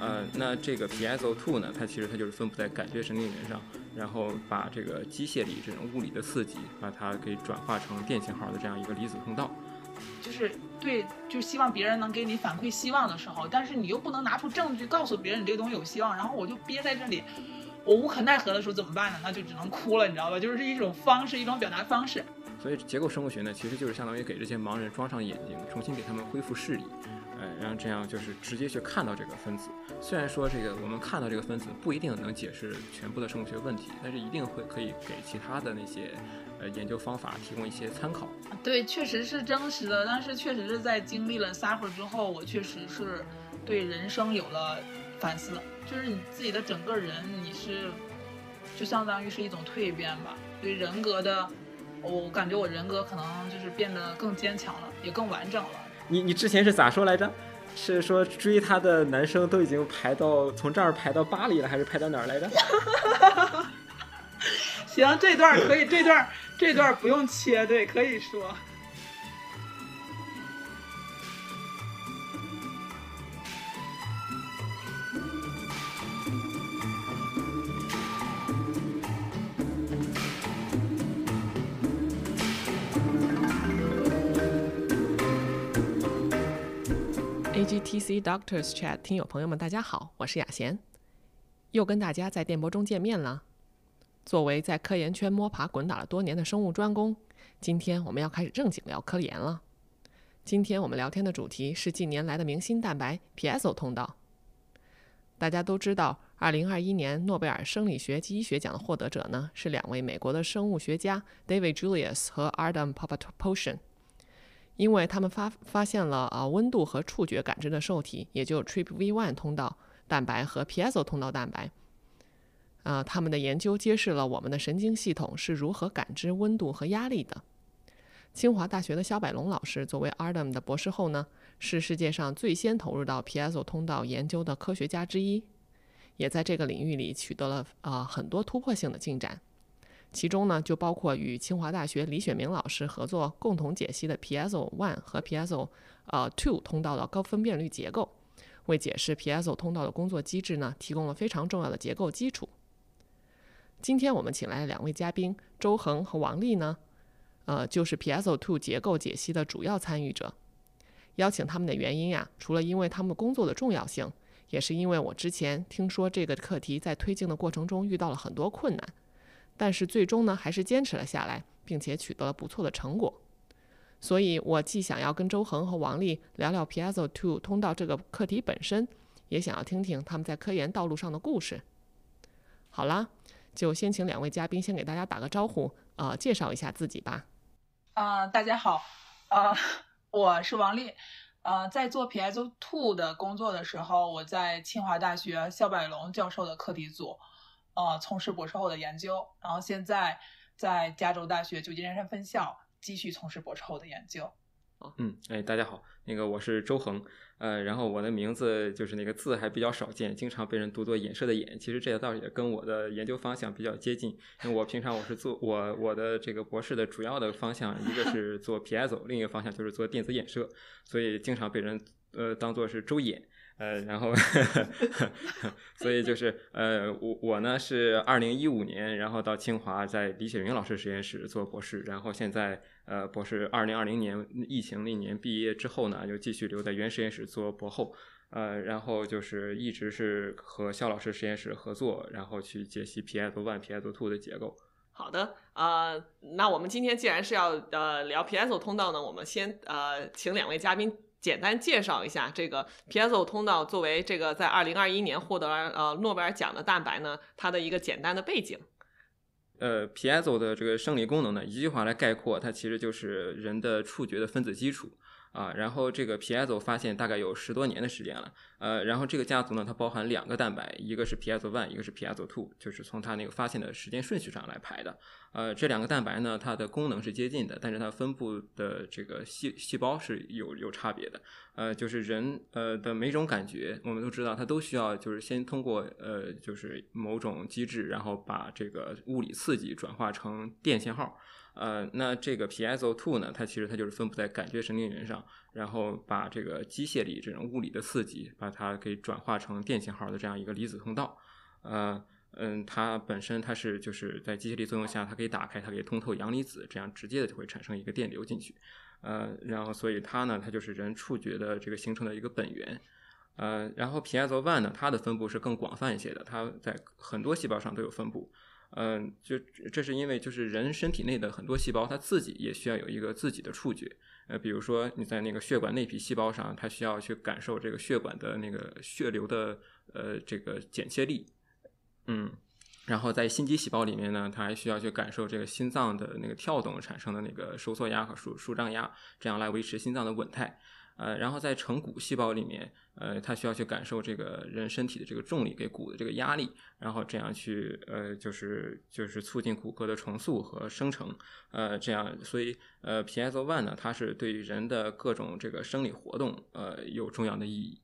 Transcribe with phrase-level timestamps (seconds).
[0.00, 3.60] 呃，那这个 piezo2 呢，它其实它就是分布在感觉神经元上，
[3.94, 9.48] 然后把这个机械里这种物理的刺激，把它给转化成电信号的这样一个离子通道。
[10.20, 10.50] 就是
[10.80, 17.22] 对，就希望别人能给你反馈希望的时候，但是你又不能拿出证据告诉别人你这个东西有希望，然后我就憋在这里，
[17.84, 19.18] 我无可奈何的时候怎么办呢？
[19.22, 20.38] 那就只能哭了，你知道吧？
[20.38, 22.24] 就是一种方式，一种表达方式。
[22.62, 26.84] 所以结构生物学呢，其实就是相当于给这些盲人装上眼睛，重新给他们恢复视力。
[27.40, 29.68] 呃，然后这样就是直接去看到这个分子。
[30.00, 36.12] 虽然说这个我们看到这个分子不一定能解释全部的生物学问题，但是一定会可以给其他的那些
[36.60, 38.28] 呃研究方法提供一些参考。
[38.62, 43.24] 对，确实是真实的，但是确实是在经历了 suffer 之后，我确实是
[43.66, 44.78] 对人生有了
[45.22, 45.52] 反思。
[45.88, 47.90] 就是你自己的整个人，你是
[48.78, 50.36] 就相当于是一种蜕变吧。
[50.60, 51.48] 对人格的，
[52.02, 55.70] 我感觉我人格可能就是变得更坚强了，也更完整了。
[56.08, 57.30] 你你之前是咋说来着？
[57.74, 62.50] 是说追她的男生都已经排到从这儿排到巴黎了，还是排到哪儿来着？
[64.86, 68.54] 行，这段可以，这段这段不用切，对，可以说。
[87.72, 90.78] GTC Doctors Chat 听友朋友们，大家好，我是雅贤，
[91.70, 93.44] 又跟大家在电波中见面了。
[94.26, 97.16] 作为在科研圈摸爬滚打了多年的生物专攻，
[97.62, 99.62] 今天我们要开始正经聊科研了。
[100.44, 104.16] 今天我们聊天的主题是近年来的明星蛋白 piezo 通道。
[105.38, 113.78] 大家都知道，2021年诺贝尔生理学及医学奖的获得者呢是两位美国的生物学家 David Julius 和 Adam Popotion。
[114.76, 119.76] 因为他们发发现了啊温度和触觉感知的受体，也就 TRPV1 通道
[120.08, 121.70] 蛋白和 piezo 通道蛋白。
[122.82, 127.42] 啊，他们的研究揭示了我们的神经系统是如何感知温度和压力的。
[128.34, 131.26] 清华大学的肖百龙老师作为 Adam 的博士后呢，
[131.58, 135.44] 是世界上最先投入到 piezo 通道研究的科学家之一，
[136.16, 139.40] 也在这个领域里取得了啊很多突破性的进展。
[140.12, 145.68] 其中呢，就包括与清华大学李雪明老师合作，共同解析的 PSO one 和 PSO
[146.06, 148.08] 呃 two 通道的高分辨率结构，
[148.66, 152.48] 为解释 PSO 通道的工作机制呢，提供了非常重要的结构基础。
[153.80, 156.76] 今天我们请来的两位嘉宾周恒和王丽呢，
[157.46, 160.34] 呃，就是 PSO two 结构解析的主要参与者。
[161.16, 164.10] 邀请他们的原因呀，除了因为他们工作的重要性，
[164.50, 168.88] 也是因为我之前听说这个课题在推进的过程中遇到了很多困难。
[169.62, 173.22] 但是最终呢，还是坚持了下来，并且取得了不错的成果。
[174.00, 178.88] 所以，我既想要跟周恒和王丽聊聊 piezo two 通道这个课题本身，
[179.28, 181.62] 也想要听听他们在科研道路上的故事。
[182.70, 183.08] 好啦，
[183.54, 187.26] 就先请两位嘉宾先给大家打个招呼，呃，介绍一下自己吧。
[187.94, 188.82] 啊，大家好，
[189.28, 189.56] 啊，
[190.10, 190.90] 我是王丽。
[191.42, 197.16] 呃，在做 piezo two 的工作的时候，我在清华大学肖百龙教授的课题组。
[197.74, 200.18] 呃，从事博士后的研究，然后现在
[200.56, 204.30] 在加州大学旧金山分校继续从事博士后的研究。
[204.98, 207.00] 嗯，哎，大家好，那个我是周恒，
[207.38, 214.10] 呃，然后我的名字就是那个字还比较少见，经常被人读作衍射的衍，其实这个倒也跟我的研究方向比较接近，
[214.42, 220.48] 因为我平常我是做我我的这个博士的主要的方向，一个是做 piezo，另一个方向就是做电子衍射，
[220.84, 221.80] 所以经常被人
[222.14, 223.22] 呃当做是周衍。
[223.58, 224.12] 呃，然后，
[225.76, 237.94] 所以就是呃，我我呢是二零一五年，然后到清华在李雪云老师实验室做博士，然后现在呃博士二零二零年疫情那年毕业之后呢，又继续留在原实验室做博后，
[238.30, 244.56] 呃，然后就是一直是和肖老师实验室合作，然后去解析 piezo one、piezo two 的结构。
[244.92, 246.02] 好的，呃，
[246.36, 250.92] 那我们今天既然是要呃聊 piezo 通道呢，我们先呃请两位嘉宾。
[251.22, 258.58] 简单介绍一下这个 piezo 通道，作为这个在二零二一年获得呃诺贝尔奖的蛋白呢，它的一个简单的背景。
[259.60, 264.90] 呃，piezo 的这个生理功能呢，一句话来概括，它其实就是人的触觉的分子基础。
[265.32, 274.96] 啊，然后这个 piezo 发现大概有十多年的时间了，呃，然后这个家族呢，它包含两个蛋白，一个是 piezo one，一个是 piezo two，就是从它那个发现的时间顺序上来排的。
[275.32, 281.20] 呃，这两个蛋白呢，它的功能是接近的，但是它分布的这个细细胞是有有差别的。
[281.54, 291.18] 呃，就是人呃的每种感觉，我们都知道，它都需要就是先通过呃就是某种机制，然后把这个物理刺激转化成电信号。
[291.54, 295.22] 呃，那这个 piezo two 呢，它其实它就是分布在感觉神经元上，
[295.52, 301.18] 然后把这个机械力这种物理的刺激，把它给转化成电信号的这样一个离子通道。
[301.60, 302.02] 呃，
[302.32, 308.54] 嗯，它本身它是就是在机械力作用下，它可以打开，它可以通透阳离子，这样直接的就会产生一个电流进去。
[309.02, 312.80] 呃，然后所以它呢，它就是人触觉的这个形成的一个本源。
[313.36, 318.30] 呃，然后 piezo one 呢，它的分布是更广泛一些的，它在很多细胞上都有分布。
[318.74, 319.38] 嗯，就
[319.70, 323.90] 这是因为就是人身体内的很多细胞，它自己也需要有一个自己的触觉。
[324.28, 329.58] 呃，比如说你在那个血管内皮细胞上，它需要去感受这个血管的那个血流的
[329.92, 331.26] 呃这个剪切力，
[332.06, 332.32] 嗯，
[332.86, 338.90] 然后在心肌细胞里面呢，它还需要去感受这个心脏的那个跳动产生的那个收缩压和舒舒张压，
[339.20, 340.58] 这样来维持心脏的稳态。
[340.96, 351.16] 呃，然后在成骨细胞里面，呃，它需要去感受这个人身体的这个重力给骨的这个压力，然后这样去呃，就是就是促进骨骼的重塑和生成，
[351.50, 357.82] 呃，这样，所以呃，piezo one 呢，它是对于人的各种这个生理活动呃有重要的意义，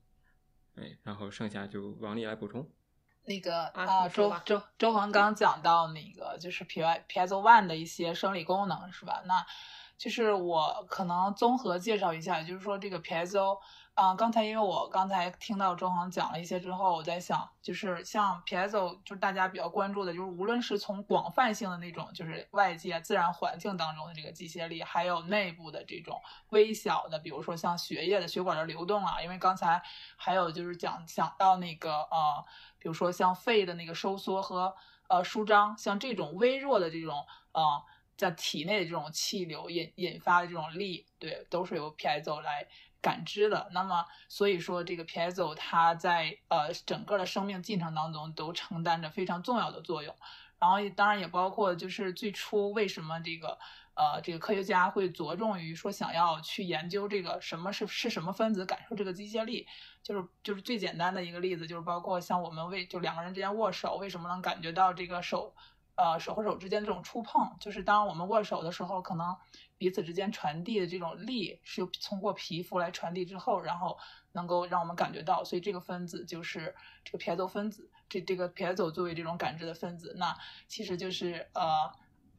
[0.75, 2.69] 哎，然后剩下就王丽来补充。
[3.25, 9.21] 那个啊啊，周周周恒刚讲到那个就是 P Y piezo one 的一些生理功能是吧？
[9.27, 9.45] 那
[9.99, 13.59] 就是我可能综合介绍一下，就是说这个 piezo，
[13.93, 26.17] 啊、刚才因为我刚才听到周恒讲了一些之后，我在想，就是像 piezo，就是大家比较关注的，就是无论是从广泛性的那种，就是外界自然环境当中的这个机械力，还有内部的这种
[26.51, 29.83] 微小的，比如说像血液的血管的流动啊，因为刚才
[30.15, 32.45] 还有就是讲讲到那个呃，
[32.77, 34.73] 比如说像肺的那个收缩和
[35.09, 37.83] 呃舒张，像这种微弱的这种呃
[38.19, 42.67] 在体内的这种气流引引发的这种力，对，都是由 piezo 来
[43.01, 43.69] 感知的。
[43.71, 50.13] 那么所以说这个 piezo 它在呃整个的生命进程当中都承担着非常重要的作用。
[50.59, 53.57] 然后当然也包括就是最初为什么这个
[53.93, 59.65] 呃这个科学家会着重于说想要去研究这个什么是是什么分子感受这个机械力，
[60.03, 65.55] 就是就是最简单的一个例子，就是包括像我们为就两个人之间握手，为什么能感觉到这个手
[65.99, 69.35] 呃手和手之间这种触碰，就是当我们握手的时候，可能
[69.77, 73.97] 彼此之间传递的这种力是通过皮肤来传递之后，然后
[74.31, 76.73] 能够让我们感觉到，所以这个分子就是
[77.03, 80.33] 这个 pso 分子，这这个 pso 作为这种感知的分子，那
[80.67, 81.91] 其实就是呃。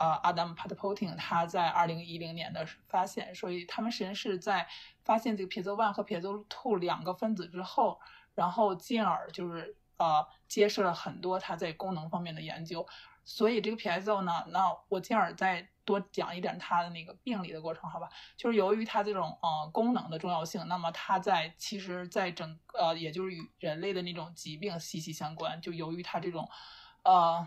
[0.02, 4.66] 呃，Adam Patpoting 他在二零一零年的发现，所以他们实验室在
[5.04, 8.00] 发现这个 ps one 和 pso two 两个分子之后，
[8.34, 12.86] 然后进而就是呃揭示了很多它在功能方面的研究。
[13.32, 18.09] 所以这个 P S O 呢，那我进而再多讲一点它的那个病理的过程，好吧？
[18.37, 25.61] 就是由于它这种呃功能的重要性，那么它在其实在整呃也就是与人类的那种疾病息息相关。
[25.61, 26.50] 就由于它这种
[27.05, 27.47] 呃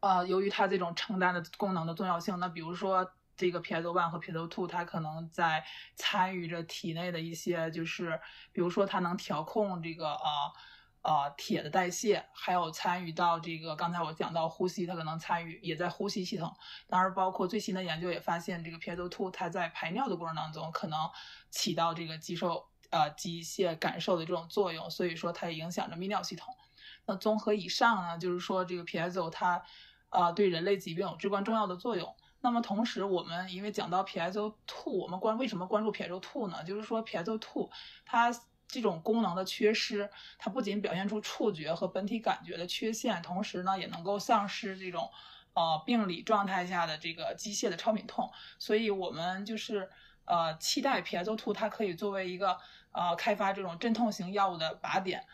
[0.00, 5.64] 呃，由于它这种承担的功能的重要性，那比如说这个 P S O one 和 P S O two，它可能在
[5.94, 8.20] 参与着体内的一些，就是
[8.52, 10.52] 比如说它能调控这个呃
[11.06, 16.52] 呃铁的代谢，还有参与到这个刚才我讲到呼吸，它可能参与也在呼吸系统。
[16.88, 20.98] 当然，包括最新的研究也发现，这个 piezo two 它在排尿的过程当中可能
[21.48, 26.52] 起到这个肌受呃机械感受的这种作用，所以说它也影响着泌尿系统。
[27.06, 29.62] 那综合以上呢，就是说这个 piezo 它
[30.08, 32.16] 啊、呃对人类疾病有至关重要的作用。
[32.40, 36.64] 那么同时，我们因为讲到 piezo two，我们关为什么关注 piezo two 呢？
[36.64, 37.70] 就是说 piezo two
[38.04, 38.32] 它
[38.68, 45.10] 这种功能的缺失，它不仅表现出触觉和本体感觉的缺陷，同时呢，也能够丧失这种
[45.54, 48.30] 呃病理状态下的这个机械的超敏痛。
[48.58, 49.88] 所以我们就是
[50.24, 52.58] 呃期待 piezo two 它可以作为一个
[52.92, 55.24] 呃开发这种镇痛型药物的靶点。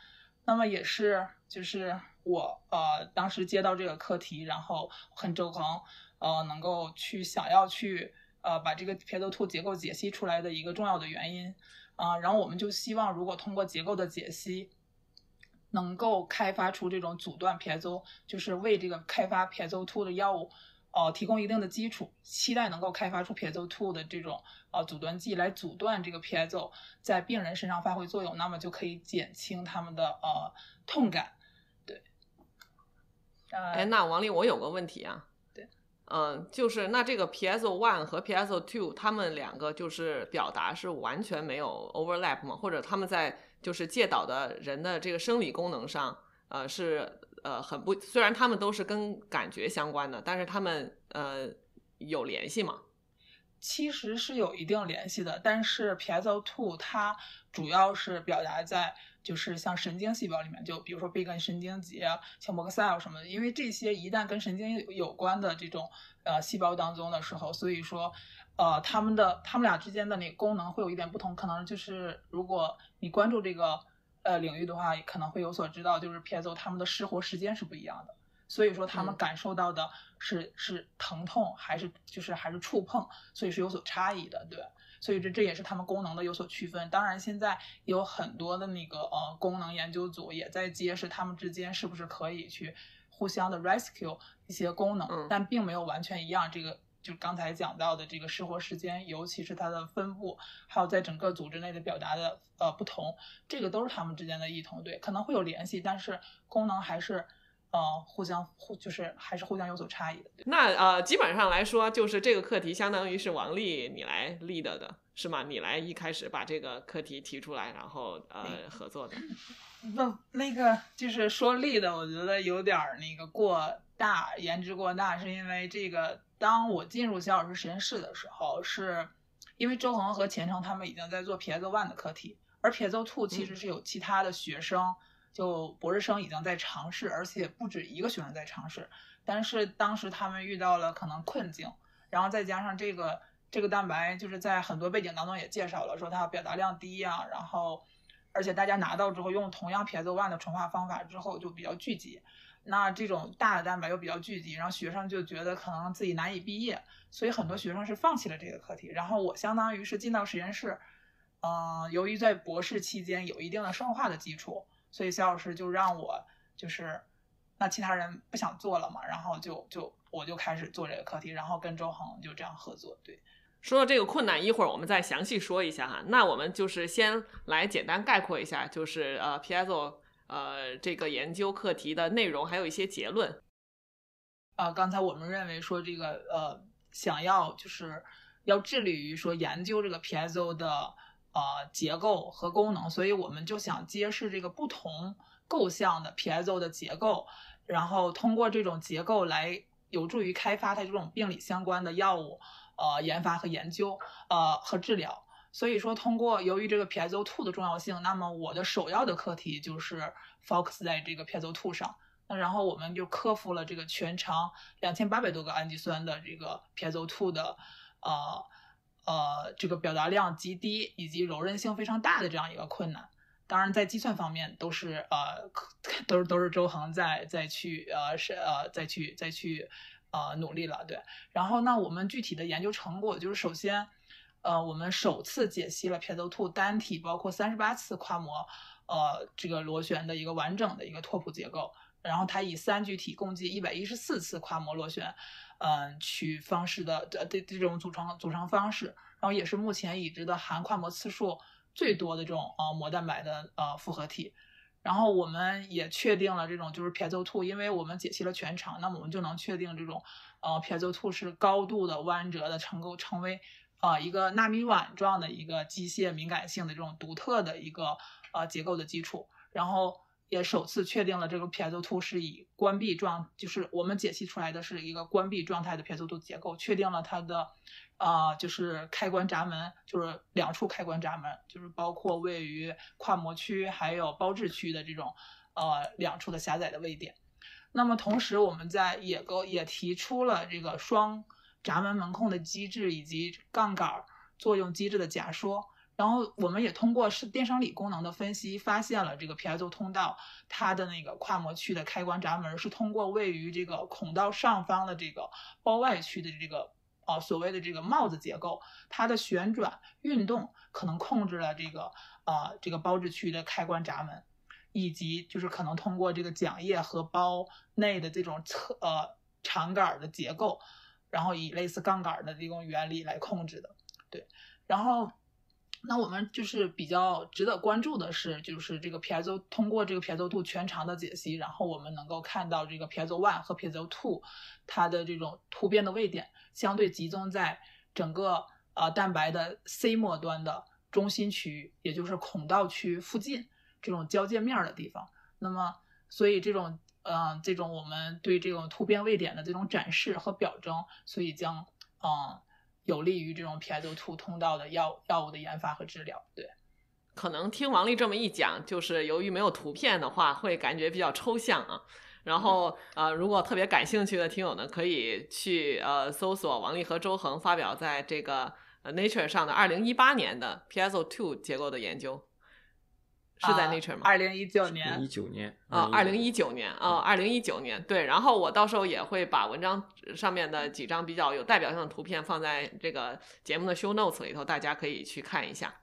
[0.44, 5.80] 那么也是就是我呃当时接到这个课题，然后很周恒
[6.18, 8.12] 呃能够去想要去
[8.42, 11.54] 呃把这个 piezo two 结构解析出来的一个重要的原因
[12.04, 14.70] 啊、然后我们就希望如果通过结构的解析。
[15.74, 20.50] 能够开发出这种阻断 piezo，就是为这个开发 piezo two 的药物，
[20.90, 30.52] 呃，提供一定的基础，期待能够开发出 piezo two 的这种呃阻断剂来阻断这个 piezo 在病人身上发挥作用，那么就可以减轻他们的呃
[30.84, 31.32] 痛感。
[31.86, 32.02] 对，
[33.50, 35.24] 呃，哎，那王丽，我有个问题啊。
[36.06, 42.54] 嗯，就是那这个 PSO one 和 PSO two，他们两个就是表达是完全没有 overlap 吗？
[42.54, 46.18] 或者他们在就是介导的人的这个生理功能上，
[46.48, 51.48] 呃，是呃很不，虽然他们都是跟感觉相关的，但是他们呃
[51.98, 52.80] 有联系吗？
[53.60, 57.16] 其实是有一定联系的，但是 PSO two 它
[57.52, 58.94] 主要是表达在。
[59.22, 62.06] 就是像神经细胞里面，就比如说背根神经节、
[62.40, 65.88] 像膜克塞尔什么的，因为这些一旦跟神经有关的这种
[66.24, 68.12] 呃细胞当中的时候，所以说，
[68.56, 71.34] 呃，他们的他们俩之间的那个功能会有一点不同。
[71.36, 73.78] 可能就是如果你关注这个
[74.22, 78.14] 呃领域的话，可能会有所知道，就是 PSO 他们的失活时间是不一样的，
[78.52, 84.62] 所以说他们感受到的是是疼痛还是就是还是触碰，所以是有所差异的，对。
[85.00, 86.90] 所以这这也是他们功能的有所区分。
[86.90, 92.74] 当然，现在有很多的那个呃功能研究组也在揭示他们之间是不是可以去
[93.08, 96.50] 互相的 rescue 一些功能，但并没有完全一样。
[96.50, 103.16] 这个就刚才讲到的这个失活时间，尤其是它的分布，还有在整个组织内的表达的呃不同，
[103.48, 104.84] 这个都是他们之间的异同。
[104.84, 107.24] 对，可能会有联系，但是功能还是。
[107.72, 110.30] 呃，互相互就是还是互相有所差异的。
[110.44, 115.44] 那呃，基本上来说，就是这个课题相当于是王丽你来 lead 的是吗？
[115.44, 119.16] 你来一开始把这个课题提出来，然后呃合作的。
[119.96, 129.08] 不，那个就是说 lead，我觉得有点那个过大，颜值过大，是因为这个当我进入肖老师实验室的时候，是
[129.56, 134.94] 因为周恒和钱程他们已经在做 Piezo One 的课题，而 Piezo Two 其实是有其他的学生。
[135.32, 138.88] 就博士生已经在尝试，而且不止一个学生在尝试，
[139.24, 141.72] 但是当时他们遇到了可能困境，
[142.10, 143.20] 然后再加上这个
[143.50, 147.82] 这个蛋白就是在很多背景当中也介绍了，说它表达量低呀，然后
[148.32, 152.20] 而且大家拿到之后用同样 PS One 的纯化方法之后就比较聚集，
[152.64, 160.78] 那这种大的蛋白又比较聚集，然后学生就觉得可能自己难以毕业，所以很多学生是放弃了这个课题，然后我相当于是进到实验室，
[161.40, 164.66] 嗯，由于在博士期间有一定的生化的基础。
[164.92, 166.22] 所以肖老师就让我
[166.54, 167.00] 就是，
[167.56, 172.96] 那其他人不想做了嘛，然后就就我就开始做这个课题，然后跟周恒就这样合作。
[173.02, 173.18] 对，
[173.62, 176.04] 说到这个困难，一会儿我们再详细说一下哈。
[176.08, 179.96] 那我们就是先来简单概括一下，就是呃 Piezo
[180.26, 183.42] 呃这个研究课题的内容，还有一些结论。
[184.56, 188.04] 呃，刚才我们认为说这个呃想要就是
[188.44, 190.94] 要致力于说研究这个 Piezo 的。
[191.34, 195.16] 呃，结构和功能，所以我们就想揭示这个不同
[195.48, 197.26] 构象的 piezo 的结构，
[197.64, 202.38] 然后通过这种结构来有助于开发它这种病理相关的药物，
[202.76, 203.98] 呃，研发和研究，
[204.28, 205.24] 呃，和治疗。
[205.52, 210.12] 所以说，通过由于这个 piezo two 的重要性，那么我的首要的课题就是
[210.46, 211.94] focus 在这个 piezo two 上。
[212.28, 217.56] 那然后我们就克服了这个全长两千八百多个氨基酸的这个 piezo two 的，
[218.00, 218.44] 呃。
[219.04, 223.08] 呃，这个表达量极低以及柔韧性非常大的这样一个困难，
[223.48, 225.50] 当然在计算方面都是呃，
[226.06, 229.68] 都是都是周恒在在去呃是呃再去再去
[230.12, 231.00] 呃努力了，对。
[231.32, 233.86] 然后那我们具体的研究成果就是首先，
[234.42, 238.46] 呃，我们首次解析了 p i e z o t 单体包括三十八次跨模
[238.86, 245.12] 呃这个螺旋的一个完整的一个拓扑结构，然后它以三聚体共计一百一十四次跨模螺旋。
[245.64, 248.86] 嗯，取方式的的这这种组成组成方式，
[249.20, 251.38] 然后也是目前已知的含跨膜次数
[251.72, 254.34] 最多的这种呃膜蛋白的呃复合体。
[254.82, 260.02] 然后我们也确定了这种就是 piezo two，因为我们解析了全长，那么我们就能确定这种
[260.40, 263.40] 呃 piezo two 是高度的弯折的，成构成为
[263.80, 267.96] 呃一个纳米碗状的一个机械敏感性的这种独特的一个
[268.32, 269.28] 呃结构的基础。
[269.52, 270.00] 然后。
[270.32, 277.48] 也首次确定了这个 PS two 是以关闭状，就是我们解析出来的是一个关闭状态的 piezo two 结构，确定了它的，
[277.98, 285.14] 呃，就是开关闸门，就是两处开关闸门，就是包括位于跨模区还有包质区的这种，
[285.52, 287.14] 呃，两处的狭窄的位点。
[287.72, 291.24] 那么同时，我们在也构也提出了这个双
[291.62, 294.02] 闸门门控的机制以及杠杆
[294.38, 295.68] 作用机制的假说。
[296.02, 300.18] 然后我们也通过是电生理功能的分析，发现了这个 P S O 通道
[300.48, 305.30] 它的那个跨模区的开关闸门是通过位于这个孔道上方的这个
[305.62, 306.72] 包外区的这个
[307.06, 311.92] 呃所谓的这个帽子结构，它的旋转运动可能控制了这个
[312.24, 314.24] 呃这个包质区的开关闸门，
[314.72, 319.08] 以及就是可能通过这个桨叶和包内的这种侧呃
[319.44, 320.58] 长杆的结构，
[321.10, 323.76] 然后以类似杠杆的这种原理来控制的，
[324.10, 324.26] 对，
[324.66, 325.08] 然后。
[325.84, 334.22] 那我们就是比较值得关注的是，就是这个 piezo 通过这个 piezo two 全长的解析，然后我们能够看到这个 piezo one 和 piezo two
[334.64, 337.58] 它的这种突变的位点相对集中在
[337.92, 343.48] 整个呃蛋白的 C 末端的中心区域，也就是孔道区附近
[343.82, 345.08] 这种交界面的地方。
[345.40, 345.74] 那么，
[346.08, 351.66] 所以这种呃这种我们对这种突变位点的这种展示和表征，所以将
[352.04, 352.40] 嗯。
[352.84, 356.22] 有利于这种 ps two 通道的药药物的研发和治疗。
[356.34, 356.48] 对，
[357.14, 361.82] 可能听王丽这么一讲，就是由于没有图片的话，会感觉比较抽象啊。
[362.24, 368.52] 然后呃，如果特别感兴趣的听友呢，可以去呃搜索王丽和周恒发表在这个
[368.84, 372.24] Nature 上的二零一八年的 ps two 结构的研究。
[373.44, 374.02] 是在 Nature 吗？
[374.04, 378.04] 二零一九年，一九年啊，二零一九年啊，二零一九年对。
[378.06, 379.82] 然后我到时候也会把文章
[380.14, 385.74] 上面的几张比较有代表性的图片放在这个节目的 Show Notes 里头，大家可以去看一下。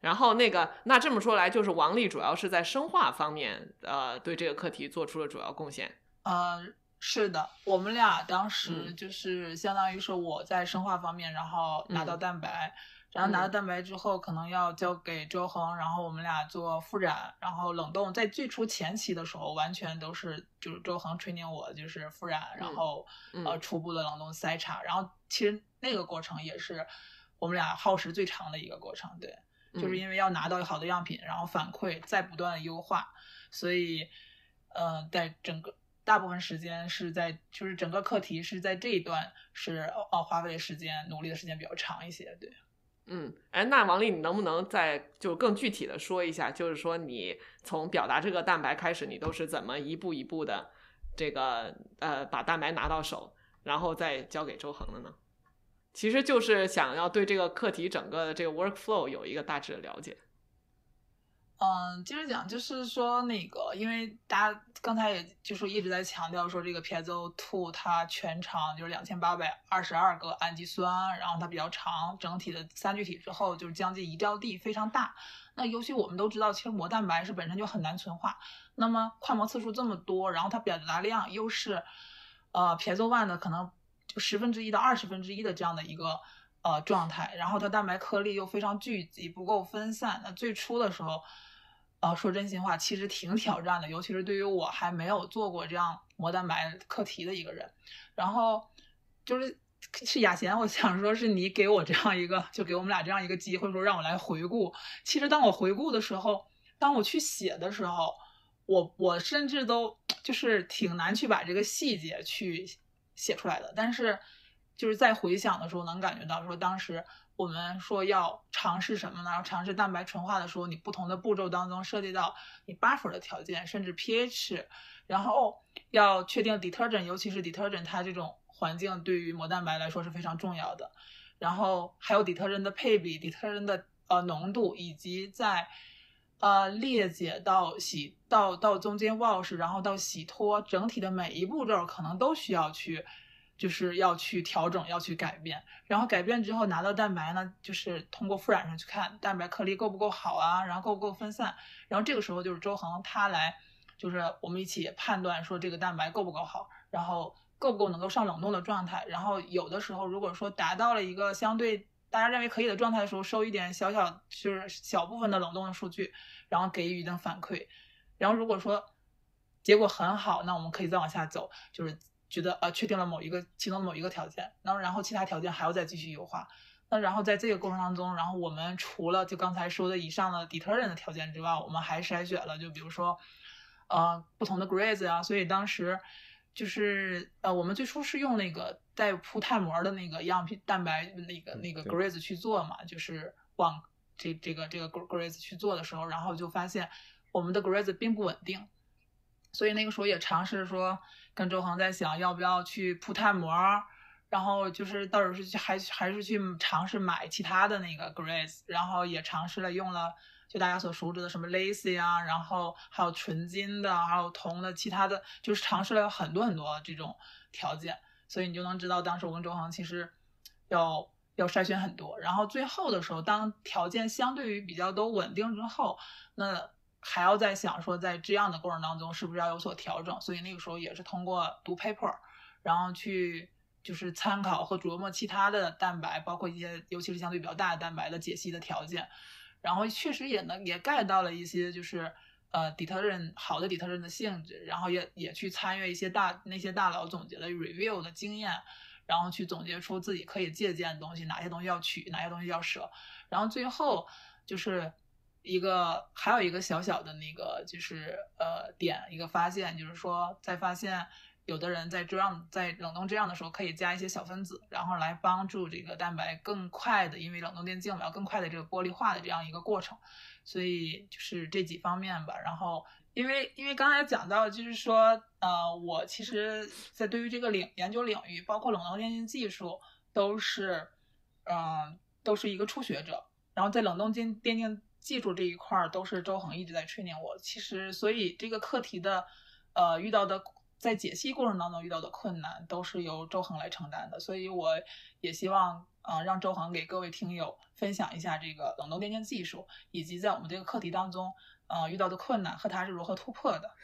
[0.00, 5.92] 然后那个，那这么说来，就是王丽主要是在生化方面，呃，对这个课题做出了主要贡献。
[6.24, 6.64] 呃，
[6.98, 12.74] 是的，我们俩当时就是相当于是我在生化方面，然后拿到蛋白。
[13.12, 18.12] 然后拿到蛋白之后，可能要交给周恒，然后我们俩做复染，然后冷冻。
[18.14, 23.06] 在最初前期的时候，完全都是就是周恒 training 我，就是复染，然后
[23.44, 24.82] 呃初步的冷冻筛查。
[24.82, 26.86] 然后其实那个过程也是
[27.38, 29.38] 我们俩耗时最长的一个过程，对，
[29.74, 33.12] 就是因为要拿到好的样品，然后反馈，再不断的优化，
[33.50, 34.08] 所以
[34.70, 42.50] 呃，在整个大部分时间是在就是整个课题是在这一段是哦花费的时间努力的时间比较长一些，对。
[43.06, 50.70] 嗯，哎，那王丽，你能不能再就更具体的说一下，就是说你从表达这个蛋白开始，你都是怎么一步一步的
[51.16, 55.14] 这个呃把蛋白拿到手，然后再交给周恒的呢？
[55.92, 60.16] 其实就是想要对这个课题整个的这个 workflow 有一个大致的了解。
[61.58, 75.14] 嗯，接着讲，就是说那个，因为大家刚才也就是一直在强调说，这个 pso two 它全长就是两千八百二十二个氨基酸，然后它比较长，整体的三聚体之后就是将近一兆 D，非常大。
[75.54, 78.36] 那尤其我们都知道，其实膜蛋白是本身就很难存化，
[78.74, 81.80] 那么跨膜次数这么多，然后它表达量又是
[82.50, 83.70] 呃 pso one 的可能
[84.08, 86.18] 就十分之一到二十分之一的这样的一个
[86.62, 90.20] 呃状态，然后它蛋白颗粒又非常聚集，不够分散。
[90.24, 91.22] 那最初的时候。
[92.02, 97.70] 啊，说真心话，其实挺挑战的，尤其是对于我还没有做过这样膜蛋白课题的一个人。
[98.16, 98.60] 然后
[99.24, 99.56] 就是
[100.04, 104.74] 是雅贤，我想说是你给我这样一个，就给我们俩这样一个机会，说让我来回顾。
[105.04, 106.44] 其实当我回顾的时候，
[106.76, 108.12] 当我去写的时候，
[108.66, 112.68] 我我甚至都就是挺难去把这个细节去
[113.14, 113.72] 写出来的。
[113.76, 114.18] 但是
[114.76, 117.04] 就是在回想的时候，能感觉到说当时。
[117.36, 119.32] 我们说要尝试什么呢？
[119.32, 122.34] 要尝试蛋白纯化的时候，你不同的步骤当中涉及到
[122.66, 124.66] 你 buffer 的条件，甚至 pH，
[125.06, 130.90] 然后要确定 detergent，尤其是 detergent 它这种环境对于膜蛋白来说是非常重要的。
[131.38, 135.66] 然后还有 detergent 的配比，detergent 的呃浓度，以及在
[136.38, 143.04] 呃裂解到洗到到中间 wash，然后到洗脱，整体的每一步骤可能都需要去。
[143.58, 151.54] 就是要去调整，要去改变，然后改变之后拿到蛋白呢，就是通过复染上去看蛋白颗粒够不够好啊，然后够不够分散，
[151.86, 153.54] 然后这个时候就是周恒他来，
[153.96, 166.12] 就是我们一起判断说这个蛋白够不够好，然后够不够能够上冷冻的状态，然后有的时候如果说达到了一个相对大家认为可以的状态的时候，收一点小小就是小部分的冷冻的数据，
[166.48, 167.68] 然后给予一定反馈，
[168.18, 168.84] 然后如果说
[169.62, 171.96] 结果很好，那我们可以再往下走，就是。
[172.32, 176.48] 觉得呃确定了某一个其中某一个条件，那么然后其他条件还要再继续优化。
[176.88, 183.18] 那然后在这个过程当中，然后我们除了就刚才说的以上的 detergent 的条件之外，我们还筛选了就比如说
[183.88, 185.22] 呃不同的 grades 啊。
[185.22, 186.00] 所以当时
[186.54, 193.82] 就是呃我们最初是用那个带铺肽膜的那个样品蛋白那个那个 grades 去做嘛，就是往
[194.16, 196.88] 这这个这个 grades 去做的时候，然后就发现
[197.30, 198.66] 我们的 grades 并不稳定。
[199.52, 200.98] 所以那个时候也尝试说，
[201.34, 203.52] 跟周恒在想要不要去铺碳膜，
[204.30, 210.14] 然后就是到时候是去还还是去尝试买其他的那个 grades，然后也尝试了用了
[210.48, 217.14] 就大家所熟知的什么 lacy 啊，然后还有纯金的，还有铜的，其他的就是尝试了很多很多这种
[217.52, 220.10] 条件，所以你就能知道当时我跟周恒其实
[220.68, 225.98] 要要筛选很多，然后最后的时候，当条件相对于比较都稳定之后，
[226.36, 226.70] 那。
[227.04, 230.20] 还要再想说，在这样的过程当中，是不是要有所调整？
[230.20, 232.14] 所以那个时候也是通过读 paper，
[232.62, 233.50] 然后去
[233.82, 239.08] 就是参考和琢磨其他的蛋白，包括一些尤其是相对比较大的蛋白的解析的条件，
[239.60, 242.12] 然后确实也能也 get 到了一些就是
[242.52, 248.52] 呃底特律好的底特律的性质，然后也也去参阅一些大那些大佬总结的 review 的经验，
[249.06, 252.88] 然后去总结出自己可以借鉴的东西，哪些东西要取，哪些东西要舍，
[253.28, 254.06] 然后最后
[254.46, 254.92] 就是
[255.42, 261.06] 一个还有一个小小的那个就是呃点一个发现，就是说在发现。
[261.44, 269.98] 有的人在这样在冷冻这样的时候，可以加一些小分子，然后来帮助这个蛋白更快的，因为冷冻电镜嘛，更快的这个玻璃化的这样一个过程。
[270.44, 272.34] 所以就是这几方面吧。
[272.44, 279.80] 然后因为因为刚才讲到，就是说呃，我其实在对于这个领研究领域，包括冷冻电镜技术，
[280.12, 280.86] 都是
[281.42, 283.24] 嗯都是一个初学者。
[283.52, 287.36] 然后在冷冻电电镜技术这一块儿，都是周恒一直在训练我。
[287.36, 289.26] 其实所以这个课题的
[289.74, 290.42] 呃遇到的。
[290.82, 294.74] 在解析过程当中遇到的困难都是由周恒来承担的，所以我
[295.20, 301.32] 也希望，嗯，让周恒给各位听友分享一下这个冷冻电镜技术，以及在我们这个课题当中，
[301.68, 303.76] 呃，遇到的困难和他是如何突破的。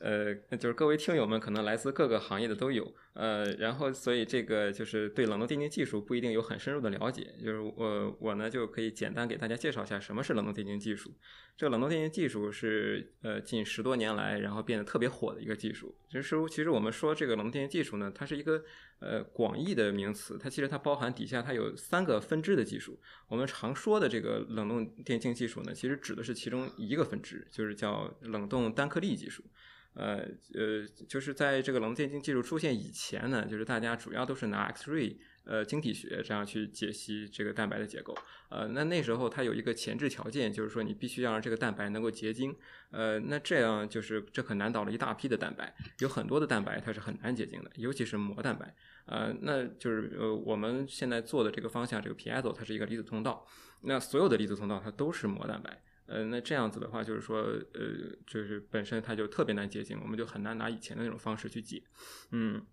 [0.00, 11.12] 呃，就是各位听友们可能来自各个行业的都有，呃，然后所以这个就是对冷冻电镜技术不一定有很深入的了解，就是我我呢就可以简单给大家介绍一下什么是冷冻电镜技术。
[11.56, 15.94] 这个冷冻电镜技术是呃近十多年来然后变得特别火的一个技术。
[16.10, 18.62] 其实其实我们说这个冷冻电镜技术呢，它是一个
[18.98, 23.00] 呃广义的名词，它其实它包含底下它有三个分支的技术。
[23.28, 29.42] 我们常说的这个冷冻电镜技术呢，其实指的是其中一个分支，就是叫冷冻单颗粒技术。
[29.96, 30.18] 呃
[30.54, 38.14] 呃，就是在这个冷冻电镜技术出现以前呢，就是大家主要都是拿 X-ray 呃晶体学这样去解析这个蛋白的结构。
[38.50, 42.54] 呃，那那时候它有一个前置条件，就是说你必须要让这个蛋白能够结晶。
[42.90, 48.74] 呃，那这样就是这可难倒了一大批的蛋白，有很多的蛋白它是很难结晶的，尤其是膜蛋白。
[49.06, 53.46] 呃，那就是呃我们现在做的这个方向，这个 piezo 它是一个离子通道，
[53.82, 55.82] 那所有的离子通道它都是膜蛋白。
[56.06, 61.82] 呃，那这样子的话，就是说，呃，就是本身它就特别难接近，我们就很难拿以前的那种方式去解，
[62.30, 62.64] 嗯。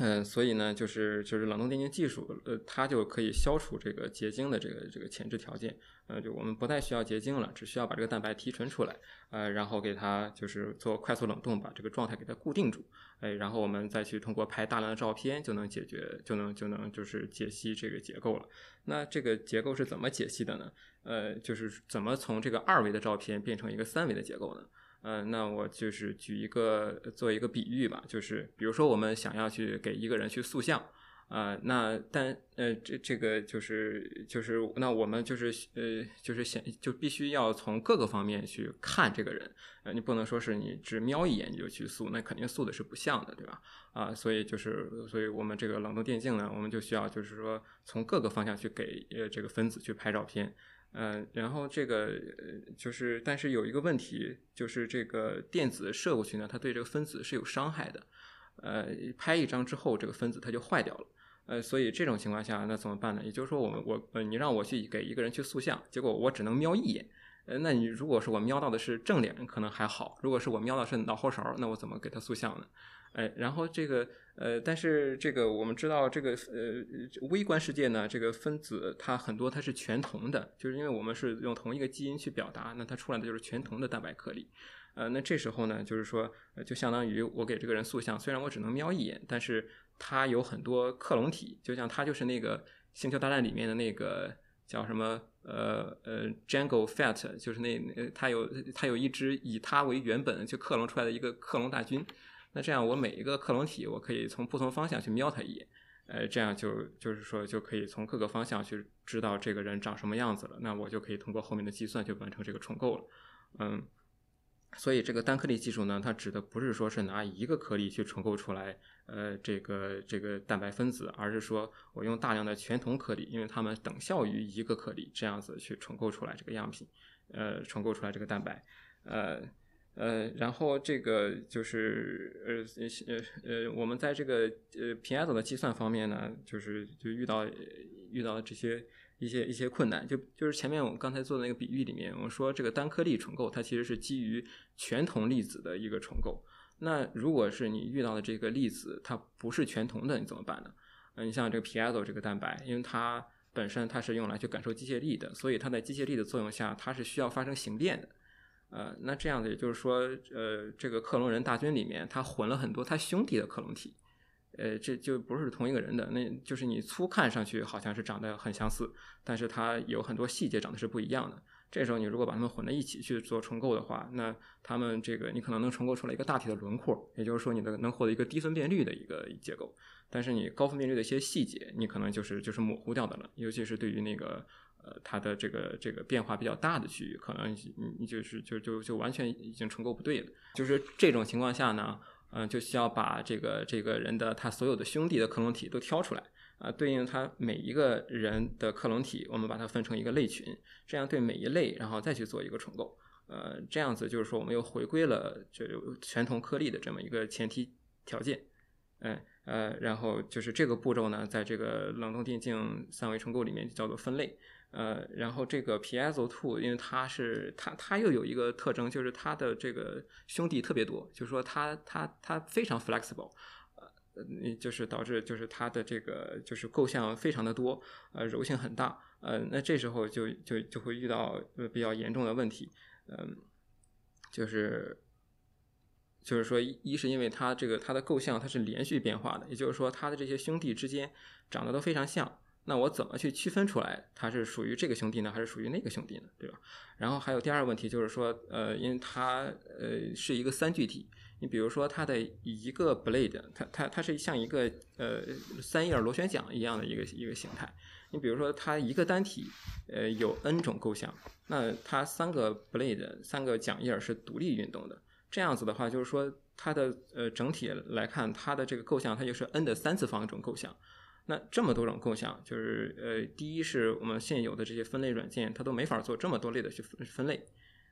[0.00, 8.96] 嗯，所以呢，就是就是冷冻电镜技术，呃，它就可以消除这个结晶的这个这个前置条件，呃，就我们不再需要结晶了，只需要把这个蛋白提纯出来，
[9.30, 12.84] 呃，然后给它就是做快速冷冻，把这个状态给它固定住，
[13.18, 18.48] 哎，然后我们再去通过拍大量的照片，就能解决，就能就能就是解析这个结构了。
[18.84, 20.70] 那这个结构是怎么解析的呢？
[21.02, 24.64] 呃，就是怎么从这个二维的照片变成一个三维的结构呢？
[25.02, 30.84] 嗯，那我就是举一个做一个比喻吧，就是比如说我们想要去给一个人去塑像，
[31.28, 39.48] 啊，那但呃这这个就是就是那我们就是呃就是想就必须要从各个方面去看这个人，
[39.84, 43.60] 呃你不能说是你只瞄一眼你就去塑，那肯定塑的是不像的，对吧？
[43.92, 50.52] 啊，所以就是所以我们这个冷冻电镜呢，我们就需要就是说从各个方向去给呃这个分子去拍照片。
[50.92, 52.12] 嗯，然后这个
[52.76, 58.06] 就是，但是有一个问题，就是这个电子射过去呢，它对这个分子是有伤害的。
[58.56, 61.06] 呃，拍一张之后，这个分子它就坏掉了。
[61.46, 63.22] 呃，所以这种情况下，那怎么办呢？
[63.24, 67.08] 也就是说，我们我呃，你让我去给一个人去塑像，结果我只能瞄一眼。
[67.46, 72.66] 呃，那你如果是我瞄到的是正脸，可能还好；如果是我瞄到是脑后勺，那我怎么给他塑像呢？
[73.12, 76.84] 哎，然后这个呃，但是这个我们知道，这个呃
[77.30, 84.48] 微观世界呢，这个分子它很多它是全铜的，就是因为我们是用同一个基因去表达，那它出来的就是全铜的蛋白颗粒。
[84.94, 86.32] 呃，那这时候呢，就是说，
[86.66, 89.68] 就相当于我给这个人塑像，虽然我只能瞄一眼，但是
[89.98, 94.32] 它有很多克隆体，就像它就是那个星球大战里面的那个
[94.66, 102.04] 叫什么呃呃 Jango Fett，就是那它有它有一只以它为原本就克隆出来的一个克隆大军。
[102.52, 105.68] 那这样，我每一个克隆体，我可以从不同方向去瞄它一眼，
[106.06, 110.56] 呃，这样就就是说，就可以从各个方向去知道这个人长什么样子了。
[110.62, 113.04] 那我就可以通过后面的计算去完成这个重构了。
[113.58, 113.86] 嗯，
[114.78, 126.88] 所以这个单颗粒技术呢，它指的不是说是拿一个颗粒去重构出来，呃，这个这个蛋白分子，而是说我用大量的全铜颗粒，因为它们等效于一个颗粒，这样子去重构出来这个样品，
[127.34, 128.64] 呃，重构出来这个蛋白，
[129.04, 129.42] 呃。
[129.98, 134.42] 呃，然后这个就是呃呃呃，我们在这个
[134.78, 137.44] 呃 p i t 的计算方面呢，就是就遇到
[138.12, 138.84] 遇到这些
[139.18, 146.44] 一些一些困难，就就是前面我们刚才做的那个比喻里面，我们说这个单颗粒重构它其实是基于全铜粒子的一个重构。
[146.78, 150.72] 那如果是你遇到的这个粒子它不是全铜的，你怎么办呢？
[151.16, 158.08] 嗯，你像这个 p i t 这个蛋白，因为它本身它是用来去感受机械力的，所以它在机械力的作用下，它是需要发生形变的。
[158.70, 160.00] 呃，那这样子也就是说，
[160.34, 163.94] 呃，这个克隆人大军里面，他混了很多他兄弟的克隆体，
[164.58, 168.92] 呃，这就不是同一个人的，那就是你粗看上去好像是长得很相似，
[169.24, 171.42] 但是它有很多细节长得是不一样的。
[171.70, 179.74] 这时候你如果把它们混在一起去做重构的话，那它们这个你可能能重构出来一个大体的轮廓，也就是说你的能获得一个低分辨率的一个结构。
[180.08, 184.46] 但是你高分辨率的一些细节，你可能就是就是模糊掉的了，尤其是对于那个
[184.84, 190.26] 呃它的这个这个变化比较大的区域，可能你你就是就就就完全已经重构不对了。
[190.54, 192.00] 就是这种情况下呢，
[192.32, 196.22] 嗯、就需要把这个这个人的他所有的兄弟的克隆体都挑出来。
[196.58, 200.44] 啊，对应他每一个人的克隆体，我们把它分成一个类群，
[200.88, 202.98] 这样对每一类，然后再去做一个重构。
[203.28, 205.64] 呃，这样子就是说，我们又回归了这
[206.02, 207.72] 全同颗粒的这么一个前提
[208.04, 208.40] 条件。
[209.02, 214.36] 嗯呃，然后就是这个步骤呢，在这个冷冻电镜三维重构里面就叫做分类。
[214.70, 223.32] 呃，然后这个 piezo two，因为它是它它又有一个特征，就是它的这个兄弟特别多，就是说它它它非常 flexible。
[224.14, 227.80] 呃，就是导致就是它的这个就是构象非常的多，
[228.12, 232.72] 呃，柔性很大，呃，那这时候就就就会遇到呃比较严重的问题，
[233.06, 233.36] 嗯，
[234.32, 235.00] 就是
[236.24, 241.12] 就是说一是因为它这个它的构象它是连续变化的，也就是说它的这些兄弟之间
[241.48, 246.60] 长得都非常像，那我怎么去区分出来它是属于这个兄弟呢，还是属于那个兄弟呢，对吧？
[246.98, 249.50] 然后还有第二个问题就是说，呃，因为它
[249.80, 251.08] 呃是一个三具体。
[251.40, 255.22] 你比如说它的一个 blade，它它它是像一个呃
[255.62, 257.72] 三叶螺旋桨一样的一个一个形态。
[258.10, 259.46] 你比如说它一个单体，
[259.86, 261.12] 呃有 n 种构象，
[261.46, 265.00] 那它三个 blade 三个桨叶是独立运动的。
[265.30, 270.76] 这样子的话，就是说它的呃整体来看，它的这个构象它就是 n 的三次方种构象。
[271.30, 277.44] 那这么多种构想，就是呃第一是我们现有的这些分类软件，它都没法做这么多类的去分分类。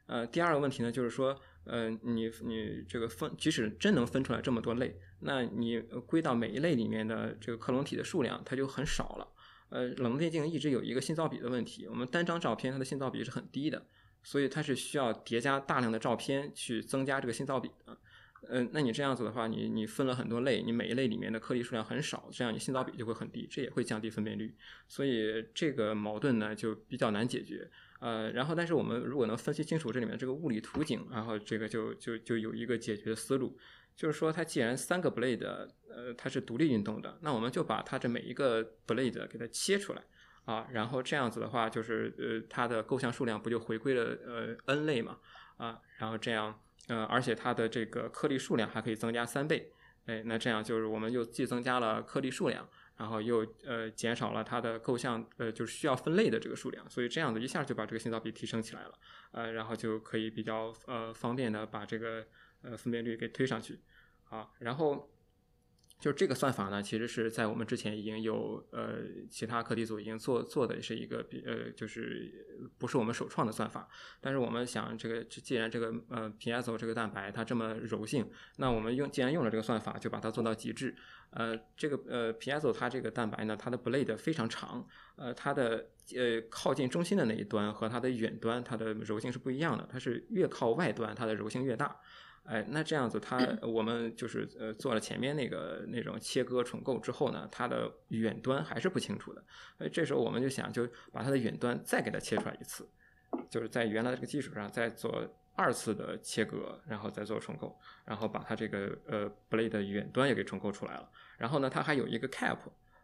[0.06, 9.28] 呃，第二个问题呢，就是说，呃，你你这个分，即使真能分出来这么多类，那你归到每一类里面的这个克隆体的数量，它就很少了。
[9.68, 13.84] 呃，冷冻电镜一直有一个信噪比的问题，我们单张照片它的信噪比是很低的，
[14.22, 17.98] 所以它是需要叠加大量的照片去增加这个信噪比的。
[18.48, 24.54] 嗯，那你这样子的话，你你分了很多类，你每一类里面的颗粒数量很少，这样你信噪比就会很低，这也会降低分辨率。
[24.86, 27.68] 所以这个矛盾呢就比较难解决。
[28.00, 33.58] 呃，然后但是我们如果能分析清楚这里面这个物理图景，然后这个就就就有一个解决的思路，
[33.96, 35.44] 就是说它既然三个 blade
[35.88, 40.02] 呃它是独立运动的，那我们就把它这每一个 blade 给它切出来
[40.44, 45.18] 啊，然后这样子的话就是呃它的构象数量不就回归了呃 n 类嘛
[45.56, 46.60] 啊，然后这样。
[46.88, 49.70] 呃，而且它的这个颗粒数量还可以增加三倍，
[50.06, 58.92] 哎，那这样就是我们又既增加了颗粒数量，然后又呃减少了它的构象，呃，就是需要分类的这个数量，所以这样子一下就把这个信噪比提升起来了，
[59.32, 62.24] 呃，然后就可以比较呃方便的把这个
[62.62, 63.80] 呃分辨率给推上去，
[64.30, 65.08] 啊，然后。
[65.98, 68.98] 就这个算法呢，其实是在我们之前已经有呃
[69.30, 73.88] 其他课题组已经做做的是一个比呃就是不是我们首创的算法，
[74.20, 80.94] 但是我们想这个既然这个呃 piezo 这个蛋白它这么柔性，那我们用既然用了这个算法，就把它做到极致。
[81.30, 91.98] 呃，这个呃 piezo 它这个蛋白呢，它的 blade 非常长，呃它的呃靠近中心的那一端和它的远端它的柔性是不一样的，它是越靠外端它的柔性越大。
[92.46, 99.44] 哎，那这样子，它 我们就是呃做了前面那个那种切割重构之后呢，它的远端还是不清楚的。
[99.78, 102.88] 哎这时候我们就想，就把它的远端再给它切出来一次，
[103.50, 111.10] 就是在原来这个基础上再做二次的切割，然后再做重构，然后把它这个呃 blade 的远端也给重构出来了。
[111.38, 112.58] 然后呢，它还有一个 cap，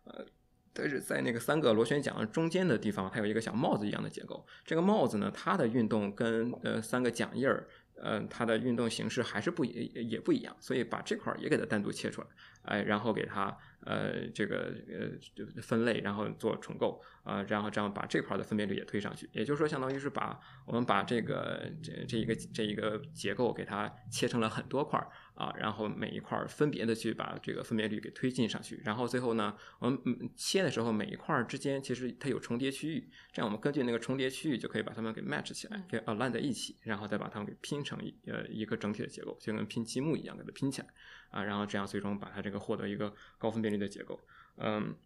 [0.05, 0.25] 呃，
[0.73, 4.47] 但是在那个三个螺旋桨中间的地方，它有一个小帽子一样的结构。
[4.65, 7.67] 这个帽子呢，它的运动跟呃三个桨叶儿。
[8.05, 12.27] 嗯，它的运动形式还是不也也不一样，所以把这块儿也给它单独切出来，
[12.63, 19.29] 哎，然后给它呃这个呃分类，然后做重构啊，然后这样把这块的分辨率也推上去。
[19.33, 28.81] 也就是说，相当于是把我们把这个这这一个这一个结构给它切成了很多块儿啊，然后每一块儿分别的去把这个分辨率给推进上去。
[28.83, 30.01] 然后最后呢，我们
[30.35, 37.93] 切的时候每一块儿之间其实它有重叠区域，这样我们根据那个重叠区域就可以把它们给 match 起来，给 align 在一起，然后再把它们给拼成。
[37.93, 40.89] 成一呃一个整体的结构，就跟拼积木一样，给它拼起来
[41.29, 44.19] 啊，然后这样最终把它这个获得一个高分辨率的结构。
[44.57, 44.97] 嗯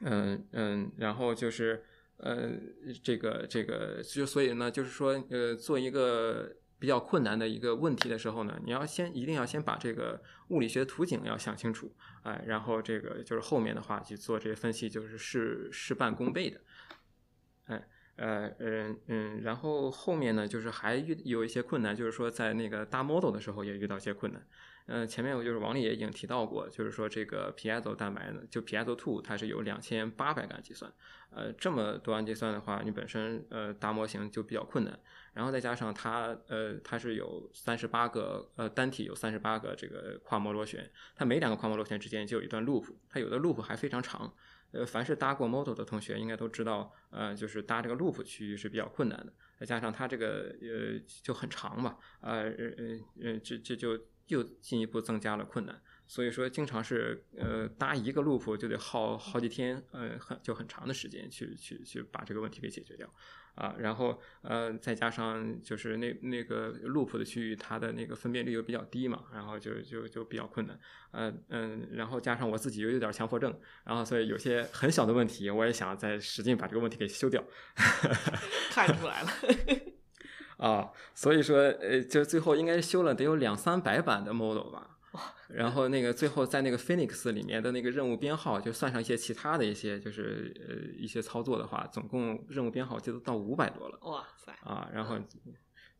[0.00, 1.84] 嗯嗯，然后就是
[2.16, 2.50] 呃
[3.02, 16.60] 这个这个就所以呢，就是说呃做一个比较困难的一个问题的时候呢，你要先一定要先把这个物理学图景要想清楚，哎，然后这个就是后面的话去做这些分析，就是事事半功倍的，
[17.66, 17.88] 哎。
[18.20, 24.44] 呃嗯嗯，然后后面呢，就是还遇有一些困难，就是说在那个搭 model 的时候也遇到一些困难。
[24.90, 30.90] 嗯，前面我就是王丽也已经提到过，就是说这个 Pico 蛋白呢，就 Pico two 它是有两千八百个氨基酸，
[31.30, 34.98] 呃，这么多氨基酸的话，你本身呃搭模型就比较困难，
[35.34, 44.32] 然后再加上它呃它是有三十八个呃单体有三十八个这个跨膜螺旋，它每两个跨膜螺旋之间就有一段 loop，它有的 loop 还非常长。
[44.70, 52.74] 呃，凡是搭过 model 的同学应该都知道，呃，就是搭这个 loop 区域是比较困难的，再加上它这个呃就很长嘛，呃呃
[53.22, 53.98] 呃，这这就
[54.28, 55.80] 又进一步增加了困难。
[56.10, 63.06] 所以说，经常是呃搭一个 loop 就得耗好几天，呃很就很长的时间去去去把这个问题给解决掉
[63.54, 63.74] 啊。
[63.78, 70.80] 然后呃再加上就是那那个 loop 的区域，它的那个分辨率又比较低嘛，然后就就就比较困难。
[71.10, 77.44] 呃嗯，然后加上我自己又有点强迫症，然后所以有些很小的问题，我也想再使劲把这个问题给修掉。
[78.72, 79.28] 看出来了。
[80.58, 84.94] 啊，所以说呃，就最后应该修了得有两三百版的 model 吧。
[85.48, 93.98] 然后那个最后在那个 Phoenix 里面的那个任务编号，就算上一些其他的一些就是呃一些操作的话，总共任务编号就都到五百多了。
[94.02, 94.52] 哇塞！
[94.62, 95.18] 啊，然后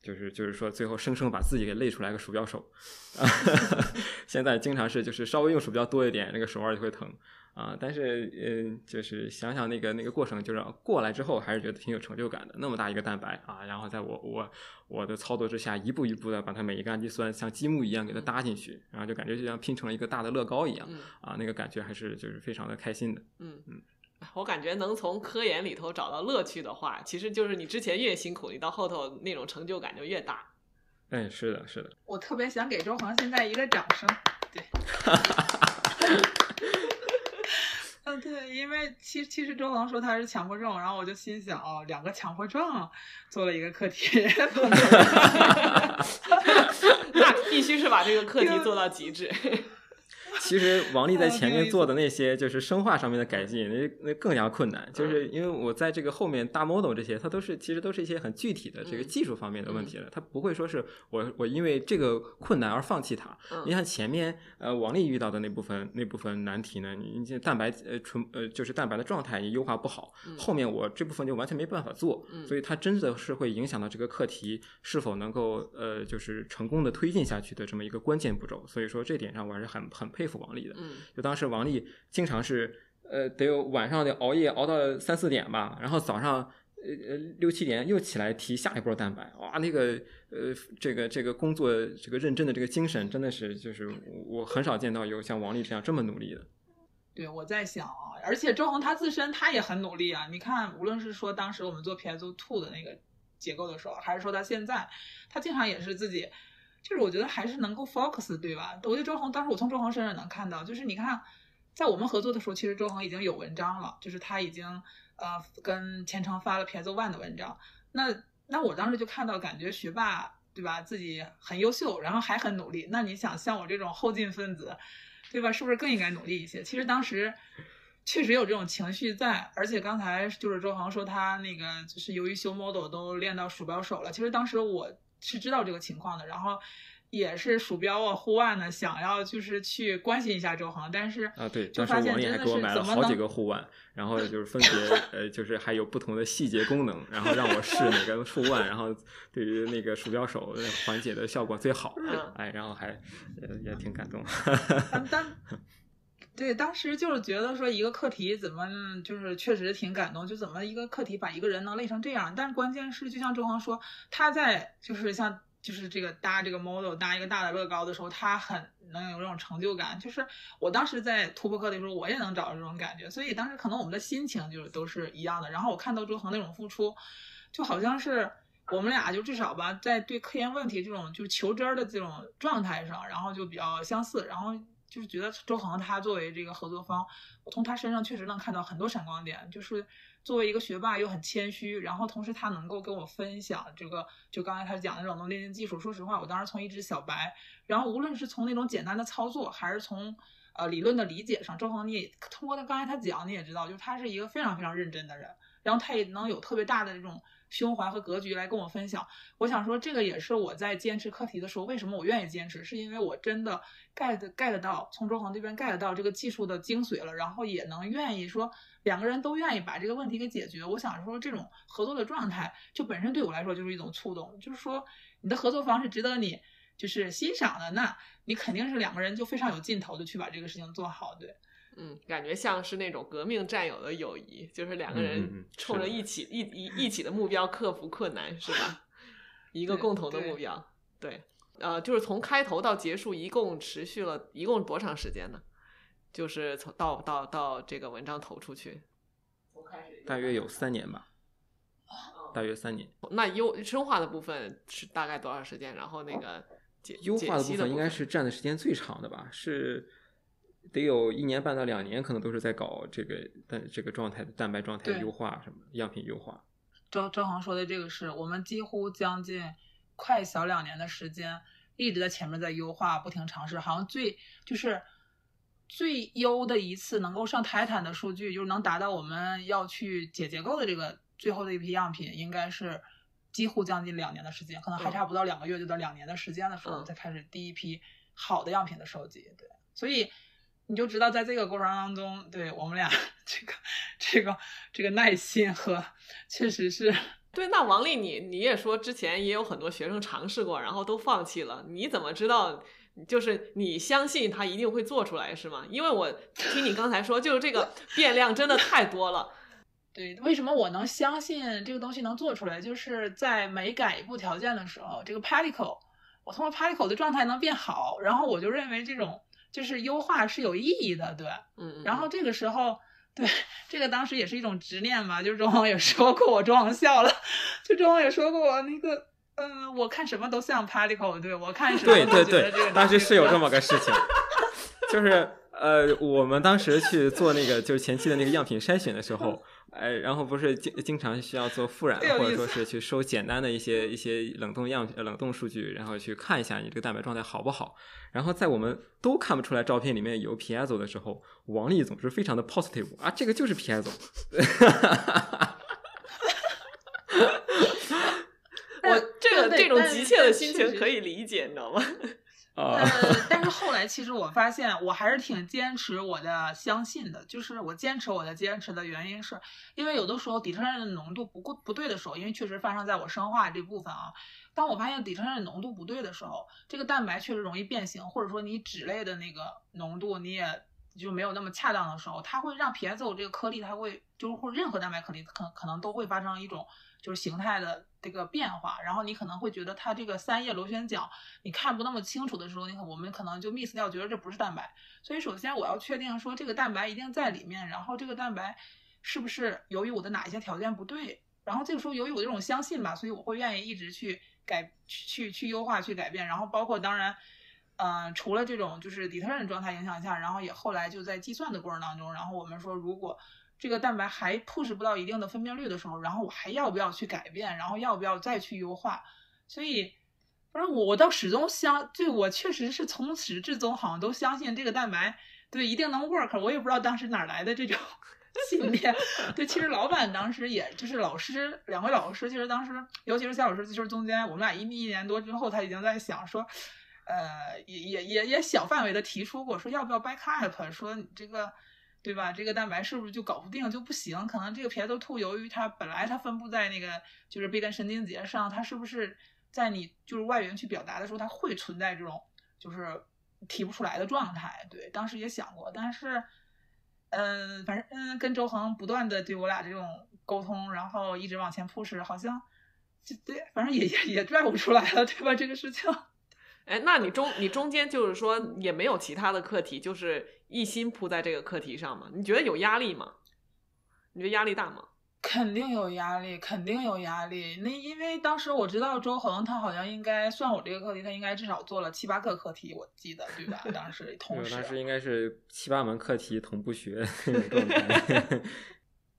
[0.03, 2.71] 就是就是说最后生生把自己给累出来个鼠标手，
[3.19, 3.27] 啊，
[4.27, 7.13] 现在经常是就是稍微用鼠标多一点，那个手腕就会疼。
[7.55, 12.55] 啊，但是嗯，就是想想那个那个过程，就是过来之后，还是觉得挺有成就感的。
[12.59, 14.49] 那么大一个蛋白啊，然后在我我
[14.87, 20.89] 我的操作之下，一步一步的把它每一个氨基酸像积木一样给它搭进去，然后就感觉就像拼成了一个大的乐高一样
[21.21, 23.21] 啊，那个感觉还是就是非常的开心的。
[23.41, 23.83] 嗯嗯，
[24.35, 30.45] 我感觉能从科研里头找到乐趣的话，其实就是你之前越辛苦，你到后头那种成就感就越大。
[31.11, 31.91] 哎，是的，是的。
[32.05, 34.09] 我特别想给周航现在一个掌声。
[34.53, 34.63] 对。
[38.05, 42.61] 嗯，对，因为其其实周航说他是强迫症，然后我就心想，哦，两个强迫症
[43.31, 44.21] 做了一个课题，
[47.15, 49.31] 那必须是把这个课题做到极致。
[50.41, 54.88] 其实王丽在前面做的那些就是生化上面的改进，那那更加困难。
[54.95, 60.09] 就是因为我在这个后面大 model 这些，它都是其实都是一些很具体的这个技术方面的问题了。
[60.11, 63.37] 它不会说是我我因为这个困难而放弃它。
[63.67, 72.25] 你看前面呃王丽遇到的那部分那部分难题呢，你这蛋白呃纯呃就是蛋白的状态你优化不好，后面我这部分就完全没办法做。
[72.47, 78.64] 所以它真的是会影响到这个课题是否能够呃就是成功的推进下去的这么一个关键步骤。
[78.67, 80.28] 所以说这点上我还是很很佩服。
[80.37, 86.35] 王丽的，嗯，就当时王丽经常是，呃，得有晚上得熬夜熬到三四点吧，然后早上
[86.83, 89.99] 呃呃六七点又起来提下一波蛋白，哇，那个
[90.31, 93.91] 呃这个这个工作这个认真的这个精神真的是就是
[94.27, 96.47] 我很少见到有像王丽这样这么努力的。
[97.14, 102.99] 对，我在想啊，而且周恒他自身他也很努力啊，你看无论是说当时我们做 Piezo Two 的那个
[103.38, 104.88] 结构的时候，还是说他现在，
[105.31, 106.29] 他经常也是自己。
[106.88, 108.81] 就是我觉得还是能够 focus，对吧？
[108.85, 111.20] 我觉得周恒当时我从周恒身上能看到，就是你看，
[111.74, 114.66] 在我们合作的时候，其实周恒已经有文章了，就是他已经
[115.16, 117.59] 呃跟前程发了 PS one 的文章。
[117.92, 118.07] 那
[118.46, 120.81] 那我当时就看到，感觉学霸对吧？
[120.81, 122.88] 自己很优秀，然后还很努力。
[122.90, 124.74] 那你想像我这种后进分子，
[125.31, 125.53] 对吧？
[125.53, 126.62] 是不是更应该努力一些？
[126.62, 127.35] 其实当时
[128.07, 134.11] 确实有这种情绪在，而且刚才就是周恒说他那个就是由于修 model 都练到鼠标手了。
[134.11, 134.90] 其实当时我。
[135.21, 136.59] 是知道这个情况的，然后
[137.11, 144.71] 也是鼠标啊、护腕呢，想要就是去关心一下周恒，但是啊，对，当时王爷还给我买了好几个护腕，然后就是分别
[145.13, 148.95] 呃，就是还有不同的细节功能，然后让我试哪个护腕，然后
[149.33, 150.55] 对于那个鼠标手
[150.85, 151.95] 缓解的效果最好，
[152.37, 152.89] 哎，然后还
[153.41, 154.23] 呃也挺感动。
[155.11, 155.25] 当
[156.38, 158.64] 对，当时就是觉得说一个课题怎么
[159.03, 162.33] 就是确实挺感动，就怎么一个课题把一个人能累成这样。
[162.37, 169.98] 但关键是，就像周航说，他在就是像就是这个搭这个 model 搭一个大的乐高的时候，他很能有这种成就感。
[169.98, 170.24] 就是
[170.61, 173.11] 我当时在突破课的时候，我也能找到这种感觉。
[173.11, 175.51] 所以当时可能我们的心情就是都是一样的。
[175.51, 176.94] 然后我看到周恒那种付出，
[177.51, 178.31] 就好像是
[178.70, 184.24] 我们俩就至少吧，在对科研问题这种就是求真的这种状态上，然后就比较相似。
[184.29, 184.55] 然后。
[184.88, 187.07] 就是觉得周恒他作为这个合作方，
[187.44, 189.48] 我从他身上确实能看到很多闪光点。
[189.51, 189.87] 就是
[190.24, 195.79] 作为一个学霸又很谦虚，然后同时他能够跟我分享这个，就刚才他讲的冷冻炼金技术。
[195.79, 197.35] 说实话，我当时从一只小白，
[197.66, 200.16] 然后无论是从那种简单的操作，还是从
[200.55, 205.31] 呃理论的理解上，周恒你也通过他刚才他讲，你也知道，就是他是一个非常非常认真的人，
[205.62, 207.22] 然后他也能有特别大的这种。
[207.51, 209.07] 胸怀和格局来跟我分享，
[209.39, 213.61] 我想说这个也是我在坚持课题的时候，为什么我愿意坚持，是因为我真的
[213.97, 218.51] get get 到从周恒这边 get 到这个技术的精髓了，然后也能愿意说
[218.83, 220.65] 两个人都愿意把这个问题给解决。
[220.65, 224.85] 我想说这种合作的状态，就本身对我来说就是一种触动，就是说
[225.20, 226.41] 你的合作方是值得你
[226.77, 231.35] 就是欣赏的，那你肯定是两个人就非常有劲头的去把这个事情做好，对。
[231.79, 238.85] 嗯，感觉像是那种革命战友的友谊，就是两个人嗯冲着一起一一一起的目标克服困难，是吧？
[239.53, 241.22] 一个共同的目标，对，
[241.59, 245.41] 呃，就是从开头到结束，一共持续了一共多长时间呢？
[246.12, 248.83] 就是从到到到这个文章投出去，
[250.05, 251.09] 大约有三年吧，
[252.35, 252.91] 大约三年。
[253.11, 255.74] 那优深化的部分是大概多少时间？
[255.74, 256.45] 然后那个
[256.83, 259.89] 解优化的解析部分应该是占的时间最长的吧，是
[260.73, 266.45] 得有一年半到两年，可能都是在搞这个蛋这个状态的蛋白状态对优化什么样品优化。
[266.91, 269.43] 周周航说的这个是我们几乎将近
[269.97, 271.41] 快小两年的时间，
[271.77, 273.59] 一直在前面在优化，不停尝试。
[273.59, 274.81] 好像最就是
[275.69, 282.81] 最优的一次能够上泰坦的数据，就是能达到我们要去解结构的这个最后的一批样品，应该是
[283.33, 287.81] 几乎将近两年的时间，可能还差不到两个月就到两年的时间的时候，嗯才开始第一批
[288.14, 289.31] 好的样品的收集。
[289.37, 290.11] 对，所以。
[290.69, 292.89] 你就知道，在这个过程当中，对我们俩
[293.25, 293.53] 这个、
[293.99, 294.37] 这个、
[294.73, 295.83] 这个耐心和，
[296.29, 296.95] 确实是
[297.33, 302.62] 对，那王丽你，你也说之前也有很多学生尝试过，然后都放弃了，你怎么知道？
[303.07, 305.64] 就是你相信他一定会做出来是吗？
[305.71, 309.29] 因为我听你刚才说，就是这个 变量真的太多了。
[309.95, 312.61] 对，为什么我能相信这个东西能做出来？
[312.61, 315.79] 就是在每改一步条件的时候，这个 particle，
[316.25, 321.26] 我通过 particle 的状态能变好，然后我就认为这种就是优化是有意义的，对。
[321.57, 322.78] 嗯，嗯然后这个时候，
[323.14, 323.28] 对
[323.68, 327.11] 这个当时也是一种执念嘛，就是周航也说过我，周航笑了，
[327.64, 333.92] 就周航也说过我那个，嗯，我看什么都像 particle，对我看什么对对都觉得这个对，当时是有这么个事情，
[334.90, 339.42] 就是呃，我们当时去做那个就是前期的那个样品筛选的时候，
[339.73, 347.75] 呃，然后不是经经常需要做复染，或者说是 去收简单的一些一些冷冻样呃冷冻数据，然后去看一下你这个蛋白状态好不好。
[348.12, 353.91] 然后在我们都看不出来照片里面有 piezo 的时候，王丽总是非常的 positive 啊，这个就是 piezo。
[358.83, 361.85] 我这个这种急切的心情可以理解，你知道吗？
[362.59, 367.25] 啊，呃，但是后来其实我发现，我还是挺坚持我的相信的。
[367.27, 369.41] 就是我坚持我的坚持的原因是，
[369.77, 374.13] 因为有的时候底特律的浓度不过不对的时候，因为确实发生在我生化这部分啊。
[374.55, 380.65] 当我发现底特律浓度不对的时候，这个蛋白确实容易变形，或者说你脂类的那个浓度你也
[380.99, 386.66] 就没有那么恰当的时候，它会让 piezo 这个颗粒，它会就是或者任何蛋白可能可可能都会发生一种
[387.01, 391.09] 就是形态的这个变化，然后你可能会觉得它这个三叶螺旋桨
[391.43, 394.75] 你看不那么清楚的时候，你看我们可能就 miss 掉，觉得这不是蛋白。
[395.03, 398.59] 所以首先我要确定说这个蛋白一定在里面，然后这个蛋白
[399.01, 407.16] 是不是由于我的哪一些条件不对，然后这个时候由于我这种相信吧，所以我会愿意一直去改去去优化去改变，然后包括当然。
[407.81, 413.16] 嗯，除了这种就是底特律状态影响下，然后也后来就在计算的过程当中，然后我们说如果
[413.59, 419.03] 这个蛋白还 push 不到一定的分辨率的时候，然后我还要不要去改变，然后要不要再去优化？
[419.49, 419.95] 所以，
[420.53, 425.19] 反正我我倒始终相，对我确实是从始至终好像都相信这个蛋白
[425.51, 426.39] 对一定能 work。
[426.41, 427.77] 我也不知道当时哪来的这种
[428.49, 428.95] 信念。
[429.35, 432.73] 对，其实老板当时也就是老师，两位老师，其实当时
[433.05, 436.47] 尤其是夏老师，就是中间我们俩一一年多之后，他已经在想说。
[437.11, 441.51] 呃，也也也也小范围的提出过，说要不要 backup，说你这个，
[442.09, 442.33] 对吧？
[442.33, 444.27] 这个蛋白是不是就搞不定就不行？
[444.27, 446.89] 可能这个 piezo two 由于它本来它分布在那个
[447.29, 449.15] 就是臂根神经节上，它是不是
[449.51, 452.19] 在你就是外源去表达的时候，它会存在这种
[452.59, 453.03] 就是
[453.47, 454.67] 提不出来的状态？
[454.71, 456.25] 对，当时也想过，但是，
[457.11, 462.41] 嗯、反正嗯，跟周恒不断的对我俩这种沟通，然后一直往前 push，好像
[463.05, 465.35] 就对，反正也也也拽不出来了，对吧？
[465.35, 465.95] 这个事情。
[466.65, 472.11] 哎，那你中你中间就是说也没有其他的课题，就是一心扑在这个课题上吗？
[472.12, 473.12] 你觉得有压力吗？
[474.12, 474.84] 你觉得压力大吗？
[475.20, 477.57] 肯定有压力，肯定有压力。
[477.62, 483.61] 那因为当时我知道周恒他好像应该算我这个课题，他应该至少做了七八个课题，我记得对吧？
[483.74, 488.40] 当时同对，时，当时应该是七八门课题同步学 那种状态。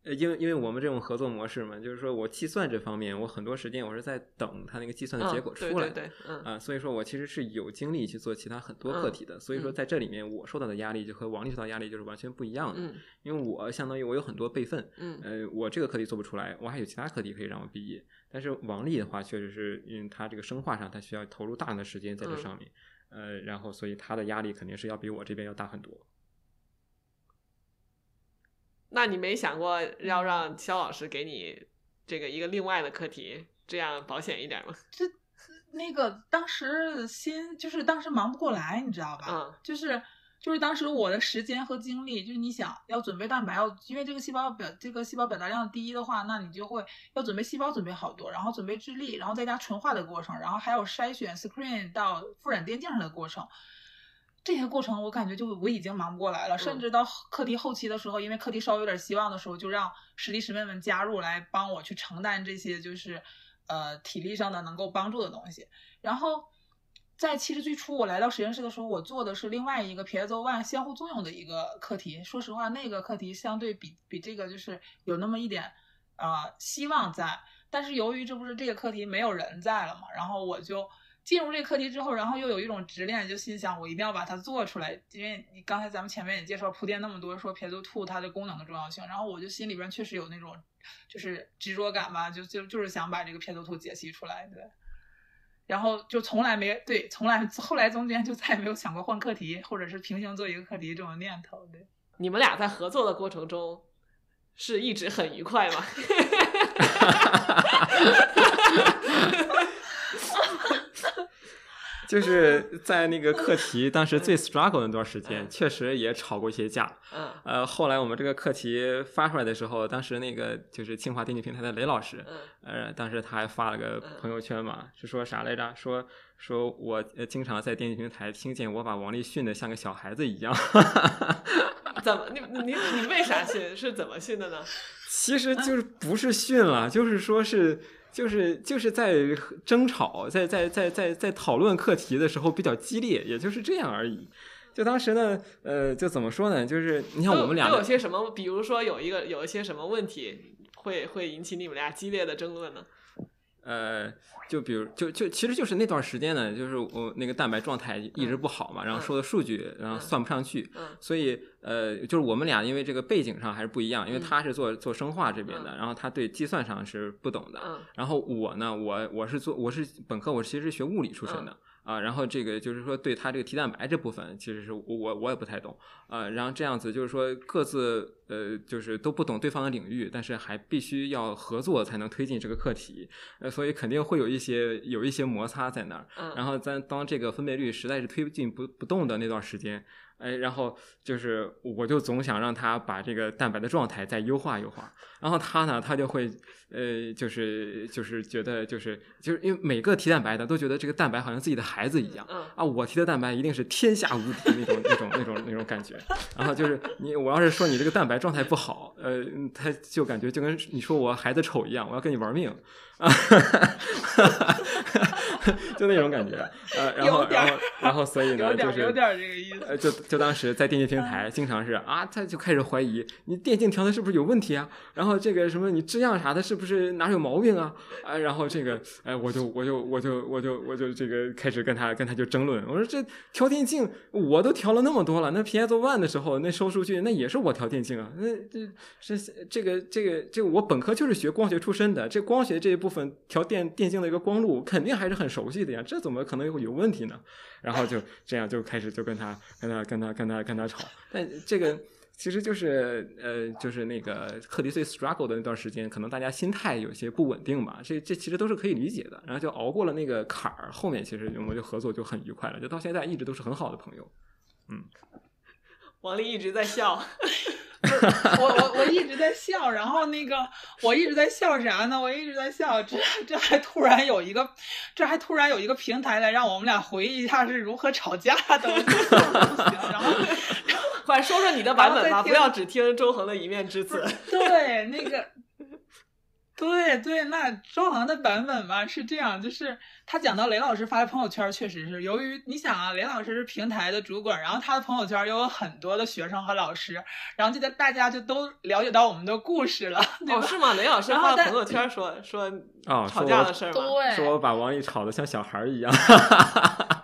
[0.10, 5.72] 呃，因为因为我们这种合作模式嘛，就是说我计算这方面，我很多时间我是在等它那个计算的结果出来。
[5.72, 9.40] 嗯、对对对，嗯啊，所以说我其实是有精力去做其他很多课题的。
[9.40, 12.82] 所以说在这里面，我受到的压力就和王丽受到压力就是完全不一样的。
[12.82, 18.04] 嗯因为我相当于我有很多备份，嗯呃，我这个课题做不出来，我还有其他课题可以让我毕业。
[18.32, 22.72] 但是王丽的话，确实是因为她这个生化上，她需要投入大量的时间在这嗯上面，
[23.10, 25.94] 呃，然后所以她的压力肯定是要比我这边要大很多。
[28.90, 31.68] 那你没想过要让肖老师给你
[32.08, 34.74] 这个一个另外的课题，这样保险一点吗？
[34.92, 35.06] 这
[35.72, 39.26] 那个当时心就是当时忙不过来，你知道吧？
[39.30, 40.02] 嗯就是
[40.40, 46.84] 就是当时我的时间和精力，就是你想要准备蛋白，要因为这个细胞表这个细胞表达量低的话，那你就会
[47.14, 53.48] 要准备细胞准备好多，然后准备智力，然后再加纯化的过程，然后还有筛选 screen 到复染电镜上的过程。
[54.44, 63.22] 这些过程我感觉就我已经忙不过来了，甚至到课题后期的时候，因为课题稍微有点希望的时候，就让师弟师妹们加入来帮我去承担这些就是
[63.68, 65.68] 呃体力上的能够帮助的东西。
[66.02, 66.46] 然后
[67.18, 72.24] 在其实最初我来到实验室的时候，我做的是另外一个 piezo one 相互作用的一个课题。
[72.24, 75.64] 说实话，那个课题相对比比这个就是有那么一点
[76.16, 80.90] 啊、呃希望在，但是由于这不是这个课题没有人在了嘛，然后我就。
[81.24, 90.56] 进入这个课题之后，然后又有一种执念，就心想我一定要把它做出来，因为你刚才咱们前面也介绍铺垫那么多，说 p i z o two 它的功能的重要性，然后我就心里边确实有那种
[91.08, 94.64] 就是执着感吧，就就就是想把这个 p i z o two 解析出来，对。
[95.68, 101.86] 然后就从来没对，从来后来中间就再也没有想过换课题，或者是平行做一个课题这种念头，对。
[102.18, 103.84] 你们俩在合作的过程中
[104.56, 105.86] 是一直很愉快吗？
[112.10, 116.92] 就是 在那个课题当时最 struggle 的那段时间，确实也吵过一些架。
[117.14, 122.26] 嗯呃，后来我们这个课题发出来的时候，当时那个就是清华电竞平台的雷老师，
[122.66, 125.72] 嗯呃，当时他还发了个朋友圈嘛，是说啥来着？
[125.76, 126.04] 说
[126.36, 130.52] 说我呃经常在电竞平台听见我把王力训的像个小孩子一样。
[132.04, 133.78] 怎么你你你为啥训？
[133.78, 134.58] 是怎么训的呢？
[135.08, 137.80] 其实就是不是训了，就是说是。
[138.12, 139.16] 就是就是在
[139.66, 144.30] 争吵，在在在在在讨论课题的时候比较激烈，也就是这样而已。
[144.74, 146.66] 就当时呢，呃，就怎么说呢？
[146.66, 152.86] 就是你像我们俩都有些什么，比如说有一个有一些什么问题会会引起你们俩激烈的争论呢？
[153.64, 154.14] 呃，
[154.50, 171.58] 就比如，就就其实就是那段时间呢，就是我那个蛋白状态一直不好嘛，然后说的数据，然后算不上去，嗯所以呃，就是我们俩因为这个背景上还是不一样，因为嗯他是做做生化这边的，嗯然后他对计算上是不懂的，嗯然后我呢，我我是做我是本科，我其实是学物理出身嗯的。
[171.90, 175.76] 啊，然后这个就是说，对他这个提蛋白这部分，其实是我我我也不太懂
[176.06, 176.30] 啊。
[176.30, 183.10] 然后这样子就是说，各自呃就是都不懂对方的领域，但是还必须要合作才能推进这个课题，
[183.40, 186.06] 呃，所以肯定会有一些有一些摩擦在那儿。
[186.18, 189.84] 嗯，然后咱当这个分辨率实在是推进不不动的那段时间，
[190.20, 196.30] 哎，然后就是我就总想让他把这个蛋白的状态再优化优化，然后他呢，他就会
[196.72, 202.28] 呃，就是就是觉得就是就是因为每个提蛋白的都觉得这个蛋白好像自己的孩子一样。
[202.30, 205.98] 嗯啊，我提的蛋白一定是天下无敌那种那种那种那种感觉，
[206.38, 212.56] 然后就是你，我要是说你这个蛋白状态不好，呃，他就感觉就跟你说我孩子丑一样，我要跟你玩命啊，
[215.78, 216.36] 就那种感觉，
[216.78, 219.64] 呃，然后然后然后所以呢，就是有点这个意思。
[219.66, 224.70] 呃，就就当时在电竞平台，经常是啊，他就开始怀疑你电竞调的是不是有问题啊？
[224.94, 227.74] 然后这个什么你质量啥的，是不是哪有毛病啊？
[228.04, 232.62] 啊，然后这个哎，我就我就我就我就我就这个开始跟他跟他就争论。
[232.68, 238.10] 我说这调电竞我都调了那么多了，那 PS One 的时候那收数据那也是我调电竞啊。
[238.18, 238.70] 那这
[239.00, 239.16] 这
[239.50, 247.20] 这个这个这个我本科就是学光学出身的，这光学这一部部分调电电竞的一个光路肯定还是很熟悉的呀，这怎么可能会有问题呢？
[247.62, 250.80] 然后就这样就开始就跟他跟他跟他跟他跟他吵，
[251.12, 251.80] 但这个
[252.18, 259.22] 其实就是呃就是那个课题最 struggle 的那段时间，可能大家心态有些不稳定吧，这这其实都是可以理解的。
[259.26, 264.12] 然后就熬过了那个坎儿，后面其实我们就合作就很愉快了，就到现在一直都是很好的朋友。
[264.70, 264.84] 嗯
[266.02, 266.94] 王丽一直在笑，
[268.40, 270.38] 我我我一直在笑，然后那个
[270.82, 272.00] 我一直在笑啥呢？
[272.00, 272.98] 我一直在笑，这
[273.28, 274.50] 这还突然有一个，
[274.96, 279.92] 这还突然有一个平台来让我们俩回忆一下是如何吵架的，不行。
[279.92, 280.14] 然后
[281.06, 284.06] 快说说你的版本吧，不要只听周恒的一面之词。
[284.32, 285.26] 对那个。
[286.60, 297.02] 对对，那周航的版本吧是这样，就是他讲到雷老师发的朋友圈，确实是由于你想啊，雷老师是平台的主管，然后他的朋友圈又有很多的学生和老师，
[297.38, 300.42] 然后就在大家就都了解到我们的故事了，对？
[300.42, 300.74] 是吗？
[300.74, 302.52] 雷老师发朋友圈说说
[302.86, 303.76] 啊、吵架的事儿吗？
[303.76, 305.90] 对，说我把王毅吵得像小孩儿一样。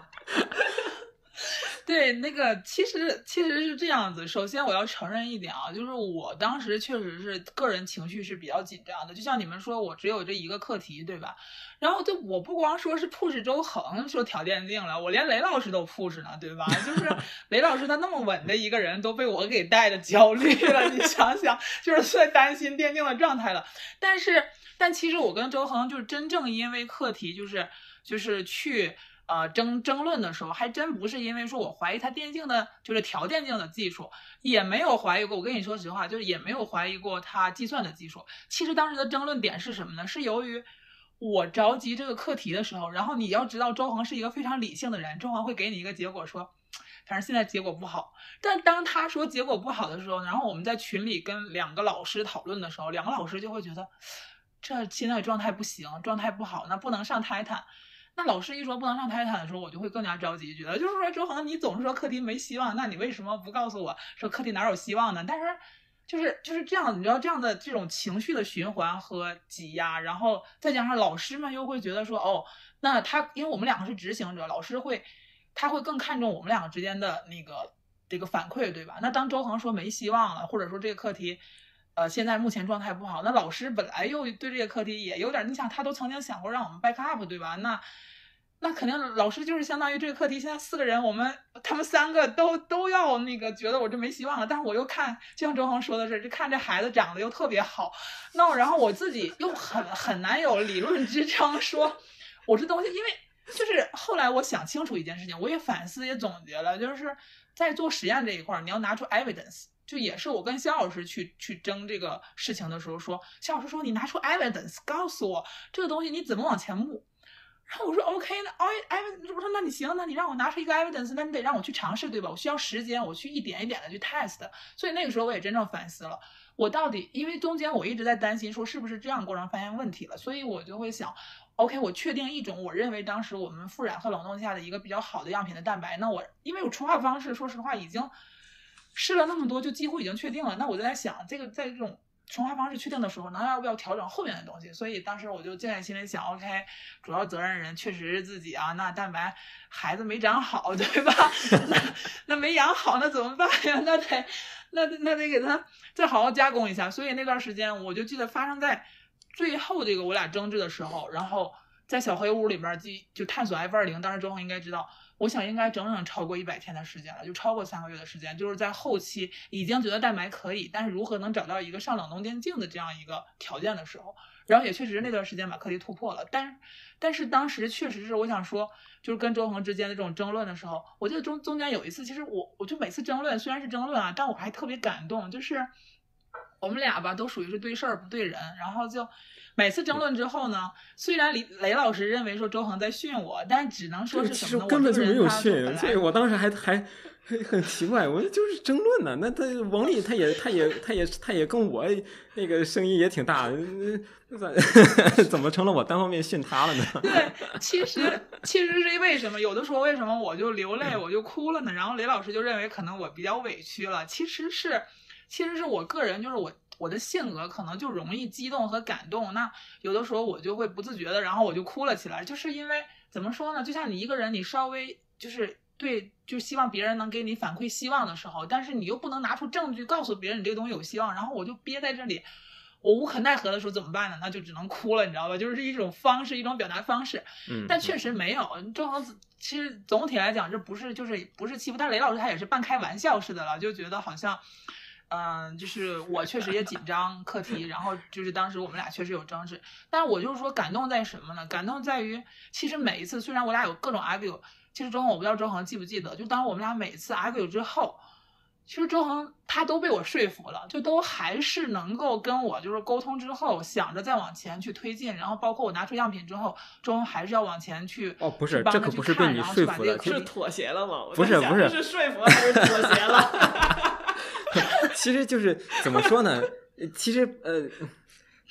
[1.88, 4.28] 对，那个其实其实是这样子。
[4.28, 9.14] 首先我要承认一点啊，就是我当时确实是个人情绪是比较紧张的。
[9.14, 11.36] 就像你们说，我只有这一个课题，对吧？
[11.78, 16.66] 然后就我不光说是 push 周恒说调电竞了，我连雷老师都 push 呢，对吧？
[16.86, 17.16] 就是
[17.50, 20.90] 雷老师他那么稳的一个人，都被我给带的焦虑了。
[20.90, 23.64] 你想想，就是最担心电竞的状态了。
[24.00, 24.44] 但是，
[24.78, 27.68] 但其实我跟周恒就是真正因为课题就是。
[28.06, 28.96] 就是去
[29.28, 34.10] 呃争争论的时候，还真不是因为说我怀疑他电竞的，就是调电竞的技术，
[34.42, 35.38] 也没有怀疑过。
[35.38, 38.26] 我跟你说实话，就是也没有怀疑过他计算的技术。
[38.50, 40.08] 其实当时的争论点是什么呢？
[40.08, 40.64] 是由于
[41.20, 46.54] 我着急这个课题的时候，然后你要知道周恒是一个非常理性的人，周恒会给你一个结果说。
[47.06, 53.88] 反正现在结果不好，但当他说结果不好的时候，然后我们在群里跟两个老师讨论的时候，两个老师就会觉得
[54.60, 57.64] 这现在状态不行，状态不好，那不能上泰坦。
[58.16, 65.24] 那老师一说不能上泰坦的时候，我就会更加着急，觉得就是说周恒，你总是说课题没希望，那你为什么不告诉我说课题哪有希望呢？
[65.28, 65.46] 但是
[66.08, 72.44] 就是就是这样，你知道这样的这种情绪的循环和挤压，然后再加上老师们又会觉得说哦，
[72.80, 75.04] 那他因为我们两个是执行者，老师会。
[75.58, 77.72] 他会更看重我们两个之间的那个
[78.10, 78.98] 这个反馈，对吧？
[79.02, 81.40] 那当周恒说没希望了，或者说这个课题，
[81.96, 87.56] 呃，现在目前状态不好，那老师本来又对这个课题也有点，你想他都曾经想过让我们 back up，对吧？
[87.56, 87.80] 那
[88.60, 97.92] 那肯定老师就是相当于这个课题，现在四个人，我们他们三个都都要那个觉得我这没希望了，但是我又看，就像周恒说的是，就看这孩子长得又特别好，
[98.34, 101.98] 那然后我自己又很很难有理论支撑，说
[102.46, 103.10] 我这东西，因为。
[103.46, 107.16] 就是后来我想清楚一件事情，我也反思也总结了，就是
[107.54, 117.06] 在做实验这一块，你要拿出 evidence，就也是我跟肖老师去去争这个事情的时候说，肖老师说你拿出 evidence，告诉我这个东西你怎么往前步。
[117.66, 118.52] 然后我说 OK，那
[118.96, 122.30] evidence，我说那你行，那你让我拿出一个 evidence，那你得让我去尝试对吧？
[122.30, 124.48] 我需要时间，我去一点一点的去 test。
[124.78, 126.20] 所以那个时候我也真正反思了，
[126.56, 131.14] 我到底因为中间我一直在担心说是不是这样过程发现问题了，所以我就会想。
[131.56, 135.96] OK，我确定一种我认为当时我们复染和冷冻下的一个比较好的样品的蛋白。
[135.96, 138.02] 那我因为我纯化方式，说实话已经
[138.96, 140.56] 试了那么多，就几乎已经确定了。
[140.56, 144.74] 那我就在想，这个在这种纯化方式确定的时候，那要不要调整后面的东西？
[144.74, 146.46] 所以当时我就静下心来想，OK，
[147.04, 148.72] 主要责任人确实是自己啊。
[148.72, 149.36] 那蛋白
[149.70, 151.14] 孩子没长好，对吧？
[151.70, 151.82] 那
[152.28, 153.82] 那没养好，那怎么办呀？
[153.86, 154.26] 那得
[154.72, 156.90] 那那得给他再好好加工一下。
[156.90, 158.86] 所以那段时间我就记得发生在。
[159.36, 161.54] 最后这个我俩争执的时候，然后
[161.88, 174.16] 在小黑屋里边就就探索 F 二零，当时周恒应该知道，我想应该整整超过一百天的时间了，就超过三个月的时间，就是在后期已经觉得蛋白可以，但是如何能找到一个上冷冻电镜的这样一个条件的时候，
[174.48, 176.60] 然后也确实那段时间把课题突破了，但
[177.00, 178.70] 但是当时确实是我想说，
[179.02, 185.66] 就是跟周恒之间的这种争论的时候，我记得中中间有一次，其实我我就每次争论虽然是争论啊，但我还特别感动，就是。
[186.66, 189.08] 我们俩吧，都属于是对事儿不对人，然后就
[189.54, 194.66] 每次争论之后呢，虽然李雷老师认为说周恒在训我，但只能说是什么？
[194.66, 196.84] 根本就没有训，所以我当时还还
[197.48, 199.16] 很奇怪，我就是争论呢。
[199.22, 201.86] 那他王丽他也他也他也他也跟我
[202.34, 203.48] 那个声音也挺大，
[204.30, 206.86] 那咋怎么成了我单方面训他了呢？
[207.04, 209.40] 对，其实其实是为什么？
[209.40, 211.72] 有的时候为什么我就流泪我就哭了呢？
[211.72, 214.82] 然后雷老师就认为可能我比较委屈了，其实是。
[215.28, 219.52] 其实是我个人，就是我我的性格可能就容易激动和感动，那
[219.82, 223.64] 有的时候我就会不自觉的，然后我就哭了起来，就是因为怎么说呢？
[223.64, 232.22] 就像你一个人，你稍微就是对，就希望别人能给你反馈希望的时候，但是你又不能拿出证据告诉别人你这个东西有希望，然后我就憋在这里，
[232.82, 234.18] 我无可奈何的时候怎么办呢？
[234.22, 235.38] 那就只能哭了，你知道吧？
[235.38, 237.24] 就是一种方式，一种表达方式。
[237.50, 237.66] 嗯。
[237.70, 244.38] 但确实没有周恒子，其实总体来讲，这不是就是不是欺负，但雷老师他也是半开玩笑似的了，就觉得好像。
[245.10, 251.46] 嗯，就是我确实也紧张课题，然后就是当时我们俩确实有争执，但是我就是说感动在什么呢？
[251.48, 254.40] 感动在于，其实每一次虽然我俩有各种 argue，
[254.74, 257.98] 其实周恒我不知道周恒记不记得，就当我们俩每次 argue 之后，
[258.66, 271.06] 其实周恒他都被我说服了，就都还是能够跟我就是沟通之后，想着再往前去推进，然后包括我拿出样品之后，周恒还是要往前去哦，不是，这可不是被你说服的，是妥协了吗？
[271.14, 273.92] 不是不是，是说服还是妥协了？
[274.96, 276.42] 其实就是怎么说呢？
[276.96, 277.70] 其实呃。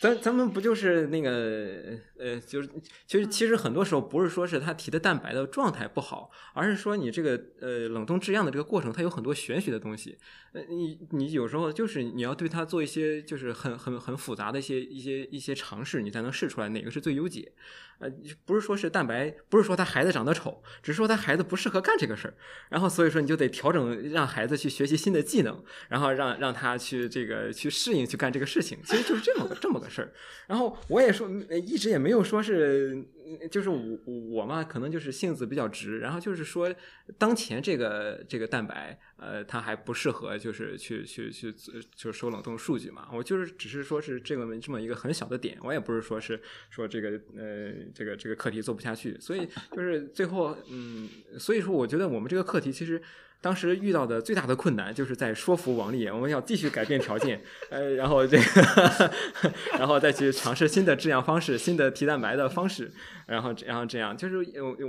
[0.00, 2.68] 咱咱们不就是那个呃，就是
[3.06, 10.18] 其实其实很多时候不是说是他提的蛋白的状态不好，而是说你这个呃冷冻制样的这个过程，它有很多玄学的东西。
[10.52, 17.52] 呃，你你有时候就是你要对它做一些就是很很很复杂的一些一些一些尝试，你才能试出来哪个是最优解。
[17.98, 18.10] 呃，
[18.44, 22.34] 不是说是蛋白，不是说他孩子长得丑，只是说他孩子不适合干这个事儿。
[22.68, 28.76] 然后所以说你就得调整，让孩子去学习新的技能，然后让让他去这个去适应去干这个事情。
[28.84, 29.84] 其实就是这么个这么个。
[29.88, 30.12] 事儿。
[30.48, 31.28] 然后我也说，
[31.64, 33.00] 一直也没有说是，
[33.50, 36.72] 就是我我嘛，可能就是性子比较直，然后就是说，
[37.18, 41.54] 当前这个这个蛋白，呃，它还不适合就是去去去
[41.94, 43.08] 就收冷冻数据嘛。
[43.12, 51.08] 我就是只是说是这么这么一个很小的点，我也不是说是说这个呃这个这个课题做不下去，所以就是最后嗯，
[51.38, 53.02] 所以说我觉得我们这个课题其实。
[53.44, 57.38] 当时遇到的最大的困难就是在说服王丽，我们要继续改变条件，
[57.68, 59.12] 呃，然后这个，
[59.78, 62.90] 然后再去尝试新的制氧方式、新的提蛋白的方式，
[63.26, 64.38] 然后然后这样，就是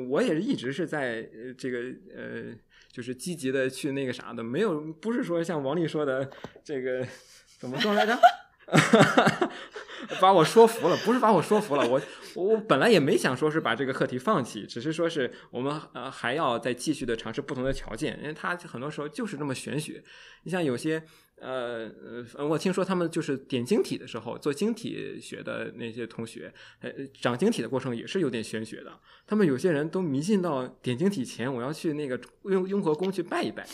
[0.09, 1.27] 我也是一直是在
[1.57, 1.79] 这个
[2.15, 2.55] 呃，
[2.89, 6.31] 就是积极的去那个啥的，没有不是说像王丽说的
[6.63, 7.05] 这个
[7.59, 8.17] 怎么说来着？
[10.21, 12.01] 把我说服了，不是把我说服了，我
[12.35, 20.03] 我本来也没想说是把这个课题放弃，只是说是我们呃还要再继续的尝试不同的条件，因为它很多时候就是这么玄学，
[20.43, 21.03] 你像有些。
[21.41, 21.91] 呃
[22.35, 28.99] 呃，我听说他们就是点晶体的时候，做晶体学的那些同学，呃，长晶体的过程也是有点玄学的。
[29.27, 33.67] 他们有些人都迷信到点晶体前，我要去那个雍雍和宫去拜一拜，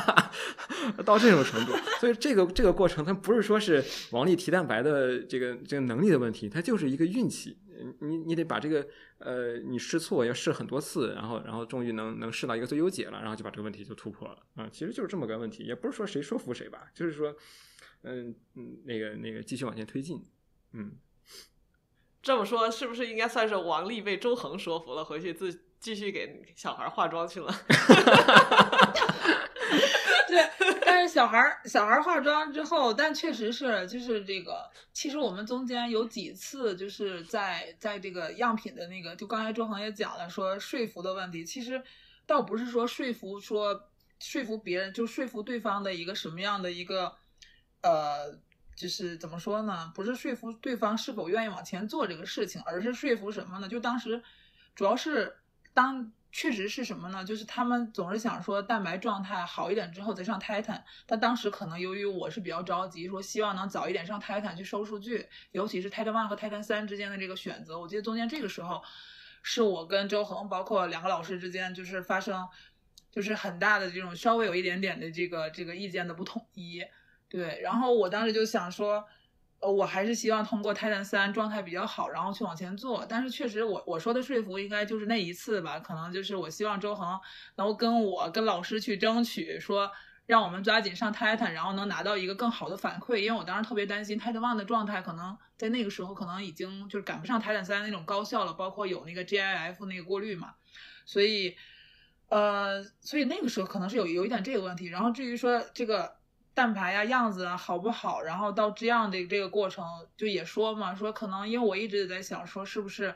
[1.04, 1.72] 到这种程度。
[2.00, 7.56] 所以这个这个过程，它不是说是王力提蛋白的这个这个能力的问题，它就是一个运气。
[8.00, 8.86] 你你得把这个
[9.18, 17.34] 呃，你试错要试很多次，然后然后终于能能试到一个最优解了，然后就把这个问题就突破了啊，其实就是这么个问题，也不是说谁说服谁吧，就是说
[18.02, 20.22] 嗯嗯那个那个继续往前推进，
[20.72, 20.92] 嗯，
[22.22, 27.54] 这么说是不是应该算是王丽被周恒说服了，回去自继续给小孩化妆去了？
[30.28, 30.48] 对，
[30.84, 41.82] 但是小孩儿小孩儿化妆之后，但确实是就是这个，其实我们中间有几次就是在在这个样品的那个，就刚才周恒也讲了，说说服的问题，其实
[42.26, 47.16] 倒不是说说服说说服别人，就说服对方的一个什么样的一个
[47.80, 48.38] 呃，
[48.76, 49.90] 就是怎么说呢？
[49.94, 53.68] 不是说服对方是否愿意往前做这个事情，而是说服什么呢？
[53.68, 54.22] 就当时
[54.74, 55.38] 主要是
[55.72, 56.12] 当。
[56.30, 57.24] 确实是什么呢？
[57.24, 60.82] 就是他们总是想说蛋白状态好一点之后再上 Titan。
[61.06, 67.78] 但当时可能由于我是比较着急，说希望能早一点上 Titan 去收数据，尤其是 Titan One 和 Titan 三之间的这个选择。
[67.78, 68.82] 我记得中间这个时候，
[69.42, 72.46] 是我跟周恒，包括两个老师之间，就是发生
[73.10, 76.84] 就是很大的这种稍微有一点点的这个这个意见的不统一。
[77.28, 79.06] 对，然后我当时就想说。
[79.60, 83.04] 呃，我还是希望通过泰坦三状态比较好，然后去往前做。
[83.08, 87.18] 但是确实，我我说的说服应该就是那一次吧，可能就是我希望周恒
[87.56, 89.90] 能跟我跟老师去争取，说
[90.26, 93.16] 让我们抓紧上泰坦，然后能拿到一个更好的反馈。
[93.16, 100.54] 因为我当时特别担心泰坦 one 的状态可能在那个时候可能已经就是赶不上泰坦三那种高效了，包括有那个 GIF 那个过滤嘛。
[101.04, 101.56] 所以，
[102.28, 104.86] 呃，所以那个时候可能是有有一点这个问题。
[104.86, 106.17] 然后至于说这个。
[106.58, 108.20] 蛋白呀，样子啊好不好？
[108.20, 109.86] 然后到这样的这个过程，
[110.16, 113.14] 就也说嘛，说可能因为我一直也在想，说是不是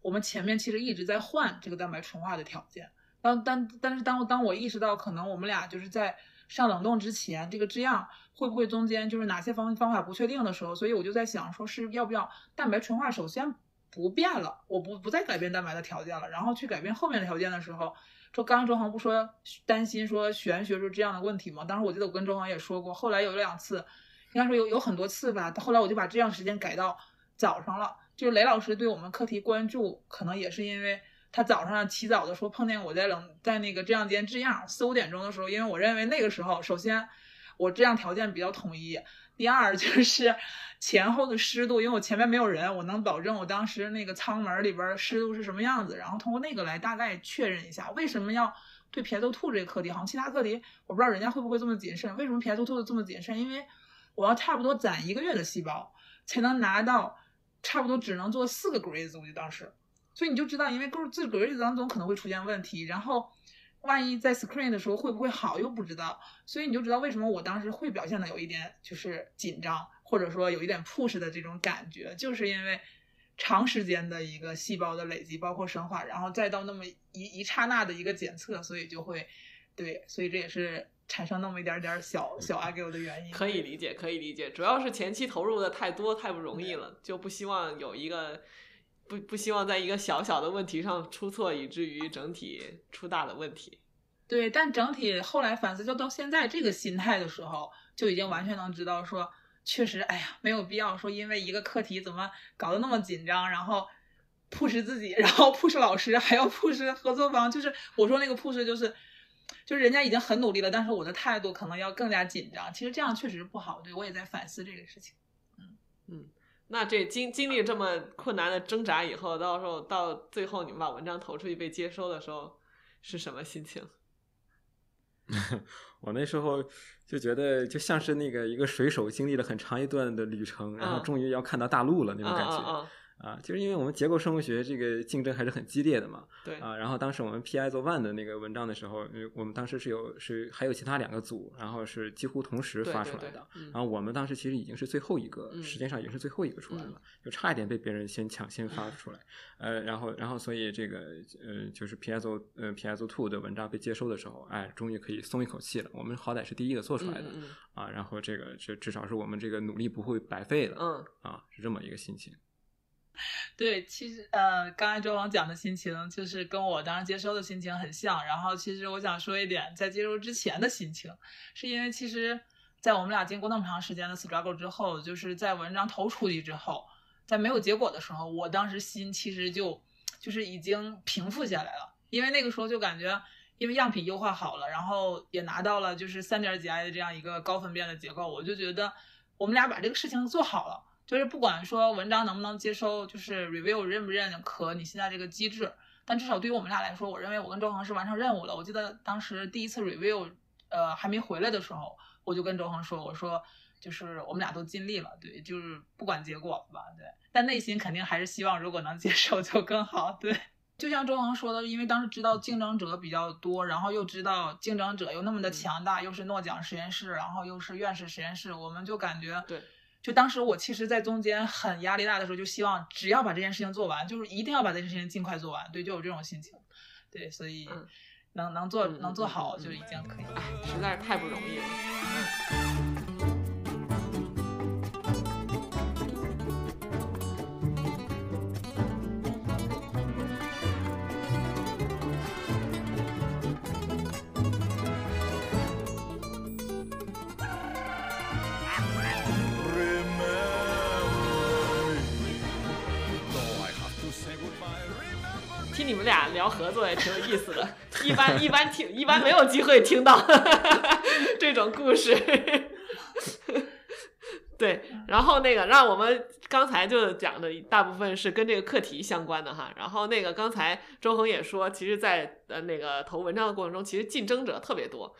[0.00, 2.90] 我们前面其实一直在换这个蛋白纯化的条件。
[3.20, 6.16] 当但但是当当我意识到可能我们俩就是在
[6.48, 13.54] 上冷冻之前，这个制样会不会中间就是哪些方方法不确定的时候，所以我就在想，说是要不要蛋白纯化首先
[13.92, 17.94] 不变了，我不不再改变蛋白的条件了，然后去改变后面的条件的时候。
[18.32, 19.28] 说刚刚周航不说
[19.66, 21.64] 担心说玄学是这样的问题吗？
[21.64, 23.84] 当时我记得我跟周航也说过，后来有两次，
[24.32, 25.52] 应该说有有很多次吧。
[25.58, 26.96] 后来我就把这样时间改到
[27.36, 27.94] 早上了。
[28.16, 37.08] 就是雷老师对我们课题关注，可能也是因为他早上起早的时候碰见我在冷在那个这样间制样四五点钟的时候，因为我认为那个时候首先
[37.56, 38.98] 我这样条件比较统一。
[39.36, 40.34] 第二就是
[40.78, 48.54] 前后的湿度，因为我前面没有人，我能保证我当时那个舱门里边湿度是什么样子，然后通过那个来大概确认一下为什么要
[48.90, 53.38] 对 piezo2 这个课题，好像其他课题我不知道人家会不会这么谨慎，为什么 piezo2 这么谨慎？
[53.38, 53.64] 因为
[54.14, 55.94] 我要差不多攒一个月的细胞
[56.26, 57.18] 才能拿到，
[57.62, 59.72] 差不多只能做四个 grades 我就当时，
[60.14, 63.32] 所以你就知道，因为各自 grids 当中可能会出现问题，然后。
[63.82, 72.80] 万一在 screen 的时候会不会好又不知道，所以你就知道为什么我当时会表现的有一点就是紧张，或者说有一点 push 的这种感觉，就是因为
[73.36, 79.26] 长时间的一个细胞的累积，包括生化，然后再到那么一一刹那的一个检测，所以就会
[79.74, 83.32] 对，所以这也是产生那么一点点小小 argue 的原因。
[83.32, 88.42] 可以理解，可以理解，主要是前期投入的太多，太不容易了，就不希望有一个。
[89.12, 93.78] 不不希望在一个小小的问题上出错，以至于整体出大的问题。
[94.26, 99.30] 对，但整体后来反思，就到现在这个心态的时候，就已经完全能知道说，
[99.66, 103.86] 确实，哎呀，没有必要说因为一个课题怎么搞得那么紧张，然后
[104.50, 107.50] push 自己，然后 push 老师，还要 push 合作方。
[107.50, 108.94] 就是我说那个 push，就是
[109.66, 112.72] 就是人家已经很努力了，但是我的态度可能要更加紧张。
[112.72, 113.82] 其实这样确实不好。
[113.82, 115.14] 对我也在反思这个事情。
[115.58, 116.28] 嗯嗯。
[116.68, 122.58] 那这经经历这么困难的挣扎以后，到时候到最后你们把文章投出去被接收的时候，
[123.02, 123.86] 是什么心情？
[126.00, 126.62] 我那时候
[127.06, 132.86] 就觉得就像是那个一个水手经历了很长一段的旅程，然后终于要看到大陆了那种感觉。
[133.22, 136.24] 啊，就是因为我们结构生物学这个竞争还是很激烈的嘛。
[136.44, 143.46] 对啊，然后当时我们 PI 做 one 的那个文章的时候，我们当时是有是还有其他两个组，然后是几乎同时发出来的。
[143.72, 149.20] 然后我们当时其实已经是最后一个，时间上已经是最后一个出来了，就差一点被别人先抢先发出来。
[149.58, 150.98] 呃，然后然后所以这个
[151.40, 155.88] 呃就是 PI 做呃 PI 做 two 的文章被接收的时候，哎，终于可以松一口气了。
[155.92, 157.28] 我们好歹是第一个做出来的
[157.74, 160.76] 啊，然后这个这至少是我们这个努力不会白费的。
[160.80, 162.32] 嗯啊，是这么一个心情。
[163.56, 168.24] 对，其实呃，刚才周王讲的心情，就是跟我当时接收的心情很像。
[168.24, 171.14] 然后，其实我想说一点，在接收之前的心情，
[171.54, 172.40] 是因为其实，
[172.80, 176.84] 在我们俩经过那么长时间的 struggle 之后，就是在文章投出去之后，
[177.26, 179.80] 在没有结果的时候，我当时心其实就
[180.18, 183.20] 就是已经平复下来了，因为那个时候就感觉，
[183.58, 188.92] 因为样品优化好了，然后也拿到了就是三点几 i 的这样一个高分辨的结构，我就觉得
[189.36, 190.82] 我们俩把这个事情做好了。
[191.06, 195.70] 就是不管说文章能不能接收，就是 review 认不认可你现在这个机制，
[196.04, 198.54] 但至少对于我们俩来说，我认为我跟周恒是完成任务了。
[198.54, 200.30] 我记得当时第一次 review，
[200.68, 203.42] 呃，还没回来的时候，我就跟周恒说，我说
[203.80, 210.34] 就是我们俩都尽力了，对，就是不管结果吧，对，但内心肯定还是希望如果能接受就更好，对。
[210.78, 219.62] 就像周恒说的，因为当时知道竞争者比较多，然后又知道竞争者又那么的强大，又是诺奖实验室，然后又是院士实验室，我们就感觉对。
[220.02, 226.54] 就当时我其实，在中间很压力大的时候，就希望只要把这件事情做完，就是一定要把这件事情尽快做完，对，就有这种心情，
[227.10, 227.68] 对，所以
[228.32, 231.64] 能能做能做好就已经可以，哎，实在是太不容易了。
[232.66, 232.71] 你
[256.02, 257.68] 们俩聊合作也挺有意思的，
[258.04, 260.26] 一般一般听一般没有机会听到
[261.38, 262.16] 这种故事。
[264.58, 269.72] 对，然后那个让我们刚才就讲的大部分是跟这个课题相关的哈。
[269.76, 275.12] 然后那个刚才周恒也说，其实，在呃那个投文章的过程中，其实竞争者特别多。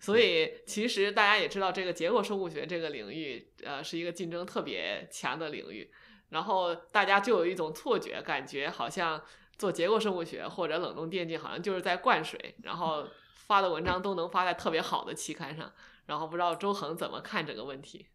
[0.00, 5.88] 所以其实大家也知道，这个结构生物学这个领域，呃，是一个竞争特别强的领域。
[6.30, 9.22] 然后大家就有一种错觉，感觉好像。
[9.58, 15.70] 做结构生物学或者冷冻电镜，好像就是在灌水，然后发的文章都能发在特别好的期刊上。
[16.06, 18.06] 然后不知道周恒怎么看这个问题？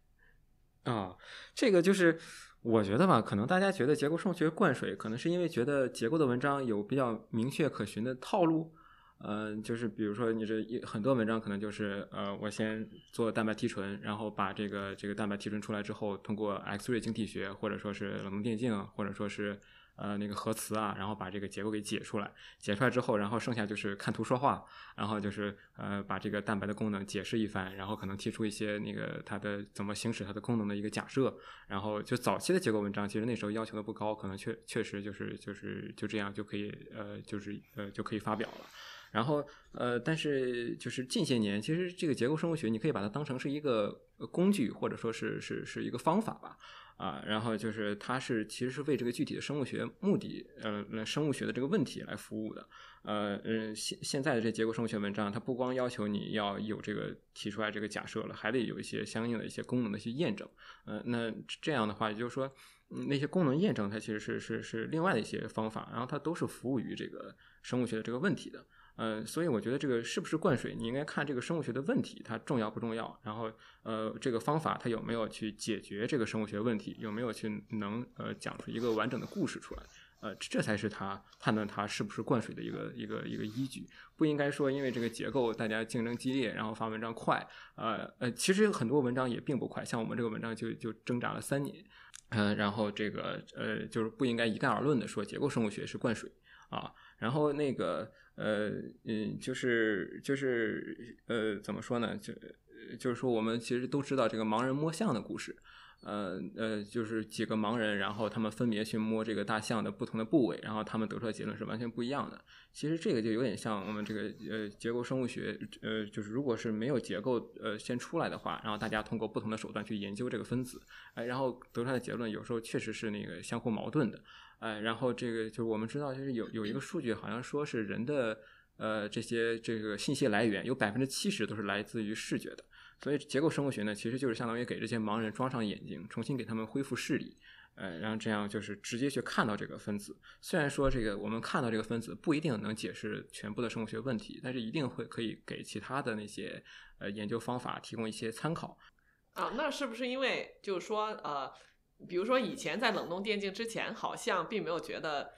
[0.82, 1.16] 啊，
[1.54, 2.18] 这个就是
[2.62, 8.74] 我觉得吧，可能大家觉得结构生物学灌水，可能是因为觉得结构的文章有比较明确可循的套路。
[9.18, 19.60] 嗯，就是比如说你这一很多文章可能就是呃，我先做蛋白提纯，然后把这个这个蛋白提纯出来之后，通过 X-ray 晶体学或者说是冷冻电镜，或者说是。
[19.96, 24.64] 呃，那个核磁啊，然后把这个结构给解出来，解出来之后，然后剩下就是看图说话，
[24.96, 31.36] 然后就是呃，把这个蛋白的功能解释一番，然后可能提出一些那个它的怎么行使它的功能的一个假设，
[31.68, 38.66] 然后就早期的结构文章，其实那时候要求的不高，可能确确实就是就是就这样就可以呃，就是呃就可以发表了。
[39.12, 43.96] 然后呃，但是就是近些年，其实这个结构生物学，你可以把它当成是一个
[44.32, 46.58] 工具，或者说是是是一个方法吧。
[46.96, 52.66] 啊，然后就是它是其实是为这个具体的生物学目的，呃，生物学的这个问题来服务的。
[53.02, 60.48] 呃，嗯，现现在的这结构生物学文章，它不光要求你要有这个提出来这个假设了，还得有一些相应的一些功能的一些验证。
[60.84, 62.50] 呃，那这样的话，也就是说，
[62.88, 68.64] 那些功能验证它其实是是是另外的一些方法，然后它都是服务于这个生物学的这个问题的。
[68.96, 73.50] 呃，所以我觉得这个是不是灌水，你应该看这个生物学的问题它重要不重要，然后
[73.82, 79.82] 呃这个方法它有没有去解决这个生物学问题，有没有去能呃讲出一个完整的故事出来，
[80.20, 83.84] 呃这才是他判断它是不是灌水的一个一个一个依据，
[84.16, 91.84] 不应该说因为这个结构大家竞争激烈，然后发文章快，呃呃其实很多文章也并不快，像我们这个文章就就挣扎了三年，
[92.28, 96.30] 呃然后这个呃就是不应该一概而论的说结构生物学是灌水
[96.70, 96.92] 啊。
[97.18, 98.70] 然后那个呃
[99.04, 102.16] 嗯，就是就是呃，怎么说呢？
[102.16, 102.32] 就
[102.98, 105.56] 就是说，我们其实都知道这个盲人摸象的故事。
[106.02, 112.38] 呃呃，就是几个盲人，然后他们分别去摸这个大象的不同的部位，然后他们得出的结论是完全不一样的。
[112.74, 120.78] 其实这个就有点像我们这个呃结构生物学，呃，就是如果是没有结构呃先出来的话，然后大家通过不同的手段去研究这个分子，
[121.14, 124.22] 哎，然后得出来的结论有时候确实是那个相互矛盾的，
[124.58, 128.40] 哎，然后这个就是我们知道，就是有有一个数据好像说是人的
[128.76, 132.64] 呃这些这个信息来源有百分之七十都是来自于视觉的。
[133.02, 137.36] 所以结构生物学呢，其实就是相当于给这些盲人装上眼睛，重新给他们恢复视力，
[137.74, 140.16] 呃，然后这样就是直接去看到这个分子。
[140.40, 146.62] 虽然说这个我们看到这个分子不一定能解释全部的生物学问题，但是一定会可以给其他的那些
[146.98, 148.78] 呃研究方法提供一些参考。
[149.34, 151.52] 啊，那是不是因为就是说呃，
[152.08, 155.32] 比如说以前在冷冻电竞之前，好像并没有觉得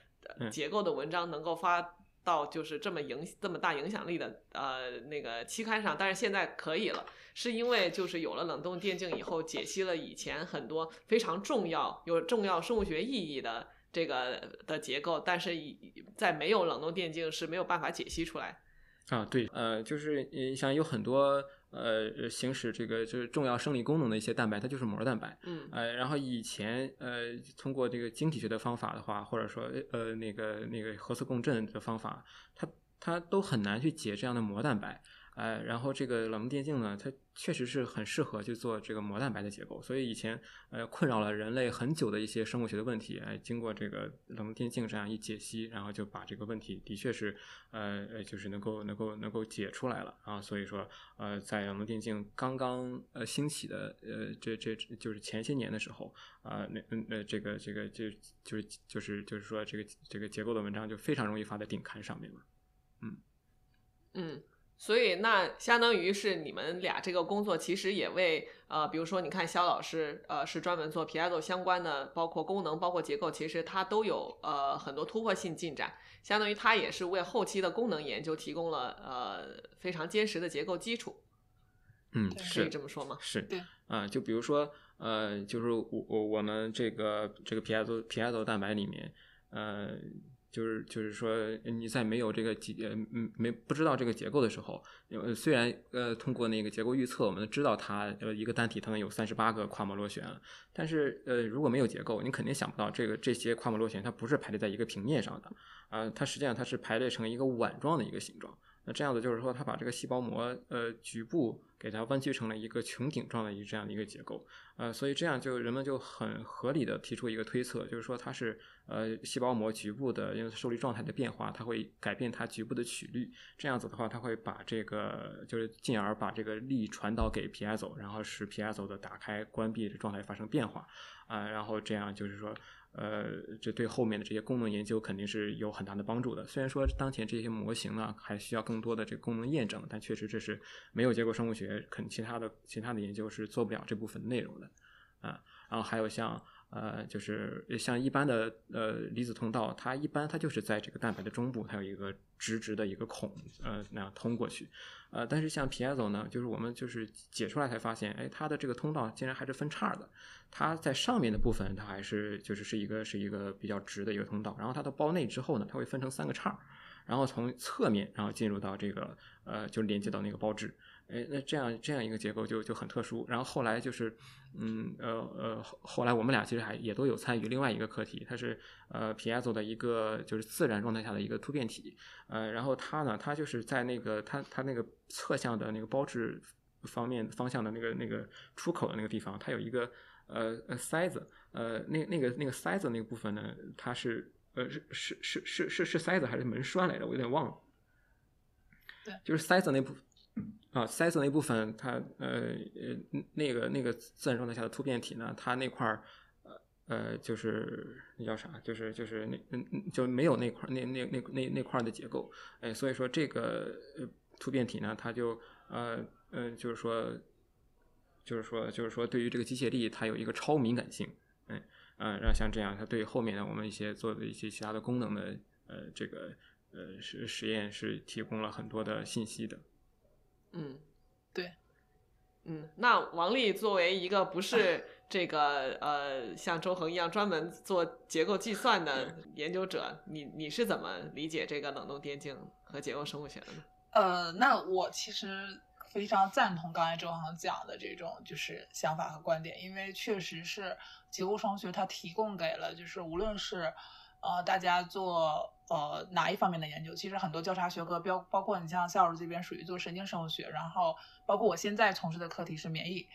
[0.51, 1.95] 结构的文章能够发。
[2.27, 15.53] 到就是这么影这么大影响力的呃那个期刊上，但是现在可以了，是因为就是有了冷冻电竞以后，解析了以前很多非常重要有重要生物学意义的这个的结构，但是
[16.17, 18.59] 在没有冷冻电竞是没有办法解析出来。
[19.11, 21.41] 啊，对，呃，就是你像有很多。
[21.77, 25.39] 呃，行使这个就是重要生理功能的一些蛋白，它就是膜蛋白。
[25.45, 32.25] 嗯，呃，然后以前呃，通过这个晶体学的方法的话，或者说呃那个那个核磁共振的方法，
[32.55, 32.67] 它
[32.99, 35.03] 它都很难去解这样的膜蛋白。
[35.37, 47.37] 呃，然后这个冷冻电镜呢，它确实是很适合去做这个膜蛋白的结构，所以以前呃困扰了人类很久的一些生物学的问题，哎，经过这个冷冻电镜这样一解析，然后就把这个问题的确是
[47.71, 50.17] 呃呃就是能够能够能够解出来了。
[50.25, 58.11] 啊，所以说呃在冷冻电镜刚刚呃兴起的呃这这就是前些年的时候啊，那那这个这个就
[58.43, 62.41] 就是就是就是说这个这个结构的文章就非常容易发在顶刊上面了，
[63.03, 63.19] 嗯。
[64.15, 64.43] 嗯。
[64.79, 75.95] 所以，那相当于是你们俩这个工作，其实也为呃，比如说，你看肖老师，呃，是专门做 p i z o 相关的，包括功能，包括结构，其实它都有呃很多突破性进展。
[76.23, 81.23] 相当于它也是为后期的功能研究提供了呃非常坚实的结构基础。
[82.13, 83.17] 嗯，可以这么说吗？
[83.19, 89.11] 是，对，啊，就比如说，呃，就是我我我们这个这个 p i z o p i z o 蛋白里面，
[89.51, 89.97] 呃。
[90.57, 100.25] 就是就是说，你在没有这个结呃嗯没不知道这个结构的时候，呃虽然呃通过那个结构预测，我们知道它呃一个单体它能有三十八个跨膜螺旋，
[100.73, 105.53] 但是呃如果没有结构，你肯定想不到这个这些跨膜螺旋它不是排列在一个平面上的，
[105.91, 108.57] 啊它实际上它是排列成一个碗状的一个形状。
[108.87, 130.87] 那这样子就是说，它把这个细胞膜呃局部给它弯曲成了一个穹顶状的一这样的一个结构，呃，所以这样就人们就很合理的提出一个推测，就是说它是呃细胞膜局部的因为受力状态的变化，它会改变它局部的曲率，这样子的话，它会把这个就是进而把这个力传导给 piezo，然后使 piezo 的打开关闭的状态发生变化，
[131.27, 132.55] 啊，然后这样就是说。
[132.97, 136.47] 呃，这对后面的这些功能研究肯定是有很大的帮助的。
[136.47, 140.61] 虽然说当前这些模型呢还需要更多的这个功能验证，但确实这是
[140.93, 144.71] 没有结构生物学，肯其他的其他的研究是做不了这部分内容的
[145.21, 145.41] 啊。
[145.71, 146.43] 然后还有像。
[146.77, 154.69] 呃，就是像一般的呃离子通道，它一般它就是在这个蛋白的中部，它有一个直直的一个孔，呃，那样通过去。
[155.11, 160.07] 呃，但是像 piezo 呢，就是我们就是解出来才发现，哎，它的这个通道竟然还是分叉的。
[160.51, 166.59] 它在上面的部分，它还是就是是一个是一个比较直的一个通道，然后它到包内之后呢，它会分成三个叉，
[167.07, 170.75] 然后从侧面然后进入到这个呃，就连接到那个包质。
[171.09, 173.25] 哎，那这样这样一个结构就就很特殊。
[173.29, 174.17] 然后后来就是，
[174.59, 181.97] 嗯呃呃，后来我们俩其实还也都有参与另外一个课题，它是呃 piezo 的一个就是自然状态下的一个突变体。
[182.27, 186.43] 呃，然后它呢，它就是在那个它它那个侧向的那个包质
[186.83, 189.89] 方面方向的那个那个出口的那个地方，它有一个
[190.27, 191.31] 呃呃塞子。
[191.53, 197.07] 呃，那那个那个塞子那个部分呢，它是呃是是是是是是塞子还是门栓来着？
[197.07, 197.55] 我有点忘了。
[199.05, 199.95] 对，就是塞子那部。
[200.77, 202.95] 啊，塞子那部分，它呃呃
[203.33, 206.03] 那个那个自然状态下的突变体呢，它那块儿
[206.43, 208.61] 呃呃就是那叫啥？
[208.63, 213.75] 就是就是那嗯就没有那块那那那那那块的结构，哎，所以说这个
[214.39, 217.19] 突变体呢，它就呃嗯就是说
[218.23, 221.09] 就是说就是说对于这个机械力，它有一个超敏感性，
[221.47, 221.63] 嗯
[221.97, 226.37] 嗯，然后像这样，它对后面的我们一些做的一些其他的功能的呃这个
[226.73, 229.59] 呃实实验是提供了很多的信息的。
[230.57, 230.79] 嗯，
[231.33, 231.53] 对，
[232.45, 243.63] 嗯，那王丽作为一个不是 这个呃像周恒一样专门做结构计算的 研究者，你你是怎么理解这个冷冻电镜和结构生物学的呢？
[243.91, 250.77] 呃，那我其实非常赞同刚才周航讲的这种就是想法和观点，因为确实是
[251.11, 253.73] 结构生物学它提供给了就是无论是
[254.21, 260.97] 呃大家做呃哪一方面的研究，其实很多交叉学科，包包括你像夏老师这边属于做神经生物学，然后
[261.27, 263.09] 包括我现在从事的课题是免疫。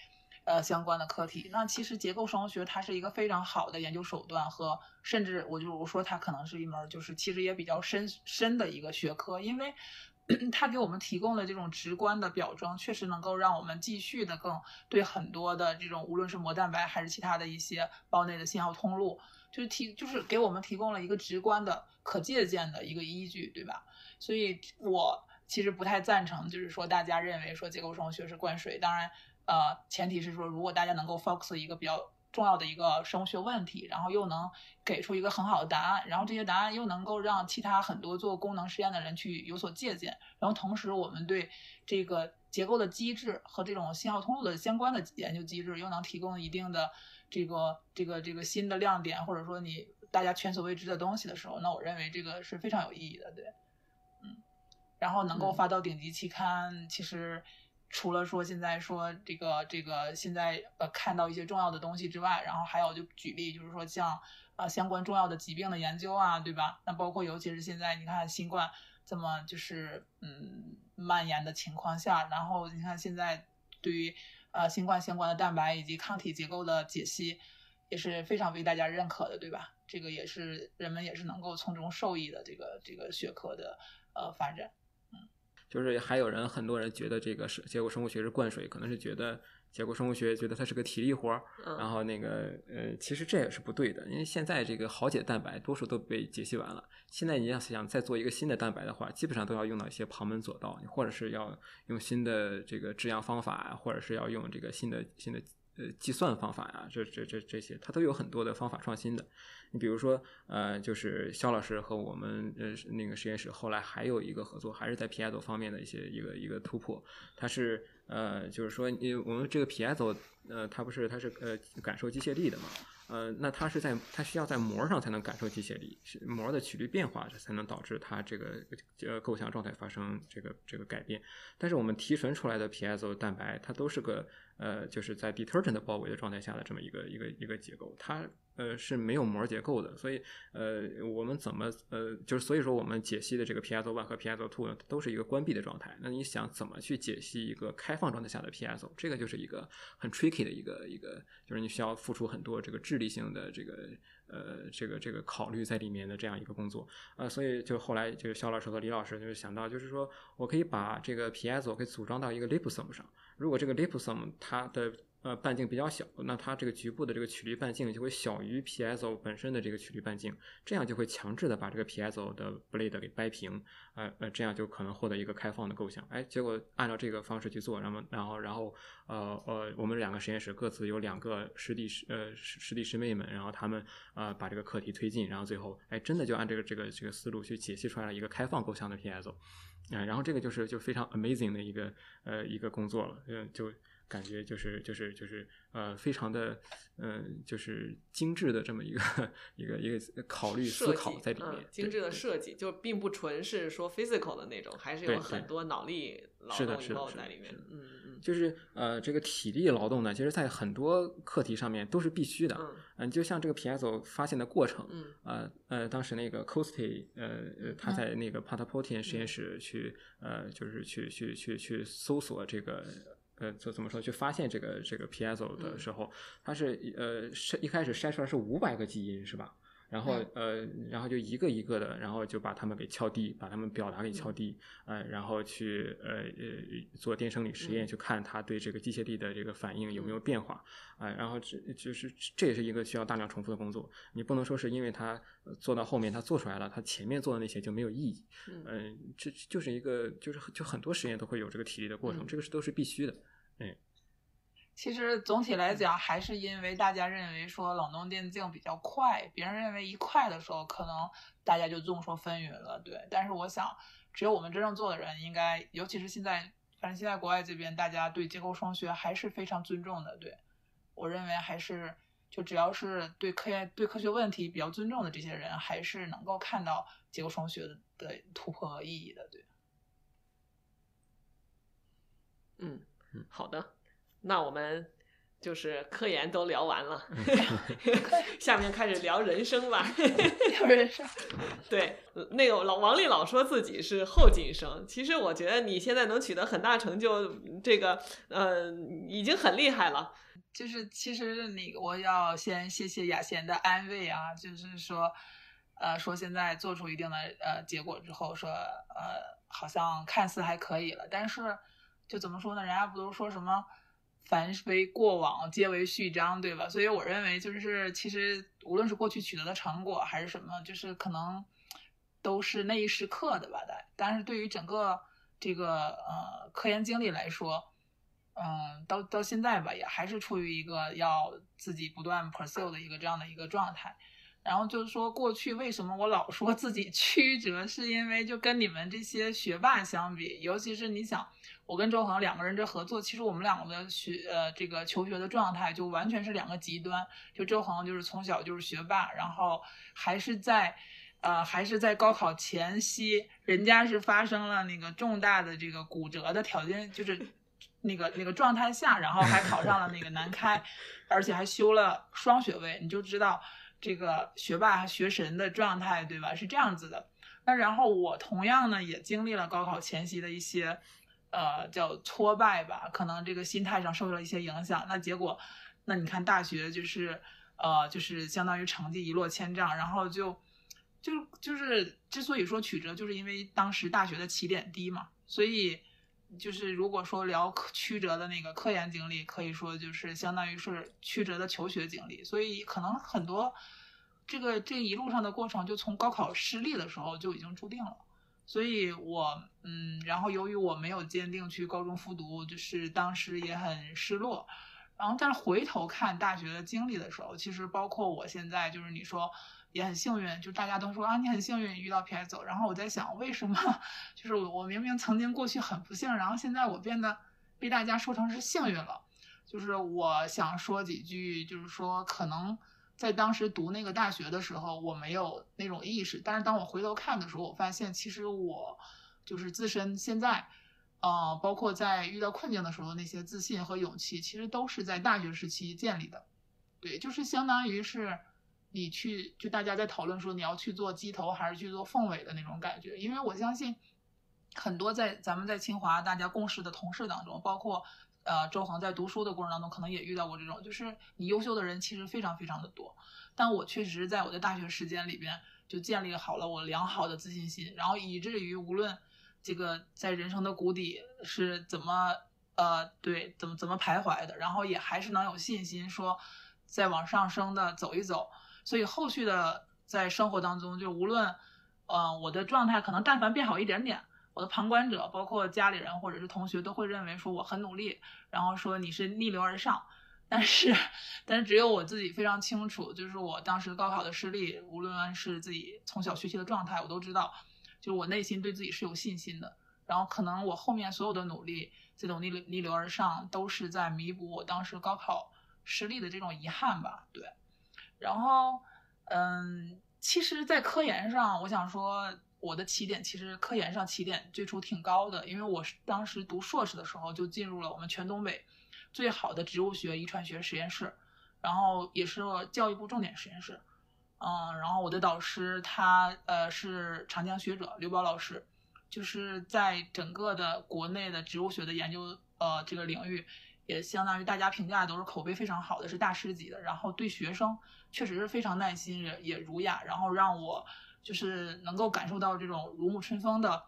[0.43, 9.71] 呃，相关的课题，那其实结构生物学它是一个非常好的研究手段，和甚至我就我说它可能是一门就是其实也比较深深的一个学科，因为
[10.51, 19.19] 它给我们提供的这种直观的表征，确实能够让我们继续的更对很多的这种无论是膜蛋白还是其他的一些包内的信号通路，
[19.51, 23.83] 就是提就是给我们提供了一个直观的可借鉴的一个依据，对吧？
[24.19, 29.11] 所以我其实不太赞成，就是说大家认为说结构生物学是灌水，当然。
[29.47, 31.99] 呃，前提是说，如果大家能够 focus 一个比较
[32.31, 34.49] 重要的一个生物学问题，然后又能
[34.85, 41.49] 给出一个很好的答案，然后这些答案又能够让其他很多做功能实验的人去有所借鉴，然后同时我们对
[41.85, 46.91] 这个结构的机制和这种信号通路的相关的研究机制又能提供一定的
[47.31, 53.45] 这个这个这个新的亮点，或者说你大家前所未知的东西的时候，那我认为这个是非常有意义的，对，
[54.23, 54.37] 嗯，
[54.99, 57.43] 然后能够发到顶级期刊，其实。
[57.93, 64.17] 除了说现在说这个这个现在呃看到一些重要的东西之外，然后还有就举例就是说像
[64.55, 66.79] 呃相关重要的疾病的研究啊，对吧？
[66.85, 68.71] 那包括尤其是现在你看新冠
[69.05, 73.45] 这么就是嗯蔓延的情况下，然后你看现在
[73.81, 74.15] 对于
[74.51, 77.39] 呃新冠相关的蛋白以及抗体结构的解析
[77.89, 79.75] 也是非常被大家认可的，对吧？
[79.87, 83.77] 这个也是人们也是能够从中受益的这个这个学科的
[84.13, 84.71] 呃发展。
[85.11, 85.27] 嗯
[85.69, 89.41] 就是还有人，很多人觉得这个是结构生物学是灌水，可能是觉得
[89.71, 91.41] 结果生物学觉得它是个体力活儿，
[91.77, 101.57] 然后那个呃，其实这也是不对的，因为现在这个好解蛋白多数都被解析完了，现在你要想再做一个新的蛋白的话，基本上都要用到一些旁门左道，或者是要
[101.87, 105.41] 用新的这个制样方法，或者是要用这个新的新的
[105.81, 109.25] 呃计算方法呀，这这这这些，它都有很多的方法创新的。
[109.73, 117.01] 你比如说，呃，就是肖老师和我们呃那个实验室后来还有一个合作，还是在 piezo 方面的一些一个一个突破。
[117.37, 120.15] 它是呃，就是说，因为我们这个 piezo，
[120.49, 122.65] 呃，它不是它是呃感受机械力的嘛，
[123.07, 128.61] 呃，那它是在它需要在膜上才能感受机械力，膜的曲率变化才能导致它这个
[129.07, 131.21] 呃构想状态发生这个这个改变。
[131.57, 134.27] 但是我们提纯出来的 piezo 蛋白，它都是个
[134.61, 138.29] 呃，就是在 detergent 的包围的状态下的这么一个一个一个结构，它。
[138.57, 145.97] 呃，是没有膜结构的，所以呃，我们怎么呃，就是所以说我们解析的这个 piezo one 和 piezo two 都是一个关闭的状态。
[146.01, 148.91] 那你想怎么去解析一个开放状态下的 piezo？
[148.97, 153.89] 这个就是一个很 tricky 的一个一个，就是你需要付出很多这个智力性的这个
[154.27, 156.85] 呃这个这个考虑在里面的这样一个工作
[157.15, 163.09] 呃，所以就后来就是肖老师和李老师就是想到，就是说我可以把这个 piezo 可以组装到一个 liposome 上，
[163.41, 164.93] 如果这个 liposome 它的
[165.23, 173.63] 呃，半径比较小，那它这个局部的这个曲率半径就会小于 PSO 本身的这个曲率半径，这样就会强制的把这个 PSO 的 blade 给掰平，
[173.93, 176.03] 呃呃，这样就可能获得一个开放的构想。
[176.09, 178.73] 哎，结果按照这个方式去做，然后然后然后
[179.05, 189.35] 呃呃，我们两个实验室各自有两个师弟师呃师师弟师妹们，然后他们呃把这个课题推进，然后最后哎真的就按这个这个这个思路去解析出来了一个开放构想的 PSO，
[189.91, 191.93] 嗯，然后这个就是就非常 amazing 的一个
[192.23, 193.71] 呃一个工作了，嗯就。
[194.11, 196.59] 感觉就是就是就是呃，非常的
[196.97, 199.01] 嗯，就是精致的这么一个
[199.55, 207.55] 一个一个考虑思考在里面，精致的设计就并不纯是说 physical 的那种，还是有很多脑力劳动以后在里面。
[207.71, 212.59] 嗯嗯，就是呃，这个体力劳动呢，其实在很多课题上面都是必须的。
[212.97, 217.27] 嗯，就像这个 piezo 发现的过程，嗯呃呃，当时那个 Costi 呃
[217.61, 222.85] 呃，他在那个 Patapotian 实验室去呃，就是去去去去搜索这个。
[223.41, 223.99] 呃，就怎么说？
[223.99, 226.11] 去发现这个这个 piezo 的时候，
[226.43, 229.55] 它是呃筛一开始筛出来是五百个基因，是吧？
[229.89, 240.63] 然后呃，然后就一个一个的，然后就把它们给敲低，把它们表达给敲低，呃，然后去呃呃做电生理实验，去看它对这个机械力的这个反应有没有变化，
[240.97, 245.21] 啊，然后这就是这也是一个需要大量重复的工作，你不能说是因为它
[245.59, 248.23] 做到后面它做出来了，它前面做的那些就没有意义，
[248.65, 253.13] 嗯，这就是一个就是就很多实验都会有这个体力的过程，这个是都是必须的。
[253.61, 253.77] 嗯，
[254.73, 261.09] 其实总体来讲，还是因为大家认为说冷冻电镜比较快，别人认为一快的时候，可能
[261.43, 262.79] 大家就众说纷纭了。
[262.79, 263.77] 对，但是我想，
[264.13, 270.17] 只有我们真正做的人，应该，尤其是现在，反正现在国外这边，大家对结构双学还是非常尊重的。
[270.17, 270.35] 对
[270.95, 271.95] 我认为，还是
[272.29, 277.61] 就只要是对科研、对科学问题比较尊重的这些人，还是能够看到结构生物学
[277.97, 279.27] 的突破和意义的。
[279.29, 279.45] 对。
[282.63, 282.79] 嗯，
[283.29, 283.73] 好的，
[284.21, 284.89] 那我们
[285.39, 287.03] 就是科研都聊完了，
[288.39, 289.85] 下面开始聊人生吧。
[289.97, 291.05] 聊人生，
[291.69, 291.97] 对，
[292.31, 298.71] 那个老王丽老说自己是后进生，其实我觉得你现在能取得很大成就，这个呃
[299.07, 300.13] 已经很厉害了。
[300.53, 305.09] 就是其实那个我要先谢谢雅贤的安慰啊，就是说，
[305.79, 311.57] 呃，说现在做出一定的呃结果之后，说呃好像看似还可以了，但是
[312.11, 312.61] 就怎么说呢？
[312.61, 313.63] 人家不都说什么
[314.25, 316.67] 凡为过往，皆为序章，对吧？
[316.67, 321.45] 所以我认为就是其实无论是过去取得的成果还是什么，就是可能
[322.21, 323.59] 都是那一时刻的吧。
[323.65, 324.99] 但但是对于整个
[325.39, 327.63] 这个呃科研经历来说。
[328.33, 333.93] 嗯，到到现在吧，也还是处于一个要自己不断 pursue 的一个这样的一个状态。
[334.41, 341.27] 然后就是说，过去为什么我老说自己 曲折，是因为就跟你们这些学霸相比，尤其是你想，
[341.71, 347.07] 我跟周恒两个人这合作，其实我们两个的学呃这个求学的状态就完全是两个极端。
[347.33, 349.61] 就周恒就是从小就是学霸，然后
[349.93, 350.75] 还是在
[351.21, 357.25] 呃还是在高考前夕，人家是发生了那个重大的这个骨折的条件，就是。
[357.83, 360.61] 那个那个状态下，然后还考上了那个南开，
[361.07, 363.41] 而且还修了双学位，你就知道
[363.79, 366.35] 这个学霸学神的状态，对吧？
[366.35, 367.07] 是这样子的。
[367.43, 370.77] 那然后我同样呢，也经历了高考前夕的一些，
[371.31, 374.85] 呃，叫挫败吧，可能这个心态上受了一些影响。
[374.87, 375.37] 那结果，
[375.85, 377.19] 那你看大学就是，
[377.57, 380.39] 呃，就是相当于成绩一落千丈，然后就，
[381.01, 385.79] 就就是之所以说曲折，就是因为当时大学的起点低嘛，所以。
[386.39, 393.53] 就是如果说聊曲折的那个科研经历，可以说就是相当于是曲折的求学经历，所以可能很多
[394.25, 397.97] 这个这一路上的过程，就从高考失利的时候就已经注定了。
[398.51, 404.45] 所以我嗯，然后由于我没有坚定去高中复读，就是当时也很失落。
[404.97, 409.31] 然后但是回头看大学的经历的时候，其实包括我现在，就是你说。
[409.73, 412.43] 也很幸运，就大家都说啊，你很幸运遇到 P S 走。
[412.43, 413.57] 然后我在想，为什么？
[414.15, 417.17] 就是我明明曾经过去很不幸，然后现在我变得
[417.57, 418.99] 被大家说成是幸运了。
[419.45, 422.57] 就是我想说几句，就是说可能
[423.01, 426.21] 在当时读那个大学的时候，我没有那种意识。
[426.23, 428.77] 但是当我回头看的时候，我发现其实我
[429.25, 430.45] 就是自身现在，
[430.99, 436.23] 呃，包括在遇到困境的时候那些自信和勇气，其实都是在大学时期建立的。
[436.79, 438.19] 对，就是相当于是。
[438.73, 443.75] 你去，就大家在讨论说你要去做鸡头还是去做凤尾的那种感觉，因为我相信
[444.55, 447.83] 很多在咱们在清华大家共事的同事当中，包括
[448.23, 452.95] 呃周恒在读书的过程当中，可能也遇到过这种，就是你优秀的人其实非常非常的多，
[453.35, 458.97] 但我确实在我的大学时间里边就建立好了我良好的自信心，然后以至于无论
[459.41, 462.15] 这个在人生的谷底是怎么
[462.55, 466.19] 呃对怎么怎么徘徊的，然后也还是能有信心说
[466.65, 468.29] 再往上升的走一走。
[468.63, 471.35] 所以后续的在生活当中，就无论，
[471.87, 477.99] 呃，我的状态可能但凡变好一点点，我的旁观者，包括家里人或者是同学，都会认为说我很努力，
[478.29, 479.81] 然后说你是逆流而上。
[480.29, 480.73] 但是，
[481.25, 487.33] 但是只有我自己非常清楚，就是我当时高考的失利，无论是自己从小学习的状态，我都知道，
[487.81, 489.57] 就是我内心对自己是有信心的。
[489.85, 495.33] 然后可能我后面所有的努力，这种逆流逆流而上，都是在弥补我当时高考
[495.65, 497.07] 失利的这种遗憾吧。
[497.11, 497.25] 对。
[497.99, 498.61] 然后，
[499.05, 508.43] 嗯，其实，在科研上，我想说，我的起点其实科研上起点最初挺高的，因为我是当时读硕士的时候就进入了我们全东北
[508.91, 510.93] 最好的植物学遗传学实验室，
[511.39, 513.57] 然后也是教育部重点实验室，
[514.17, 518.45] 嗯，然后我的导师他呃是长江学者刘宝老师，
[518.89, 523.25] 就是在整个的国内的植物学的研究呃这个领域。
[523.67, 526.59] 也相当于大家评价都是口碑非常好的，是大师级的。
[526.59, 527.57] 然后对学生
[527.89, 530.65] 确实是非常耐心，也也儒雅，然后让我
[531.03, 533.63] 就是能够感受到这种如沐春风的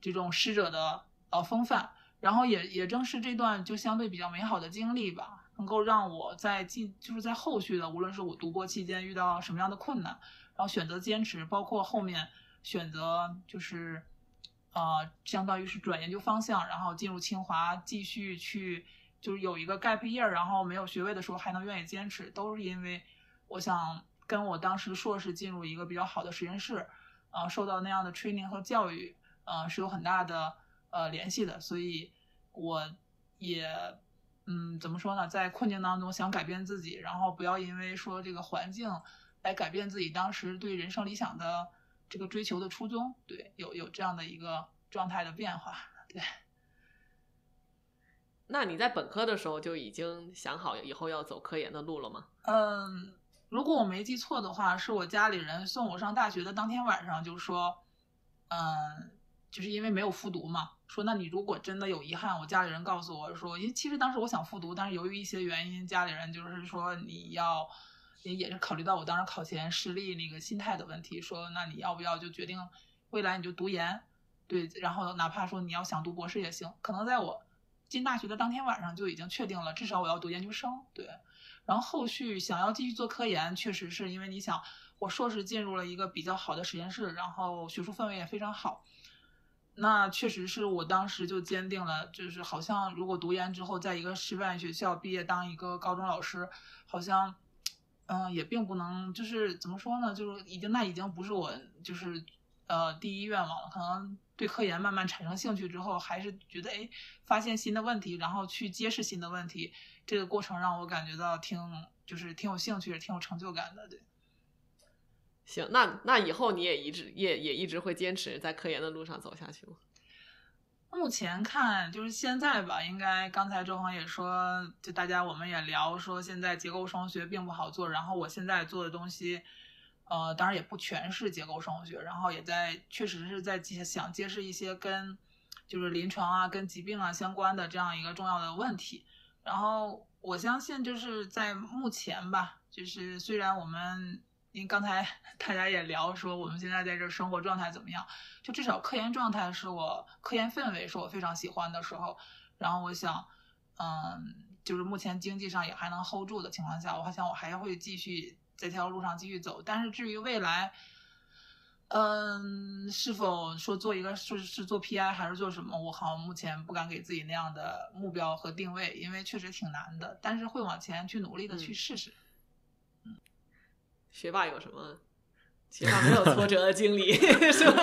[0.00, 1.90] 这种师者的呃风范。
[2.20, 10.18] 然后也也正是这段就相对比较美好的经历吧，能够让我在进就是在后续的无论是我读博期间遇到什么样的困难，
[10.56, 12.28] 然后选择坚持，包括后面
[12.62, 14.02] 选择就是
[14.72, 18.86] 呃相当于是转研究方向，然后进入清华继续去。
[19.20, 23.02] 就是有一个 gap year，然后没有学位的时候还能愿意坚持，都是因为
[23.48, 26.86] 我想跟我当时硕士进入一个比较好的实验室，
[27.30, 30.54] 呃，受到那样的 training 和教育，呃，是有很大的
[30.90, 31.60] 呃联系的。
[31.60, 32.12] 所以
[32.52, 32.94] 我
[33.38, 33.66] 也
[34.46, 38.90] 嗯，怎么说呢，在困境当中想改变自己，然后不要因为说这个环境
[39.42, 41.68] 来改变自己当时对人生理想的
[42.08, 43.14] 这个追求的初衷。
[43.26, 45.76] 对，有有这样的一个状态的变化，
[46.08, 46.22] 对。
[48.46, 52.26] 那你在本科的时候就已经想好以后要走科研的路了吗？
[52.42, 53.14] 嗯，
[53.48, 57.84] 如果我没记错的话，是我家里人送我上大学的当天晚上就说，
[58.48, 59.10] 嗯，
[59.50, 67.68] 就是因为没有复读嘛，说那你如果真的有遗憾，我家里人告诉我说，因为其实当时我想复读，但是由于一些原因，家里人就是说你要。
[68.24, 72.58] 也也是考虑到我当时考前失利那个心态的问题，说那你要不要就决定
[73.10, 74.00] 未来你就读研，
[74.46, 77.42] 对，然后哪怕说你要想读博士也行，可能在我
[77.86, 81.06] 进大学的当天晚上就已经确定了，至少我要读研究生，对，
[81.66, 84.62] 然后后续想要继续做科研，确实是因为你想
[84.98, 88.84] 我硕士进入了一个比较好的实验室，然后学术氛围也非常好，
[89.74, 96.48] 那确实是我当时就坚定了，就是好像如果读研之后在一个师范学校毕业当一个高中老师，
[96.86, 97.34] 好像。
[98.06, 101.50] 嗯，也并不能，就是怎么说呢，就是已经那已经不是我
[101.82, 102.22] 就是
[102.66, 103.70] 呃第一愿望了。
[103.72, 106.86] 可能对科研慢慢产生兴趣之后，还是觉得哎，
[107.24, 109.72] 发现新的问题，然后去揭示新的问题，
[110.06, 111.58] 这个过程让我感觉到挺
[112.06, 113.88] 就是挺有兴趣，挺有成就感的。
[113.88, 114.00] 对，
[115.44, 119.76] 行，那那以后你也一直也也一直会坚持在科研的路上走下去吗？
[120.90, 127.90] 目前看就是现在吧，应该刚才周航也说，就大家我们也聊说，现在结构生物学并不好做。
[127.90, 129.42] 然后我现在做的东西，
[130.04, 135.18] 呃，当然也不全是结构生物学，然后也在确实是在想揭示一些跟
[135.66, 139.04] 就是临床啊、跟疾病啊相关的这样一个重要的问题。
[139.44, 144.20] 然后我相信就是在目前吧，就是虽然我们。
[144.54, 145.04] 因为刚才
[145.36, 148.06] 大家也聊说，我们现在在这生活状态怎么样？
[148.40, 152.16] 就至少科研状态是我科研氛围是我非常喜欢的时候。
[152.56, 153.26] 然后我想，
[153.78, 159.60] 嗯，就是目前经济上也还能 hold 住的情况下，我还想我还会继续在这条路上继续走。
[159.60, 160.72] 但是至于未来，
[161.96, 170.18] 嗯，是否说做一个是是做 PI 还是做什么，我好像目前不敢给自己那样的目标和定位，因为确实挺难的。
[170.20, 172.10] 但是会往前去努力的去试试。
[173.04, 173.14] 嗯
[174.10, 174.98] 学霸有什么
[175.70, 177.12] 其他没有挫折的经历
[177.52, 177.82] 是吧？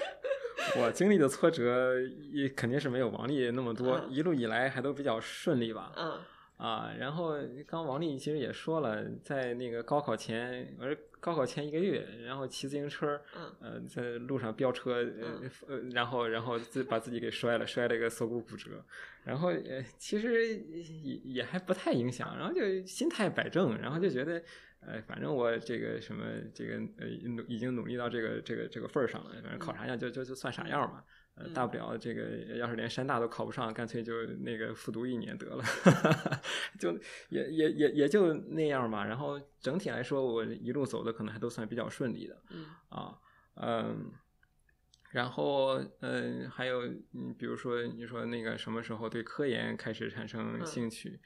[0.76, 1.94] 我经历的挫折
[2.32, 5.92] 也肯定是没有王丽那么多，一路以来还都比较顺利吧。
[5.96, 6.20] 嗯
[6.58, 7.32] 啊，然后
[7.66, 14.94] 刚王丽其实也说了，在那个高考前，我是高考前一个月，然后骑自行车，嗯呃，在路上飙车，
[15.66, 18.84] 呃，然后然后自把自己给摔了，摔了一个锁骨骨折，
[19.24, 24.42] 然后呃，其实也也还不太影响，然后就心态摆正，然后就觉得。
[24.80, 26.24] 呃，反正我这个什么，
[26.54, 31.02] 这个呃努已经努力到这个这个这个份儿上了，反正考啥样就就就算啥样嘛，
[31.38, 35.64] 呃，大不了这个要是连山大都考不上，干脆就那个复读一年得了，
[36.78, 36.98] 就
[37.28, 39.04] 也也也也就那样吧。
[39.04, 43.18] 然后整体来说，我一路走的可能还都算比较顺利的，嗯啊
[43.54, 44.12] 嗯，
[45.10, 51.20] 然后嗯还有嗯比如说你说那个什么时候对科研开始产生兴趣，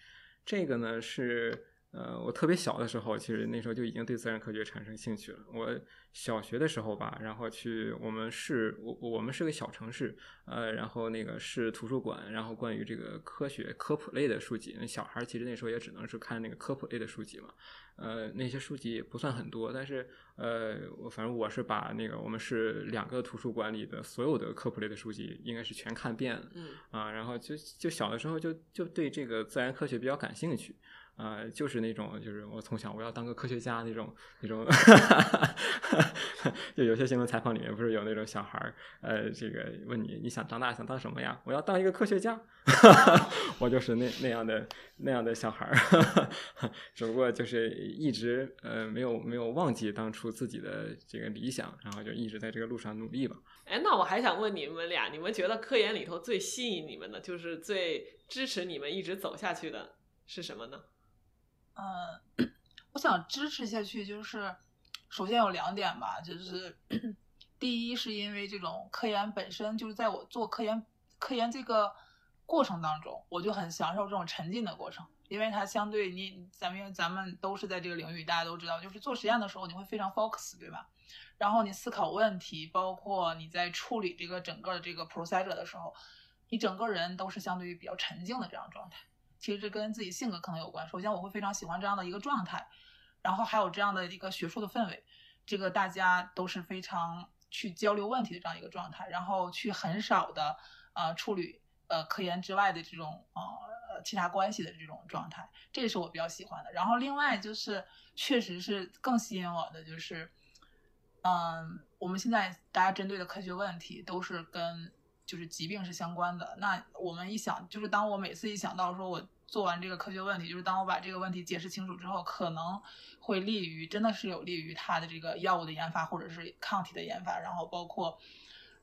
[0.44, 1.66] 这个呢是。
[1.92, 5.38] 呃，我特别小的时候，其实那时候就已经对自然科学产生兴趣了。
[5.52, 5.78] 我
[6.10, 10.16] 小学的时候吧，然后去我们市，我我们是个小城市，
[10.46, 17.48] 呃，然后那个市图书馆，然后关于这个科学科普类的书籍，那小孩其实那时候也只能是看那个科普类的书籍嘛。
[17.96, 26.48] 呃，那些书籍不算很多，但是呃，我反正我是把那个我们市两个图书馆里的所有的科普类的书籍，应该是全看遍了。
[26.54, 30.74] 嗯啊，然后就就小的时候就就对这个自然科学比较感兴趣。
[31.16, 34.66] 呃，就是那种，就是我从小我要当个科学家那种那种，
[36.74, 41.40] 就有些新闻采访里面不是有那种小孩儿，呃，这个问你你想长大想当什么呀？
[41.44, 42.40] 我要当一个科学家，
[43.60, 44.66] 我就是那那样的
[44.96, 46.30] 那样的小孩儿，
[46.94, 53.36] 只不过就是一直呃没有没有忘记当初自己的这个理想，然后就一直在这个路上努力吧。
[53.64, 59.94] 哎，那我还想问你们俩，你们觉得科研里头最吸引你们的，就是最支持你们一直走下去的
[60.26, 60.80] 是什么呢？
[61.74, 62.52] 嗯，
[62.92, 64.54] 我想支持下去，就是
[65.08, 66.76] 首先有两点吧，就是
[67.58, 70.84] 第一是因为这种科研本身就是在我做科研
[71.18, 71.94] 科研这个
[72.44, 80.88] 过程当中，我就很享受这种沉浸的过程，因为它相对你咱们咱们都是在这个领域，大家都知道，就是做实验的时候你会非常 focus，对吧？
[81.38, 85.94] 然后你思考问题，包括你在处理这个整个的这个 procedure 的时候，
[86.48, 88.98] 你整个人都是相对于比较沉静的这样状态。
[89.42, 90.86] 其实这跟自己性格可能有关。
[90.88, 92.64] 首先，我会非常喜欢这样的一个状态，
[93.22, 95.04] 然后还有这样的一个学术的氛围，
[95.44, 100.56] 这个大家都是非常去交流问题的这样一个状态，然后去很少的
[100.92, 106.70] 呃处理呃科研之外的这种呃其他关系的这种状态，这也是我比较喜欢的。
[106.72, 110.30] 然后另外就是，确实是更吸引我的就是，
[111.22, 114.92] 嗯，我们现在大家针对的科学问题都是跟。
[115.32, 116.54] 就是疾病是相关的。
[116.58, 122.78] 那我们一想，就是当我每次一想到说我做完这个科学问题，就是当我把这个问题解释清楚之后，可能
[123.18, 128.20] 会利于真的是有利于它的这个药物的研发或者是抗体的研发，然后包括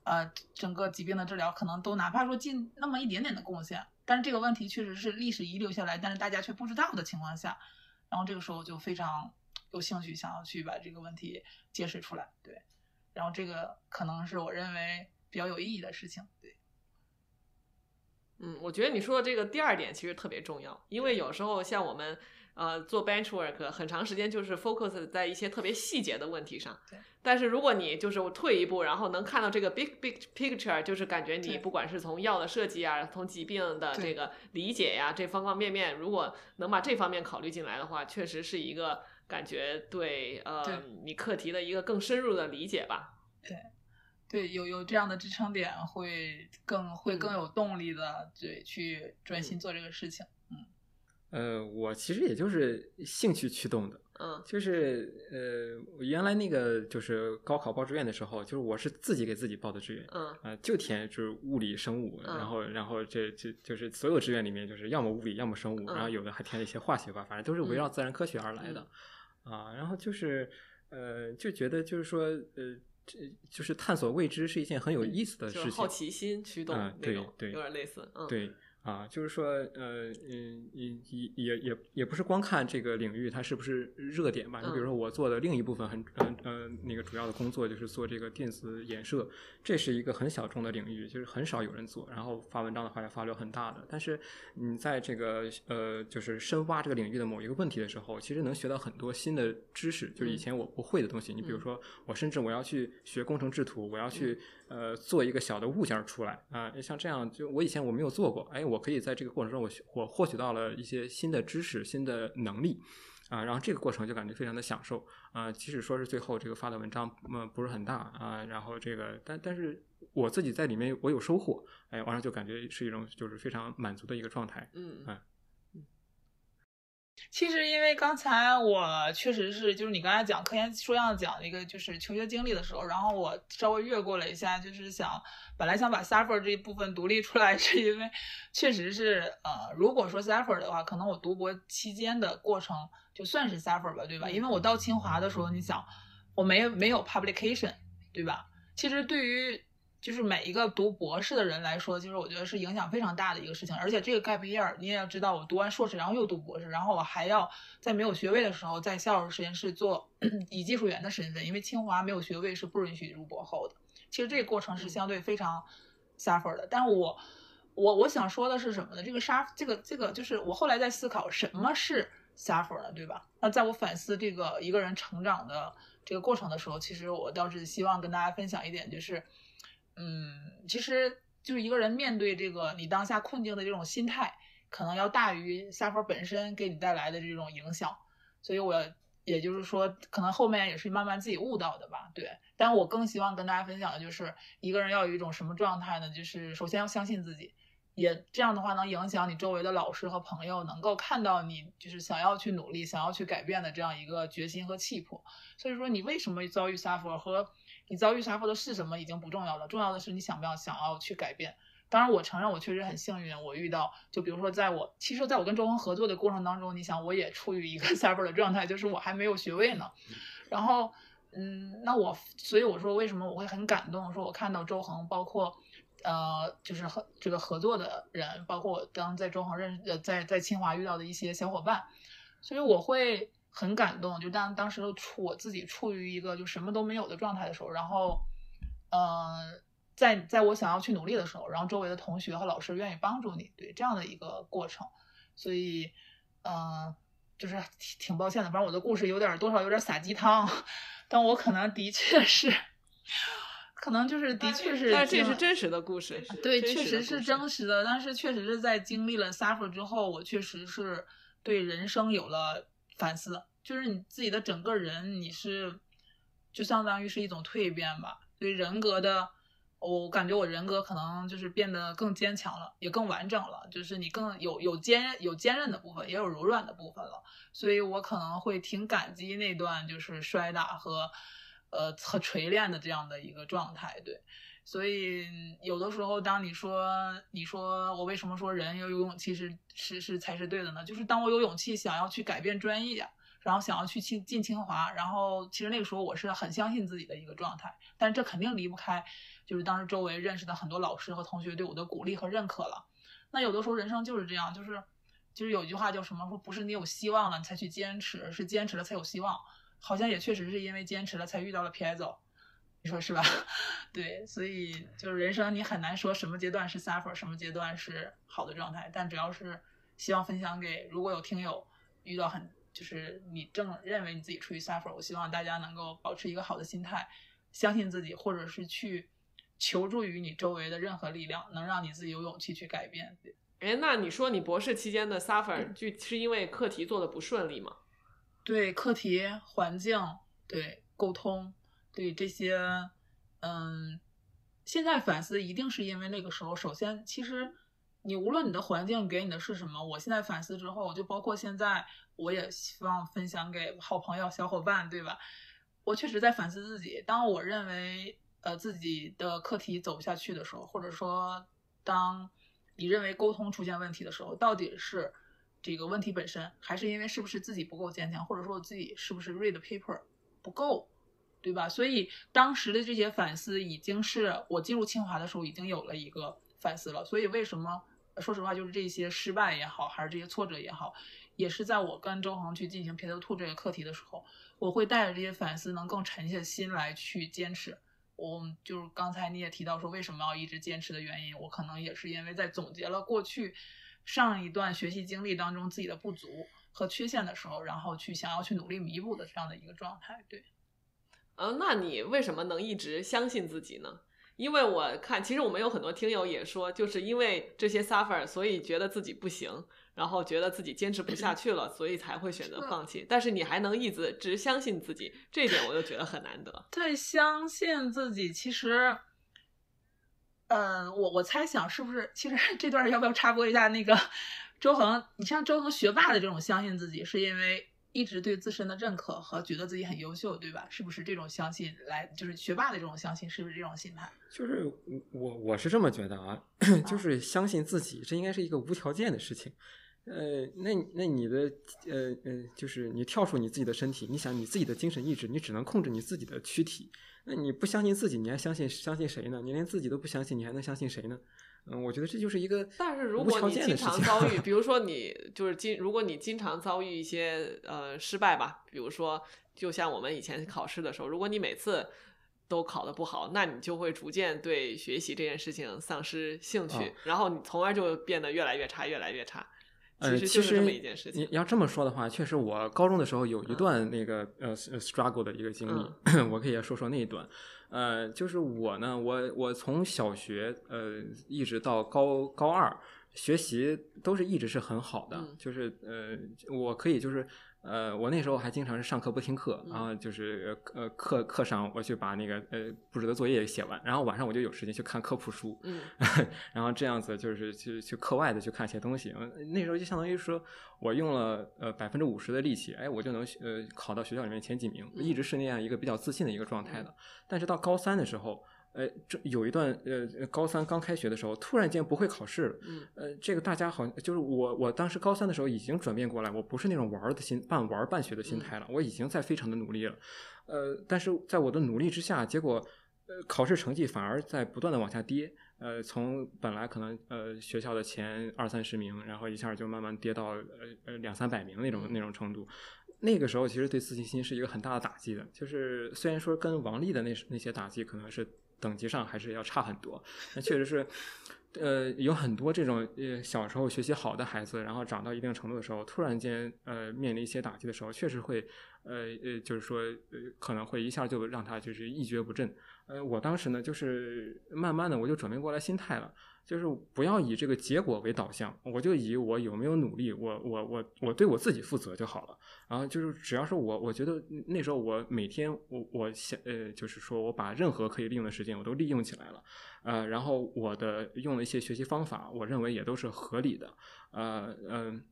[0.05, 3.85] 呃整个疾病的治疗，可能都哪怕说尽那么一点点的贡献。
[4.05, 7.59] 但是这个问题确实是历史遗留下来，但是大家却不知道的情况下，
[8.09, 9.31] 然后这个时候就非常
[9.69, 12.59] 有兴趣想要去把这个问题揭示出来，对。
[13.13, 16.25] 然后这个可能是我认为比较有意义的事情，
[18.39, 22.17] 嗯，我觉得你说的这个第二点其实特别重要，因为有时候像我们
[22.53, 26.77] 呃做 bench work 很长时间就是 focus 在一些特别细节的问题上。
[26.89, 26.99] 对。
[27.21, 43.15] 但是如果你就是退一步，然后能看到这个 big big picture，就是感觉你不管是从药的设计啊，从疾病的这个理解呀、这方方面面，如果能把这方面考虑进来的话，确实是一个感觉对呃对你课题的一个更深入的理解吧。
[43.43, 43.57] 对，
[44.37, 47.33] 有有这样的支撑点，会更会更嗯。
[47.33, 50.25] 有动力的，对，去专心做这个事情。
[50.51, 50.57] 嗯。
[51.31, 54.41] 呃，我其实也就是兴趣驱动的，嗯。
[54.45, 60.35] 就是呃，我原来那个就是高考报志愿的时候，就是我是自己给自己报的志愿，嗯。
[60.43, 62.37] 呃，就填就是物理、生物，嗯。
[62.37, 68.87] 然后然后这这就是所有志愿里面就是要么物理，要么生物，嗯然后有的还填了一些化学吧，反正都是围绕自然科学而来的，
[69.43, 70.49] 啊，然后就是
[70.89, 72.23] 呃就觉得就是说
[72.55, 72.75] 呃
[73.11, 73.19] 这
[73.49, 78.07] 就是探索未知是一件很有意思的事情，就是好奇心驱动嗯对那种，对有点类似。
[78.13, 78.51] 嗯，对
[78.81, 79.45] 啊，就是说，
[79.75, 84.61] 呃，嗯，也也也也也不是光看这个领域它是不是热点吧。
[84.61, 89.29] 你比如嗯说，我做的另一部分很，呃呃，那个主要的工作就是做这个电子衍射，
[89.61, 92.07] 这是一个很小众的领域，就是很少有人做。
[92.09, 93.85] 然后发文章的话，要发流很大的。
[93.89, 94.17] 但是
[94.53, 101.33] 你在这个呃，就是深挖这个领域的某一个问题的时候，其实能学到很多新的知识，就是以嗯前我不会的东西。
[101.33, 104.39] 你比如嗯说，我甚至我要去学工程制图，我要去
[104.69, 112.81] 呃做一个小的物件儿出来啊、像这样，就我以前我没有做过，哎，我可以在这个过程中我学我获取到了一些新的知识、新的能力。
[113.29, 119.83] 啊，然后这个过程就感觉非常的享受啊，即使说是最后这个发的文章嗯不是很大啊，然后这个但但是
[120.13, 124.67] 我自己在里面我有收获，哎，完了就感觉是一种就是非常满足的一个状态。
[124.73, 125.21] 嗯哎
[127.31, 135.21] 其实因为刚才我确实是，就是你刚才讲科研说要讲一个就是求学经历的时候，然后我稍微越过了一下，就是想
[135.57, 138.09] 本来想把 Suffer 这一部分独立出来， 是因为
[138.51, 142.75] 确实是呃，如果说 Suffer 的话，可能我读博期间的过程
[143.13, 144.29] 就算是 Suffer 吧，对吧？
[144.29, 145.85] 因为我到清华的时候，你想
[146.35, 147.75] 我没没有 publication，
[148.11, 148.47] 对吧？
[148.75, 149.61] 其实对于
[150.01, 153.75] 就是每一个读博士的人来说，其实我觉得是影响非常大的一个事情。
[153.75, 157.49] 而且这个 gap year，你也要知道，我读完硕士，然后又读博士，然后我还要
[157.81, 160.09] 在没有学位的时候，在夏老师实验室做
[160.49, 163.75] 以技术员的身份，因为清华没有学位是不允许入博后的。
[164.09, 165.61] 其实这个过程是相对非常
[166.17, 166.65] suffer 的。
[166.71, 167.19] 但我
[167.73, 169.03] 我我想说的是什么呢？
[169.03, 173.27] 这个杀这个这个就是我后来在思考什么是 suffer 呢，对吧？
[173.41, 179.21] 那在我反思这个一个人成长的这个过程的时候，其实我倒是希望跟大家分享一点，就是。
[179.99, 184.33] 嗯，其实就是一个人面对这个你当下困境的这种心态，
[184.69, 187.95] 可能要大于 suffer 本身给你带来的这种影响。
[188.41, 188.73] 所以我
[189.25, 192.09] 也就是说，可能后面也是慢慢自己悟到的吧。
[192.15, 196.09] 对，但我更希望跟大家分享的就是，一个人要有一种什么状态呢？
[196.09, 197.53] 就是首先要相信自己，
[197.93, 205.23] 也这样的话能影响你周围的老师和朋友，能够看到你就是想要去努力、想要去改变的这样一个决心和气魄。
[205.57, 207.51] 所以说，你为什么遭遇 suffer 和
[207.89, 211.57] 你遭遇 suffer 的是什么已经不重要了，重要的是你想不要想要去改变。
[211.89, 219.89] 当然，我承认我确实很幸运，我遇到就比如说，在我其实在我跟周恒合作的过程当中，你想我也处于一个 suffer 的状态，就是我还没有学位呢。
[220.49, 220.93] 然后，
[221.31, 225.57] 嗯，那我所以我说为什么我会很感动，说我看到周恒，包括
[226.03, 231.83] 呃，就是和这个合作的人，包括我当在周恒认呃在在清华遇到的一些小伙伴，
[232.39, 234.19] 所以我会很感动。
[234.19, 238.21] 就当当时处我自己处于一个就什么都没有的状态的时候，然后，
[238.91, 239.61] 呃，
[239.95, 244.87] 在在我想要去努力的时候，然后周围的同学和老师愿意帮助你，对这样的一个过程，
[245.35, 245.91] 所以，
[246.43, 246.95] 嗯、
[247.37, 250.49] 就是挺挺抱歉的，反正我的故事有点多少有点撒鸡汤，
[251.07, 252.53] 但我可能的确是，
[253.75, 261.05] 可能就是的确是，但这是真实的故事，对，确实是真实的，但是确实是在经历了 suffer 之后，我确实是
[261.43, 262.67] 对人生有了
[262.99, 265.79] 反思，就是你自己的整个人，你是
[266.53, 269.29] 就相当于是一种蜕变吧，对人格的，
[269.79, 277.23] 我感觉我人格可能就是变得更坚强了，也更完整了，就是你更有有坚有坚韧的部分，也有柔软的部分了，
[277.53, 281.09] 所以我可能会挺感激那段就是摔打和
[281.69, 284.21] 呃和锤炼的这样的一个状态，对。
[284.69, 285.25] 所以
[285.63, 286.87] 有的时候，当你说
[287.31, 290.85] 你说我为什么说人要有勇气是是是才是对的呢？
[290.85, 293.09] 就是当我有勇气想要去改变专业，
[293.41, 299.03] 然后想要去清进清华，然后其实那个时候我是很相信自己的一个状态，但这肯定离不开
[299.43, 302.85] 就是当时周围认识的很多老师和同学对我的鼓励和认可了。
[303.31, 304.83] 那有的时候人生就是这样，就是
[305.33, 309.35] 就是有一句话叫什么说不是你有希望了你才去坚持，是坚持了才有希望。
[309.79, 312.17] 好像也确实是因为坚持了才遇到了 Piezo，
[312.81, 313.21] 你说是吧？
[313.91, 319.59] 对，所以就是人生你很难说什么阶段是 suffer，什么阶段是好的状态，但只要是
[319.97, 321.65] 希望分享给如果有听友
[322.03, 327.09] 遇到很就是你正认为你自己处于 suffer，我希望大家能够保持一个好的心态，
[327.51, 329.09] 相信自己，或者是去
[329.57, 333.17] 求助于你周围的任何力量，能让你自己有勇气去改变。
[333.59, 337.75] 哎，那你说你博士期间的 suffer 就是因为课题做的不顺利吗？
[338.45, 339.99] 对课题、环境、
[340.47, 341.53] 对沟通、
[341.99, 342.57] 对这些，
[343.41, 343.99] 嗯，
[344.63, 346.55] 现在反思一定是因为那个时候。
[346.55, 347.53] 首先，其实
[348.03, 351.85] 你无论你的环境给你的是什么，我现在反思之后，就包括现在，
[352.15, 355.19] 我也希望分享给好朋友、小伙伴，对吧？
[355.83, 357.03] 我确实在反思自己。
[357.05, 361.45] 当我认为呃自己的课题走不下去的时候，或者说
[361.83, 362.29] 当
[362.77, 365.13] 你认为沟通出现问题的时候，到底是？
[365.61, 369.99] 这个问题本身，还是因为是不是自己不够坚强，或者说我自己是不是 read paper
[370.41, 370.89] 不够，
[371.41, 371.69] 对吧？
[371.69, 377.03] 所以当时的这些反思，已经是我进入清华的时候已经有了一个反思了。
[377.05, 377.81] 所以为什么
[378.17, 380.93] 说实话，就是这些失败也好，还是这些挫折也好，
[381.35, 384.25] 也是在我跟周恒去进行 p 头 t 这个课题的时候，
[384.57, 387.77] 我会带着这些反思，能更沉下心来去坚持。
[388.15, 393.53] 我就是刚才你也提到说，为什么要一直坚持的原因，我可能也是因为在总结了过去。
[394.05, 400.43] 上一段学习经历当中自己的不足和缺陷的时候，然后去想要去努力弥补的这样的一个状态，对。
[401.39, 404.01] 嗯，那你为什么能一直相信自己呢？
[404.35, 413.05] 因为我看，其实我们有很多听友也说，就是因为这些 suffer，所以觉得自己不行，然后觉得自己坚持不下去了，所以才会选择放弃。
[413.07, 416.65] 但是你还能一直只相信自己，这一点我就觉得很难得。
[416.71, 418.97] 对，相信自己，其实。
[420.47, 422.09] 嗯，我我猜想是不是？
[422.15, 423.67] 其实这段要不要插播一下？
[423.67, 423.95] 那个
[424.59, 430.67] 周恒，你像周恒学霸的这种相信自己，是因为一直对自身的认可和觉得自己很优秀，对吧？
[430.69, 434.09] 是不是这种相信来，就是学霸的这种相信，是不是这种心态？
[434.31, 434.71] 就是
[435.11, 436.43] 我我是这么觉得啊，
[436.85, 439.51] 就是相信自己，这应该是一个无条件的事情。
[440.05, 441.51] 呃，那那你的
[441.87, 446.91] 呃呃，就是你跳出你自己的身体，你想你自己的精神意志，你只能控制你自己的躯体。
[447.25, 449.41] 那你不相信自己，你还相信相信谁呢？
[449.43, 451.19] 你连自己都不相信，你还能相信谁呢？
[451.67, 459.21] 嗯，我觉得这就是一个但是如果你经常遭遇， 比如说你就是经，如果你经常遭遇一些呃失败吧，比如说
[459.55, 461.87] 就像我们以前考试的时候，如果你每次
[462.47, 469.45] 都考得不好，那你就会逐渐对学习这件事情丧失兴趣，然后你从而就变得越来越差，越来越差。
[469.99, 475.85] 呃，其实这么一件事情你要这么说的话，确实我高中的时候有一段那个呃 struggle 的一个经历，
[476.31, 477.27] 我可以说说那一段。
[477.69, 482.75] 呃，就是我呢，我我从小学呃一直到高高二，
[483.13, 486.17] 学习都是一直是很好的，就是呃
[486.55, 487.27] 我可以就是。
[487.61, 495.81] 呃，我那时候还经常是上课不听课，然后就是呃课课上我去把那个呃布置的作业写完，然后晚上我就有时间去看科普书，嗯，
[496.53, 499.13] 然后这样子就是去去课外的去看一些东西，
[499.53, 500.41] 那时候就相当于说
[500.79, 506.95] 我用了呃百分之五十的力气，哎，我就能呃考到学校里面前几名，一直是那样一个比较自信的一个状态的。
[507.27, 508.43] 但是到高三的时候。
[508.71, 512.59] 呃，这有一段呃，高三刚开学的时候，突然间不会考试了。
[512.61, 519.95] 嗯，呃，这个大家好像，就是我，我当时高三的时候已经转变过来，我不是那种玩的心，半玩半学的心态了，我已经在非常的努力了。
[520.45, 522.55] 呃，但是在我的努力之下，结果
[523.07, 525.33] 呃，考试成绩反而在不断的往下跌。
[525.57, 530.43] 呃，从本来可能呃学校的前二三十名，然后一下就慢慢跌到呃
[530.85, 532.47] 呃两三百名那种那种程度。
[532.99, 535.27] 那个时候其实对自信心是一个很大的打击的。
[535.33, 538.25] 就是虽然说跟王丽的那那些打击可能是。
[538.59, 540.03] 等级上还是要差很多，
[540.35, 540.85] 那确实是，
[541.59, 548.47] 呃，有很多这种呃小时候学习好的孩子，然后长到一定程度的时候，突然间呃面临一些打击的时候，确实会
[548.83, 552.53] 呃呃，就是说呃可能会一下就让他就是一蹶不振。
[552.87, 556.13] 呃，我当时呢就是慢慢的我就转变过来心态了。
[556.45, 562.37] 就是不要以这个结果为导向，我就以我有没有努力，我我我我对我自己负责就好了。
[562.67, 569.43] 然后就是只要是我，我觉得那时候我每天我我想呃，就是说我把任何可以利用的时间我都利用起来了，
[569.83, 573.71] 呃，然后我的用了一些学习方法，我认为也都是合理的，
[574.11, 575.03] 呃嗯，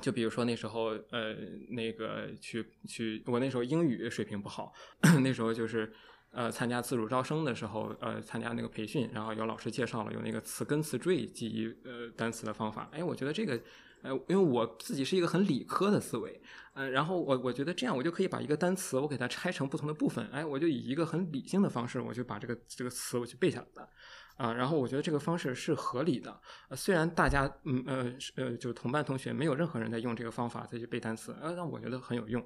[0.00, 1.34] 就比如说那时候呃
[1.70, 4.72] 那个去去，我那时候英语水平不好，
[5.22, 5.92] 那时候就是。
[6.34, 12.88] 呃参加自主招生的时候，呃参加那个培训，然后有老师介绍了有那个词根词缀记忆呃单词的方法。
[12.92, 13.58] 哎，我觉得这个
[14.02, 16.40] 呃，因为我自己是一个很理科的思维，
[16.74, 23.88] 呃，然后我我觉得这样我就可以把一个单词我给它拆成不同的部分，哎，我就以一个很理性的方式，我就把这个这个词我去背下来了。
[24.36, 32.44] 啊，然后我觉得这个方式是合理的，呃、虽然大家嗯呃呃，就是同班同学没有任何人在用这个方法再去背单词，呃，但我觉得很有用，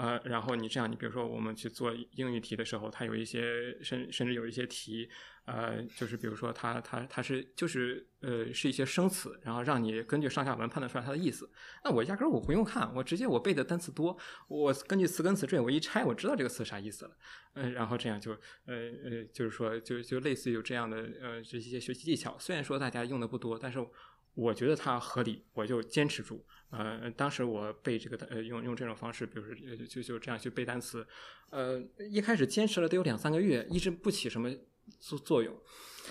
[0.00, 5.10] 呃，然后你这样，你比如说我们去做英语题的时候，它有一些甚甚至有一些题，
[5.44, 11.50] 呃，就是比如说它它它是就是呃是一些生词，然后让你根据上下文判断出来它的意思，
[11.82, 14.16] 那我压根儿我不用看，我直接我背的单词多，
[14.46, 17.16] 我根据词根词缀我一拆，我知道这个词啥意思了，
[17.54, 18.30] 嗯，然后这样就
[18.66, 23.84] 呃呃就是说就就类似于这样的呃这些学习技巧，虽然说大家用的不多，但是
[24.34, 26.46] 我觉得它合理，我就坚持住。
[26.70, 29.54] 呃，当时我背这个呃用用这种方式，比如说
[29.86, 31.06] 就就这样去背单词，
[31.50, 34.50] 呃，一开始坚持了得有两三个月，一直不起什么
[35.00, 35.54] 作作用。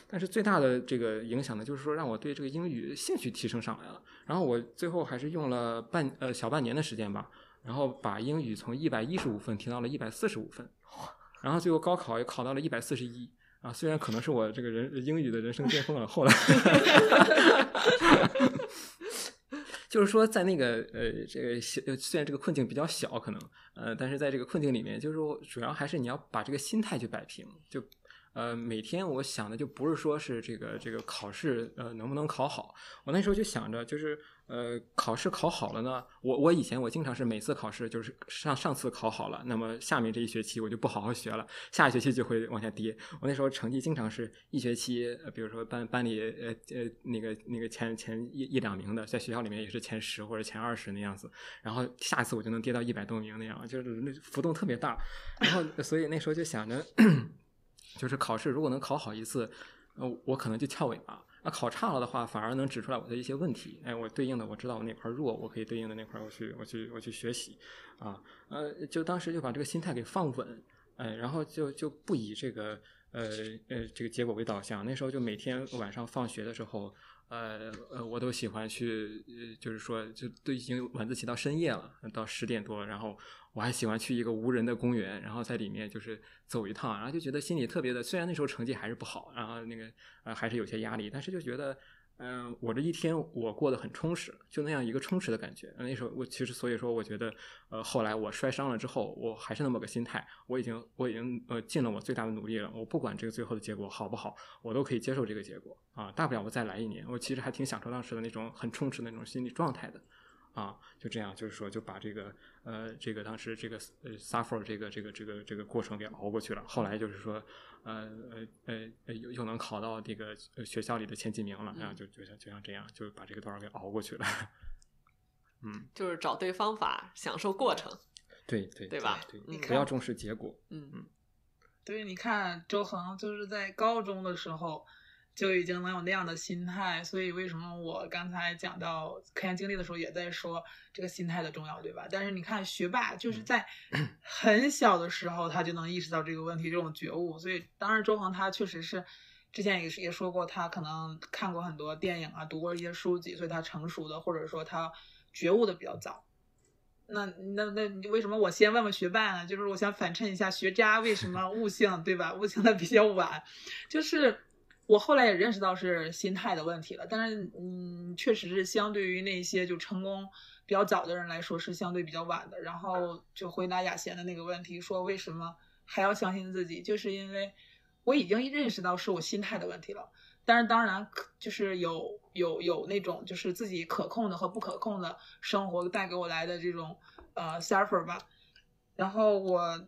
[0.08, 4.02] 但是最大的这个影响呢，就是说让我对这个英语兴趣提升上来了。
[4.26, 7.30] 然后我最后还是用了半呃小半年的时间吧，
[7.64, 10.70] 然后把英语从一百一十五分提到了一百四十五分，
[11.42, 13.30] 然后最后高考也考到了一百四十一。
[13.62, 16.34] 啊，虽然可能是我这个人英语的人生巅峰了，后来
[19.90, 23.42] 就是说在那个呃这个虽然这个困境比较小，可能
[23.76, 27.82] 呃，但是在这个困境里面，就是说主要还是你要把这个心态去摆平，就
[28.38, 32.74] 呃每天我想的就不是说是这个这个考试呃能不能考好，
[33.04, 34.18] 我那时候就想着就是。
[34.48, 42.96] 呃，考试考好了呢，我我以前我经常是每次考试就是上上次考好了，那么下面这一学期我就不好好学了，下一学期就会往下跌。
[43.20, 51.30] 我那时候成绩经常是一学期，比如说班班里呃呃那个那个前前一一两名的，在学校里面也是前十或者前二十那样子，
[51.62, 54.98] 然后下次我就能跌到一百多名那样，就是那浮动特别大。
[55.42, 56.82] 然后所以那时候就想着，
[57.96, 59.50] 就是考试如果能考好一次，
[59.96, 61.24] 呃，我可能就翘尾巴。
[61.44, 63.80] 那考差了的话，反而能指出来我的一些问题。
[63.84, 67.58] 哎，我对应的我知道我哪块弱，我可以对应的那块我去我去我去学习，
[68.00, 70.64] 啊，呃，就当时就把这个心态给放稳，
[70.98, 72.78] 哎，然后就就不以这个
[73.12, 73.24] 呃
[73.70, 74.86] 呃这个结果为导向。
[74.86, 76.94] 那时候就每天晚上放学的时候，
[77.30, 79.24] 呃呃，我都喜欢去，
[79.60, 83.18] 就是说就都已经晚自习到深夜了，到十点多，然后。
[83.54, 88.04] 我还喜欢去一个无人的公园，然后在里面就是走一趟，然后就觉得心里特别的。
[88.04, 89.92] 虽然那时候成绩还是不好，然后那个
[90.26, 91.76] 呃还是有些压力，但是就觉得，
[92.20, 95.72] 嗯，我这一天我过得很充实，就那样一个充实的感觉。
[95.78, 97.32] 那时候我其实所以说，我觉得，
[97.70, 102.72] 呃，后来我摔伤了之后，我还是那么个心态，我已经我已经呃尽了我最大的努力了。
[102.74, 107.06] 我不管这个最后的结果好不好，我都可以接受这个结果啊，大不了我再来一年。
[107.08, 110.02] 我其实还挺享受当时的那种很充实的那种心理状态的。
[110.54, 112.34] 啊，就这样，就是说，就把这个
[112.64, 116.64] 呃，这个当时这个呃，suffer 这个这个这个这个过程给熬过去了。
[116.66, 117.40] 后来就是说，
[117.84, 118.10] 呃
[118.66, 120.36] 呃呃，又又能考到这个
[120.66, 124.26] 学校里的前几名了，然后就就像就像这样，就把这个段儿给熬过去了。
[125.64, 127.92] 嗯，就是找对方法，享受过程。
[128.46, 129.20] 对对对吧？
[129.28, 130.56] 对，不要重视结果。
[130.70, 131.06] 嗯嗯。
[131.84, 134.86] 对，你看周恒就是在高中的时候。
[135.38, 142.08] 就已经能有那样的心态，所以为什么我刚才讲到科研经历的时候，也在说这个心态的重要，对吧？
[142.10, 143.64] 但是你看学霸就是在
[144.24, 147.38] 很小的时候，他就能意识到这个问题，这种觉悟。
[147.38, 149.06] 所以当然周恒他确实是
[149.54, 154.92] 之前也是也说过，他可能看过很多电影啊，读过一些书籍，所以他成熟的或者说他
[155.32, 156.26] 觉悟的比较早。
[157.06, 159.46] 那那那你为什么我先问问学霸呢？
[159.46, 162.34] 就是我想反衬一下学渣为什么悟性，对吧？
[162.34, 163.44] 悟性的比较晚，
[163.88, 164.40] 就是。
[164.88, 170.28] 我后来也认识到是心态的问题了，但是嗯，确实是相对于那些就成功
[170.66, 172.60] 比较早的人来说是相对比较晚的。
[172.62, 177.54] 然后就回答雅贤的那个问题，说为什么还要相信自己，就是因为
[178.06, 180.10] 我已经认识到是我心态的问题了。
[180.46, 181.06] 但是当然，
[181.38, 186.98] 就是有有有那种就是自己可控的和不可控的生活带给我来的这种
[187.34, 188.20] 呃 suffer 吧。
[188.96, 189.86] 然后我。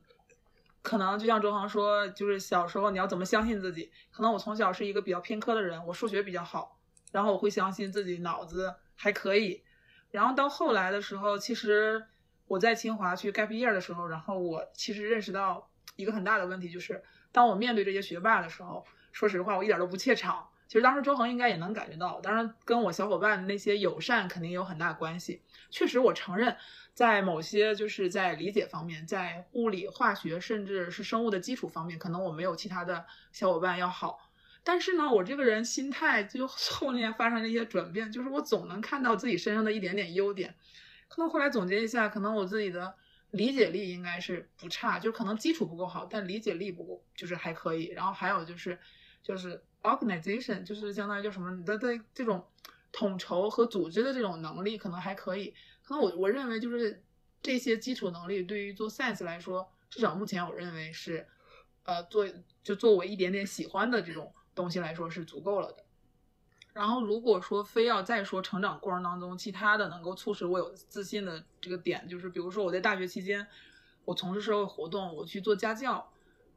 [0.81, 3.91] 可能就像周航说，就是小时候你要怎么相信自己？
[4.11, 6.79] 可能我从小是一个比较偏科的人，我数学比较好，
[7.11, 9.63] 然后我会相信自己脑子还可以。
[10.11, 12.05] 然后到后来的时候，其实
[12.47, 20.49] 我在清华去 gap year 的时候，然后我其实认识到一个很大的问题，就是当我面对这些学霸的时候，说实话我一点都不怯场。
[20.69, 25.41] 其实当时周恒应该也能感觉到，当然跟我小伙伴那些友善肯定有很大关系。
[25.69, 26.55] 确实，我承认。
[26.93, 34.29] 在某些就是在理解方面，在物理、化学，甚至是生物的基础方面，可能我没有其他的小伙伴要好。
[34.65, 40.53] 但是呢，我这个人心态就 后面发生了一些转变，就是我总能看到自己身上的一点点优点。
[41.07, 42.93] 可能后来总结一下，可能我自己的
[43.31, 47.85] 理解力应该是不差，就可能基础不够好，但理解力不够，就是还可以。
[47.95, 48.77] 然后还有就是
[49.23, 52.45] 就是 organization，就是相当于叫什么你的的这种
[52.91, 55.53] 统筹和组织的这种能力可能还可以。
[55.83, 57.03] 可能我我认为就是
[57.41, 61.27] 这些基础能力对于做 science 来说，至少目前我认为是
[61.83, 62.27] 呃做
[62.63, 65.85] 就做我一点点喜欢的这种东西来说是足够了的。
[66.71, 73.45] 然后，如果说非要再说成长过程当中其他的能够促使我有自信的这个点，就是比如说我在大学期间，
[74.05, 76.09] 我从事社会活动，我去做家教，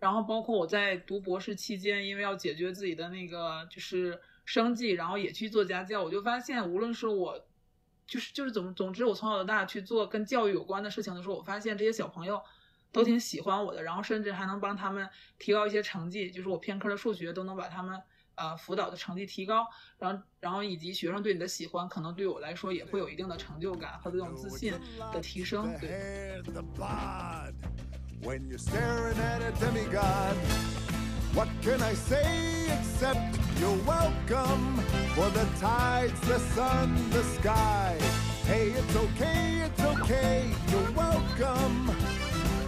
[0.02, 7.46] 然后包括我在读博士期间，因为要解决自己的那个就是生计，然后也去做家教，我就发现，无论是我，
[8.04, 12.42] 就是就是总总之，我从小到大去做跟教育有关的事情的时候，我发现这些小朋友
[12.90, 15.08] 都挺喜欢我的，然后甚至还能帮他们
[15.38, 18.02] 提高一些成绩，就是我偏科的数学都能把他们。
[18.34, 19.66] 呃，辅导的成绩提高，
[19.98, 24.72] 然后，然后以及学生对你的喜欢，可能对我来说也会有一定的成就感和这种自信
[25.12, 25.70] 的提升。
[25.78, 26.42] 对。
[28.22, 30.36] When you're staring at a demigod,
[31.34, 34.78] what can I say except you're welcome
[35.16, 37.98] for the tides, the sun, the sky?
[38.46, 41.90] Hey, it's okay, it's okay, you're welcome.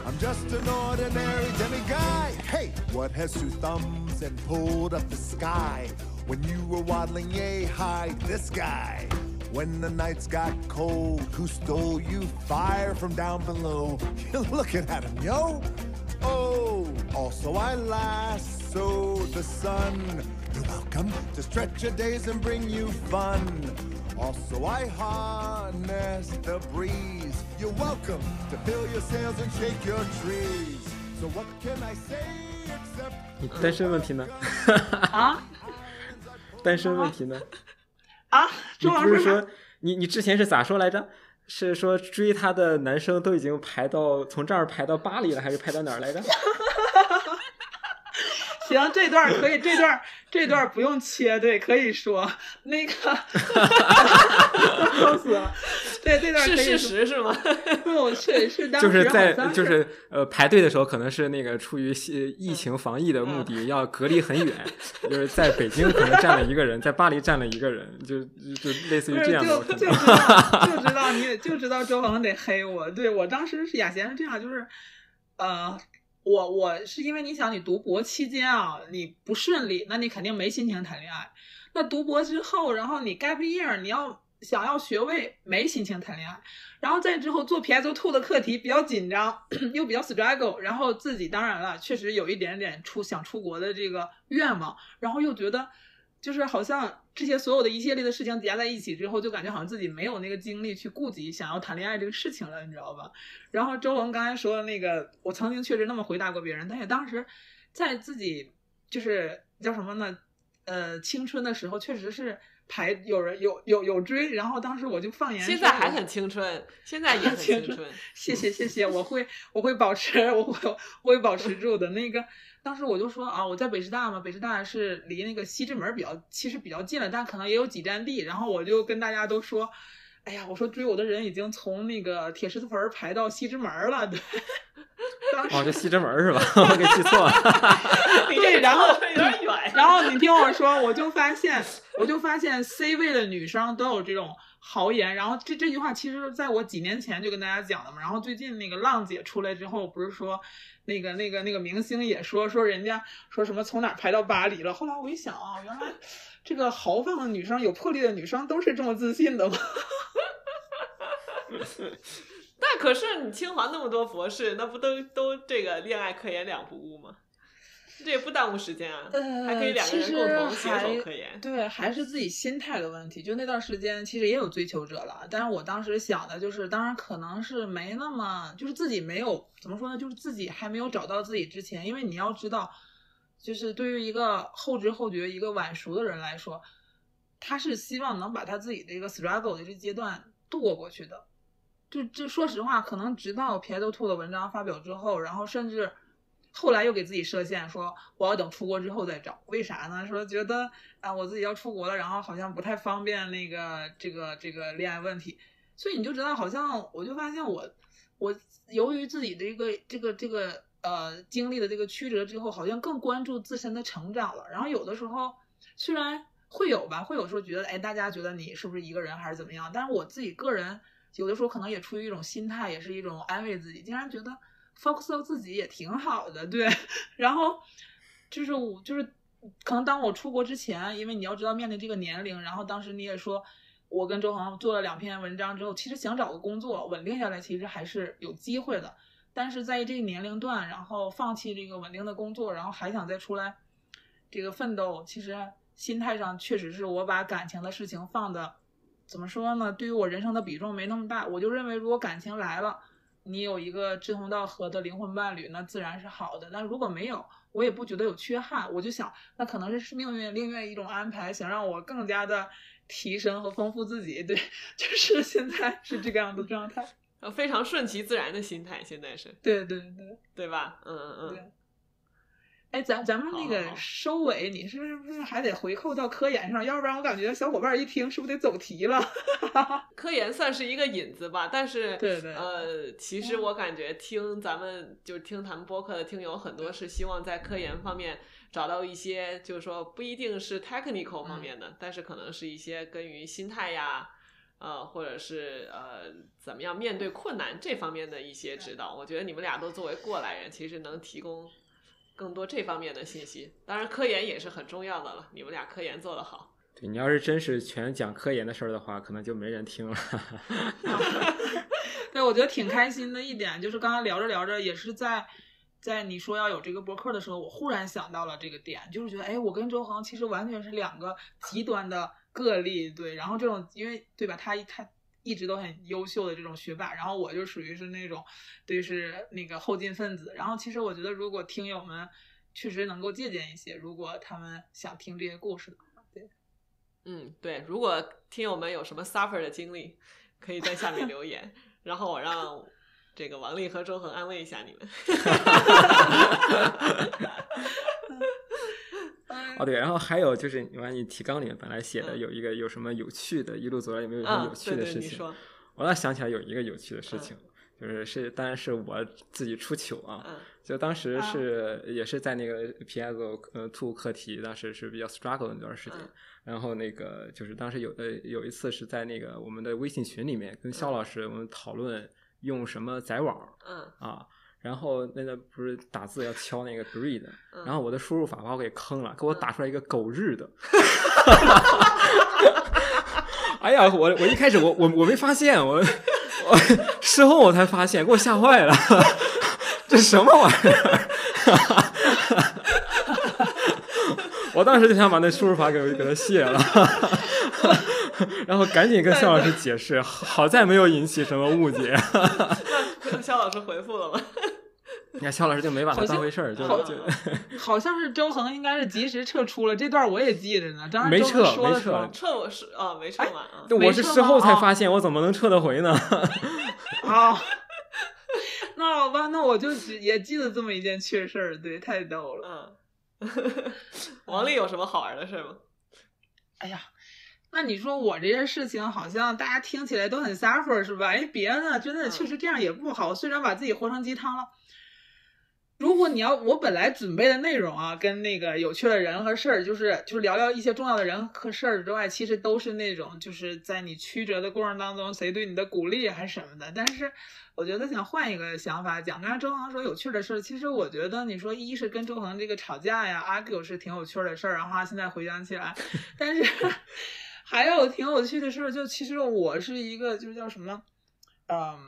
[0.05, 2.35] I'm just an ordinary demigod.
[2.51, 5.89] Hey, what has two thumbs and pulled up the sky?
[6.26, 9.09] When you were waddling yay high, this guy.
[9.53, 13.97] When the nights got cold, who stole you fire from down below?
[14.31, 15.61] You're looking at him, yo.
[16.22, 20.23] Oh, also I lasso the sun.
[20.53, 23.41] You're welcome to stretch your days and bring you fun.
[24.18, 27.43] Also I harness the breeze.
[27.57, 30.84] You're welcome to fill your sails and shake your trees.
[31.22, 32.23] So what can I say
[32.65, 34.27] except 你单身问题呢？
[35.11, 35.41] 啊？
[36.61, 37.39] 单身问题呢？
[38.40, 38.51] 啊？
[38.81, 39.47] 你不是说
[39.81, 41.09] 你你之前是咋说来着？
[41.47, 46.23] 是说追她的男生都已经排到从这儿排到巴黎了，还是排到哪儿来着？
[48.66, 50.01] 行，这段可以，这段
[50.35, 52.28] 这段不用切，对，可以说
[52.65, 52.93] 那个，
[54.98, 55.55] 笑死了，
[56.02, 57.32] 对，这段是事实是吗？
[57.85, 61.93] 不，是是当时就是在就是呃排队的时候，可能是那个出于
[62.36, 64.52] 疫情防疫的目的，要隔离很远，
[65.05, 68.19] 就是在北京可能站了一个人，在巴黎站了一个人，就
[68.55, 69.56] 就类似于这样的。
[69.65, 74.66] 就就知道就知道你就知道周恒得黑我，对我当时是雅贤是这样，就是
[75.36, 75.78] 呃。
[76.24, 81.30] 我我是因为你想，你读博期间啊，你不顺利，那你肯定没心情谈恋爱。
[81.74, 86.40] 那读博之后，然后你 gap year，你要想要学位，没心情谈恋爱。
[86.80, 89.38] 然后再之后做 PSO two 的课题比较紧张，
[89.74, 95.68] 又比较 struggle，然后自己当然了，确实有一点点出想出国的这个愿望，然后又觉得。
[96.24, 103.12] 就是好像这些所有的一系列的事情叠加在一起之后，就感觉好像自己没有那个精力去顾及想要谈恋爱这个事情了，你知道吧？
[103.51, 107.26] 然后周文刚才说的那个，我曾经确实那么回答过别人，但是当时
[107.74, 108.55] 在自己
[108.88, 110.16] 就是叫什么呢？
[110.64, 112.38] 呃，青春的时候确实是
[112.69, 117.78] 排有人有有有追，然后当时我就放言，现在还很青春，现在 也很青春。
[118.15, 122.24] 谢谢谢谢，我会我会保持，我会我会保持住的那个。
[122.62, 128.23] 当时我就说啊，我在北师大嘛，北师大是离那个西直门比较，其实比较近了，但可能也有几站地。
[128.23, 129.69] 然后我就跟大家都说，
[130.24, 134.07] 哎呀，我说追我的人已经从那个铁狮子坟排到西直门了。
[134.07, 134.19] 对，
[135.51, 136.41] 哦，这西直门是吧？
[136.57, 137.32] 我给记错了。
[138.35, 139.73] 对，然后有点远。
[139.74, 141.62] 然后你听我说，我就发现，
[141.98, 145.14] 我就发现 C 位的女生都有这种豪言。
[145.14, 148.00] 然后这这句话其实在我几年前就跟大家讲的嘛。
[148.00, 150.40] 然后最近那个浪姐出来之后，不是说。
[150.86, 154.74] 那个、那个、那个明星也说说人家说什么从哪排到巴黎了。
[154.74, 155.94] 后来我一想啊，原来
[156.44, 159.56] 这个豪放的女生、有魄力的女生都是这么自信的吗？
[162.60, 167.16] 但可是你清华那么多博士，那不都都这个恋爱科研两不误吗？
[168.02, 169.08] 这也不耽误时间啊，
[169.46, 171.40] 还可以两个人共同携手科研。
[171.40, 173.22] 对，还是自己心态的问题。
[173.22, 182.68] 就那段时间，其实也有追求者了，但是我当时想的就是，当然可能是没那么，就是自己没有怎么说呢，就是自己还没有找到自己之前，因为你要知道，
[183.40, 186.60] 就是对于一个后知后觉、一个晚熟的人来说，
[187.38, 191.24] 他是希望能把他自己的一个 struggle 的这阶段度过过去的。
[191.90, 195.92] 就就说实话，可能直到 p s Two 的文章发表之后，然后甚至。
[196.56, 200.06] 后来又给自己设限，说我要等出国之后再找，为啥呢？
[200.06, 200.70] 说觉得
[201.01, 205.36] 啊，我自己要出国了，然后好像不太方便那个这个这个恋爱问题，
[205.76, 207.68] 所以你就知道，好像我就发现我
[208.18, 208.32] 我
[208.68, 214.47] 由于自己的一个这个这个呃经历的这个曲折之后，好像更关注自身的成长了。
[214.48, 215.35] 然后有的时候
[215.74, 219.68] 虽然会有吧，会有时候觉得哎，大家觉得你是不是一个人还是怎么样？
[219.74, 220.81] 但是我自己个人
[221.16, 224.31] 有的时候可能也出于一种心态，也是一种安慰自己，竟然觉得
[224.78, 226.68] focus 到自己也挺好的，对。
[227.16, 227.60] 然后
[228.30, 229.02] 就是我就是
[229.62, 233.42] 可能当我出国之前，因为你要知道面临这个年龄，然后当时你也说。
[233.90, 238.92] 我跟周恒做了两篇文章之后，其实想找个工作稳定下来，其实还是有机会的。
[239.32, 243.55] 但是在这个年龄段，然后放弃这个稳定的工作，然后还想再出来
[244.32, 245.36] 这个奋斗，其实
[245.76, 248.56] 心态上确实是我把感情的事情放的，
[249.06, 249.70] 怎么说呢？
[249.70, 251.28] 对于我人生的比重没那么大。
[251.28, 252.80] 我就认为，如果感情来了，
[253.24, 256.48] 你有一个志同道合的灵魂伴侣，那自然是好的。
[256.52, 258.72] 但如果没有，我也不觉得有缺憾。
[258.72, 262.48] 我就想，那可能是命运另外一种安排，想让我更加的。
[262.86, 264.36] 提升和丰富自己，对，
[264.76, 266.86] 就是现在是这个样的状态，
[267.20, 270.78] 呃， 非常顺其自然的心态，现在是，对对对，对吧？
[270.84, 271.52] 嗯嗯嗯。
[272.74, 276.64] 哎，咱咱们那个收尾，你是不是还得回扣到科研上？
[276.64, 279.01] 要不然我感觉小伙伴一听是不是得走题了？
[279.94, 288.18] 科研算是一个引子吧，但是对对，呃，其实我感觉听咱们就听咱们播客的听友很多是希望在科研方面。
[288.51, 294.09] 找到一些，就是说不一定是 technical 方面的，但是可能是一些跟于心态呀，
[294.59, 298.94] 呃，或者是呃怎么样面对困难这方面的一些指导。
[298.94, 301.51] 我觉得你们俩都作为过来人，其实能提供
[302.15, 303.53] 更多这方面的信息。
[303.66, 305.28] 当然，科研也是很重要的了。
[305.32, 306.57] 你们俩科研做得好。
[306.74, 309.97] 对你要是真是全讲科研的事儿的话，可能就没人听了。
[312.12, 315.27] 对，我觉得挺开心的一点就是刚刚聊着聊着也是在。
[315.81, 323.15] 在你说要有这个博客的时候，我忽然想到了这个点，就是觉得，哎，我跟周恒其实完全是两个极端的个例，对。
[323.16, 324.89] 然后这种，因为对吧，他他
[325.24, 328.24] 一直都很优秀的这种学霸，然后我就属于是那种，
[328.64, 330.32] 对，是那个后进分子。
[330.36, 332.09] 然后其实我觉得，如果听友们
[332.55, 336.30] 确实能够借鉴一些，如果他们想听这些故事的话，对，
[337.06, 337.64] 嗯，对。
[337.66, 339.98] 如果听友们有什么 suffer 的经历，
[340.38, 341.52] 可以在下面留言，
[341.82, 342.64] 然后我让。
[343.16, 344.88] 这个王丽和周恒安慰一下你们。
[349.59, 355.35] 哦对，然后还有就是，你看你提纲里面本来写的有一个有什么有趣的，一路走来有没有什么有趣的事情？
[355.74, 357.36] 我倒想起来有一个有趣的事情，
[357.81, 360.24] 就是是当然是我自己出糗啊。
[360.62, 365.98] 就当时是也是在那个 P S O 呃 Two 课题，当时是比较 struggle 的那段时间。
[366.44, 372.09] 然后那个就是当时有的有一次是在那个我们的微信群里面跟肖老师我们讨论。
[372.40, 373.48] 用什么载网？
[373.66, 374.26] 嗯啊，
[374.65, 377.20] 然后那个不是打字要敲那个 read，
[377.66, 380.49] 然后我的输入法把我给坑了，给我打出来一个狗日的。
[383.61, 385.85] 哎呀，我我一开始我我我没发现，我
[386.47, 386.57] 我
[387.03, 388.74] 事后我才发现，给我吓坏了，
[389.86, 391.01] 这什么玩意儿？
[394.55, 396.59] 我当时就想把那输入法给给它卸了。
[398.47, 401.95] 然后赶紧跟肖老师解释，好在没有引起什么误解。
[403.20, 404.20] 肖老师回复了吗？
[405.15, 406.95] 你看肖老师就没把它当回事儿，就就
[407.57, 410.91] 好像是周恒应该是及时撤出了这段，我也记着呢。
[411.09, 413.65] 没撤，没撤，撤我是啊，没撤完啊。
[413.70, 415.93] 我是事后才发现，我怎么能撤得回呢？
[417.07, 417.41] 啊，
[418.74, 422.77] 那好吧，那我就只也记得这么一件趣事儿，对，太逗了。
[423.20, 423.31] 嗯，
[424.27, 425.55] 王丽有什么好玩的事吗？
[426.59, 426.81] 哎呀。
[427.53, 431.11] 那你说我这件事情好像大家听起来都很 suffer 是吧？
[431.11, 433.15] 哎，别呢，真的确实这样也不好。
[433.15, 434.43] 虽然把自己活成鸡汤了。
[435.85, 446.73] 如果你要我本来准备的内容啊，跟那个有趣的人和事儿，就是就是聊聊一些重要的人和事儿之外，其实都是那种就是在你曲折的过程当中谁对你的鼓励还是什么的。
[446.74, 447.12] 但是
[447.55, 455.74] 我觉得想换一个想法讲，刚才周航说有趣的事儿，其实我觉得你说一是跟周航这个吵架呀，argue 是挺有趣的事儿，然后现在回想起来，
[456.16, 456.43] 但是。
[457.47, 460.82] 还有挺有趣的事儿，就其实我是一个，就是叫什么，
[461.48, 461.78] 嗯，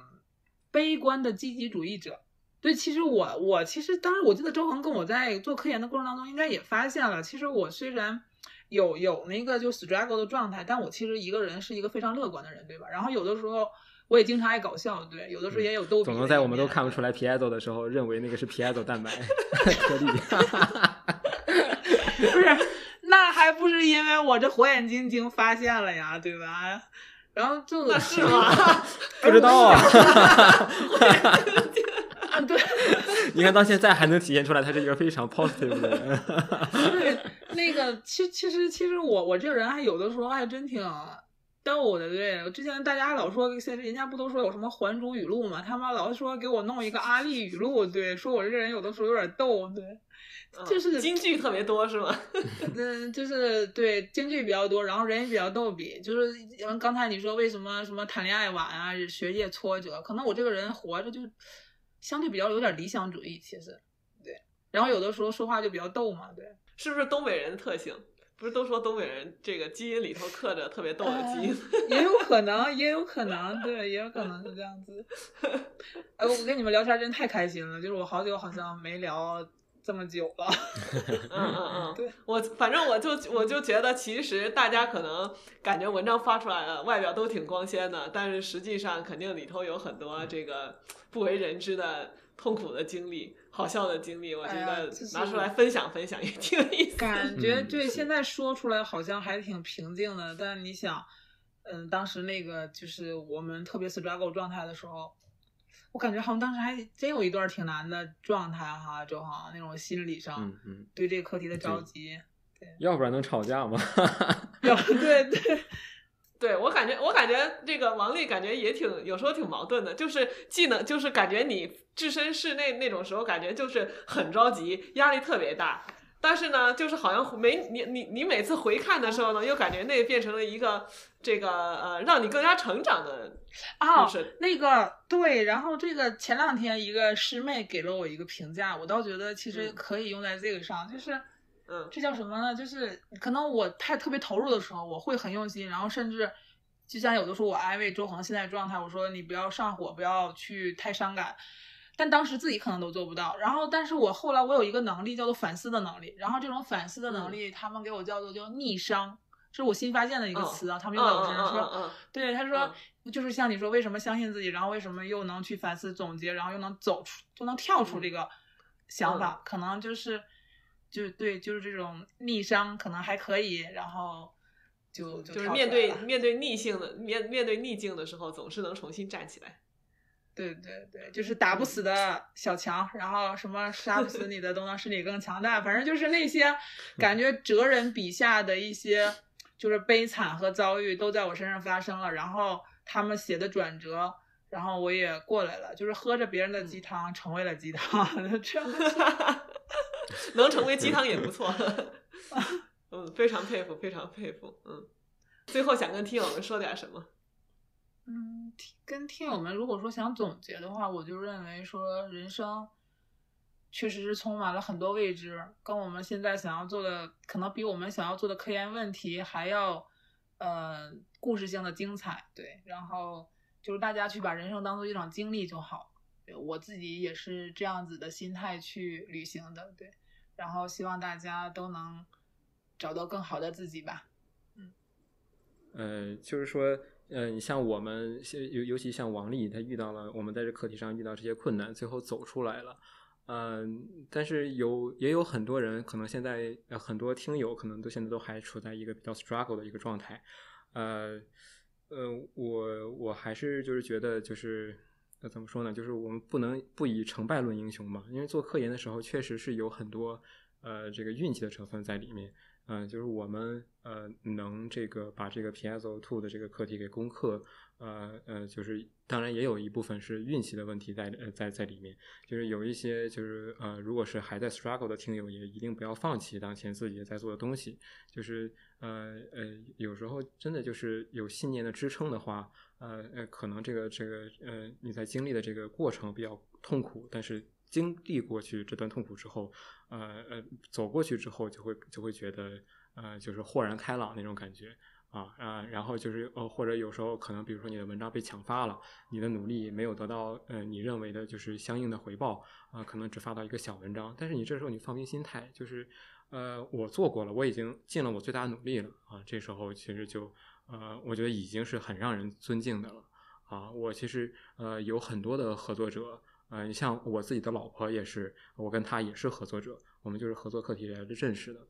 [0.70, 2.20] 悲观的积极主义者。
[2.66, 8.20] 对，其实我我其实当时我记得周恒跟我在做科研的过程当中，应该也发现了，其实我虽然
[8.70, 12.88] 有有那个就 struggle 的状态，但我其实一个人是一个非常乐观的人，对吧？
[12.90, 13.68] 然后有的时候
[14.08, 16.06] 我也经常爱搞笑，对，有的时候也有逗比。
[16.06, 20.06] 总能在我们都看不出来 piezo 的时候，认为那个是 piezo 蛋白颗 粒。
[22.18, 22.56] 不是。
[23.02, 26.82] 那还不是因为我这火眼金睛发现了呀，对吧？
[27.32, 28.82] 然后就那 是吗？
[29.22, 29.78] 不知道啊。
[32.46, 32.56] 对，
[33.34, 36.20] 你看到现在还能体现出来，他是一个非常 positive 的人。
[36.92, 37.18] 对，
[37.54, 40.82] 那个，其其实其实我我这个人还有的时候还真挺
[41.62, 42.08] 逗的。
[42.08, 45.62] 对我之前大家老说，现在人家不都说有什么还珠语录嘛？
[45.66, 49.84] 他妈老说给我弄一个阿丽语录，对，说我这个人有的时候有点逗，对，
[50.64, 52.16] 就是京剧特别多是吗？
[52.76, 56.32] 嗯，就是对京剧比较多，然后人也比较逗比，就是
[56.78, 61.20] 刚才你说为什么什么谈恋爱晚啊，学业挫折，可能我这个人活着就
[62.06, 63.76] 相对比较有点理想主义，其实
[64.22, 67.92] 对，然后有的时候说话就比较逗嘛，对，是不是东北人的特性？
[68.36, 71.56] 不是都说东北人这个基因里头刻着特别逗的基因？
[71.90, 75.04] 也有可能，也有可能，对，也有可能是这样子。
[76.16, 79.44] 哎，我跟你们聊天真太开心了，就是我好久好像没聊。
[79.86, 80.46] 这么久了，
[81.30, 85.32] 嗯嗯嗯，对我反正我就我就觉得，其实大家可能
[85.62, 90.80] 感觉文章发出来了，外表都挺光鲜的，但是实际上肯定里头有很多这个
[91.12, 94.34] 不为人知的痛苦的经历、好笑的经历。
[94.34, 96.96] 我觉得拿出来分享分享也 挺有意思。
[96.96, 101.00] 感觉对，现在说出来好像还挺平静的，但你想，
[101.62, 105.12] 嗯，当时那个就是我们特别 struggle 状态的时候。
[105.96, 110.52] 我感觉好像当时还真有一段挺难的状态哈，就好像那种心理上，
[110.94, 112.20] 对这个课题的着急，
[112.60, 113.80] 对，要不然能吵架吗？
[114.60, 115.64] 要对 对，
[116.38, 125.86] 对 我感觉我感觉这个王丽感觉也挺有时候挺矛盾的，就是既能就是感觉你置身事内那种时候，感觉就是很着急，压力特别大。
[126.20, 130.86] 但是呢，就是好像没你你你每次回看的时候呢，又感觉那变成了一个
[131.22, 133.36] 这个呃，让你更加成长的
[133.78, 134.08] 啊，
[134.40, 135.44] 那个对。
[135.44, 141.12] 然后这个前两天一个师妹给了我一个评价，我倒觉得其实可以用在这个上，就是
[141.68, 142.54] 嗯，这叫什么呢？
[142.54, 146.28] 就是可能我太特别投入的时候，我会很用心，然后甚至
[146.88, 151.36] 就像有的时候我安慰周恒现在状态，我说你不要上火，不要去太伤感。
[151.96, 159.16] 但当时自己可能都做不到，然后，但是我后来我有一个能力叫做反思的能力，然后这种反思的能力，他们给我叫做叫逆商，
[159.50, 162.70] 这是我新发现的一个词啊，他们用在我身上说，对，他说
[163.10, 168.28] 就是像你说为什么相信自己，然后为什么又能去反思总结，然后又能走出，就能跳出这个
[168.88, 170.22] 想法，可能就是，
[170.90, 174.34] 就对，就是这种逆商可能还可以，然后
[174.92, 179.60] 就就是面对面对逆性的面面对逆境的时候，总是能重新站起来。
[180.36, 186.54] 对对对，就是打不死的小强，然后什么杀不死你的都能使你更强大，反正就是那些
[186.98, 189.10] 感觉哲人笔下的一些
[189.56, 194.14] 就是悲惨和遭遇都在我身上发生了，然后他们写的转折，
[194.50, 198.06] 然后我也过来了，就是喝着别人的鸡汤成为了鸡汤，
[198.42, 198.70] 这样
[200.34, 201.52] 能成为鸡汤也不错，
[202.90, 204.86] 嗯，非常佩服，非常佩服，嗯，
[205.46, 207.02] 最后想跟听友们说点什么？
[208.08, 208.52] 嗯，
[208.84, 212.68] 跟听友们如果说想总结的话，我就认为说人生
[213.72, 219.84] 确实是充满了很多未知，跟我们现在想要做的，可能比我们想要做的科研问题还要
[220.38, 222.28] 呃故事性的精彩。
[222.32, 223.28] 对，然后
[223.60, 225.92] 就是大家去把人生当做一场经历就好。
[226.38, 229.74] 我自己也是这样子的心态去旅行的。
[229.76, 229.92] 对，
[230.36, 232.06] 然后希望大家都能
[232.78, 234.06] 找到更好的自己吧。
[234.54, 234.72] 嗯，
[235.74, 236.78] 呃，就是说。
[237.08, 238.20] 呃，你像我们，
[238.50, 242.76] 尤尤其像王丽，她遇到了我们在这课题上遇到这些困难，最后走出来了。
[243.26, 250.20] 嗯，但是有也有很多人，可能现在很多听友可能都现在都还处在一个比较 struggle 的一个状态。
[250.72, 251.20] 呃，
[251.88, 254.76] 呃，我我还是就是觉得就是
[255.20, 255.72] 那怎么说呢？
[255.72, 260.20] 就是我们不能不以成败论英雄嘛，因为做科研的时候确实是有很多
[260.60, 262.32] 呃这个运气的成分在里面。
[262.68, 267.44] 嗯，就是我们呃能这个把这个 PSO two 的这个课题给攻克，
[267.78, 277.78] 呃呃，就是当然也有一部分是运气的问题在呃在在里面，就是有一些就是呃如果是还在 struggle 的听友，也一定不要放弃当前自己在做的东西，
[278.10, 279.44] 就是呃呃
[279.76, 287.46] 有时候真的就是有信念的支撑的话，呃呃可能这个这个呃你在经历的这个过程比较痛苦，但是。
[287.70, 289.52] 经历过去这段痛苦之后，
[289.88, 292.62] 呃呃，走过去之后，就会就会觉得，
[292.94, 294.76] 呃，就是豁然开朗那种感觉
[295.10, 298.78] 啊啊，然后就是呃，或者有时候可能，比如说你的文章被抢发了，
[299.10, 305.88] 你的努力没有得到呃你认为的就是相应的回报啊，可能只发到一个小文章，但是你这时候你放平心态，就是
[306.30, 310.32] 呃，我做过了，我已经尽了我最大的努力了啊，这时候其实就
[310.66, 313.04] 呃，我觉得已经是很让人尊敬的了
[313.44, 316.22] 啊，我其实呃有很多的合作者。
[316.50, 321.66] 嗯，像我自己的老婆也是，我跟她也是合作者，我们就是合作课题认识的。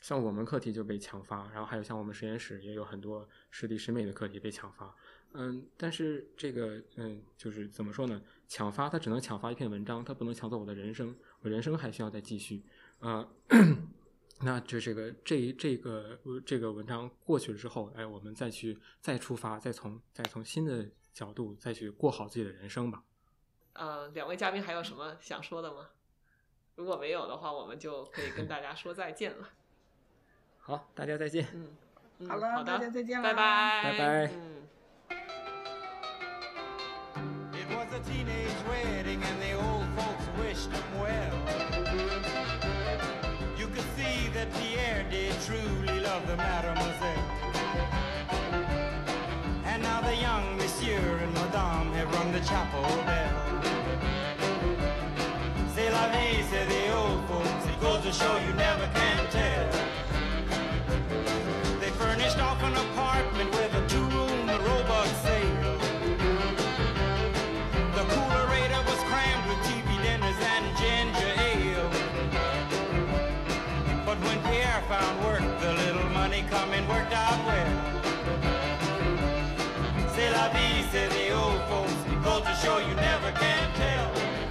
[0.00, 4.94] 像我们课题就被强发，然后还有像我们实验室也有很多师弟师妹的课题被强发。
[5.34, 8.20] 嗯，但是这个嗯，就是怎么说呢？
[8.48, 12.62] 抢发它只能抢发一篇文章，它不能抢走我的人生，我人生还需要再继续。
[12.98, 13.26] 啊，
[14.42, 23.02] 那这这个这这个这个文章过去了之后，哎，我们再去再出发，再从再从新的角度再去过好自己的人生吧。
[23.74, 25.88] 呃，两位嘉宾还有什么想说的吗？
[26.74, 29.48] 如果没有的话，我们就可以跟大家说再见了。
[30.60, 31.46] 好，大家再见。
[31.52, 31.68] 嗯，
[32.20, 34.32] 嗯好了好的，大家再见了拜拜，拜拜
[45.42, 47.24] truly love the mademoiselle.
[49.66, 53.41] And now the young monsieur and madame have rung the chapel bell.
[58.12, 59.70] Goes show you never can tell.
[61.80, 65.78] They furnished off an apartment with a two-room robot sale.
[67.96, 71.90] The coolerator was crammed with TV dinners and ginger ale.
[74.04, 77.78] But when Pierre found work, the little money coming worked out well.
[80.14, 81.94] C'est la vie, say the old folks.
[82.24, 84.41] Goes to show you never can tell.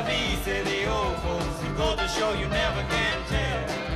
[0.00, 3.89] Bobby said the old folks, it goes to show you never can tell.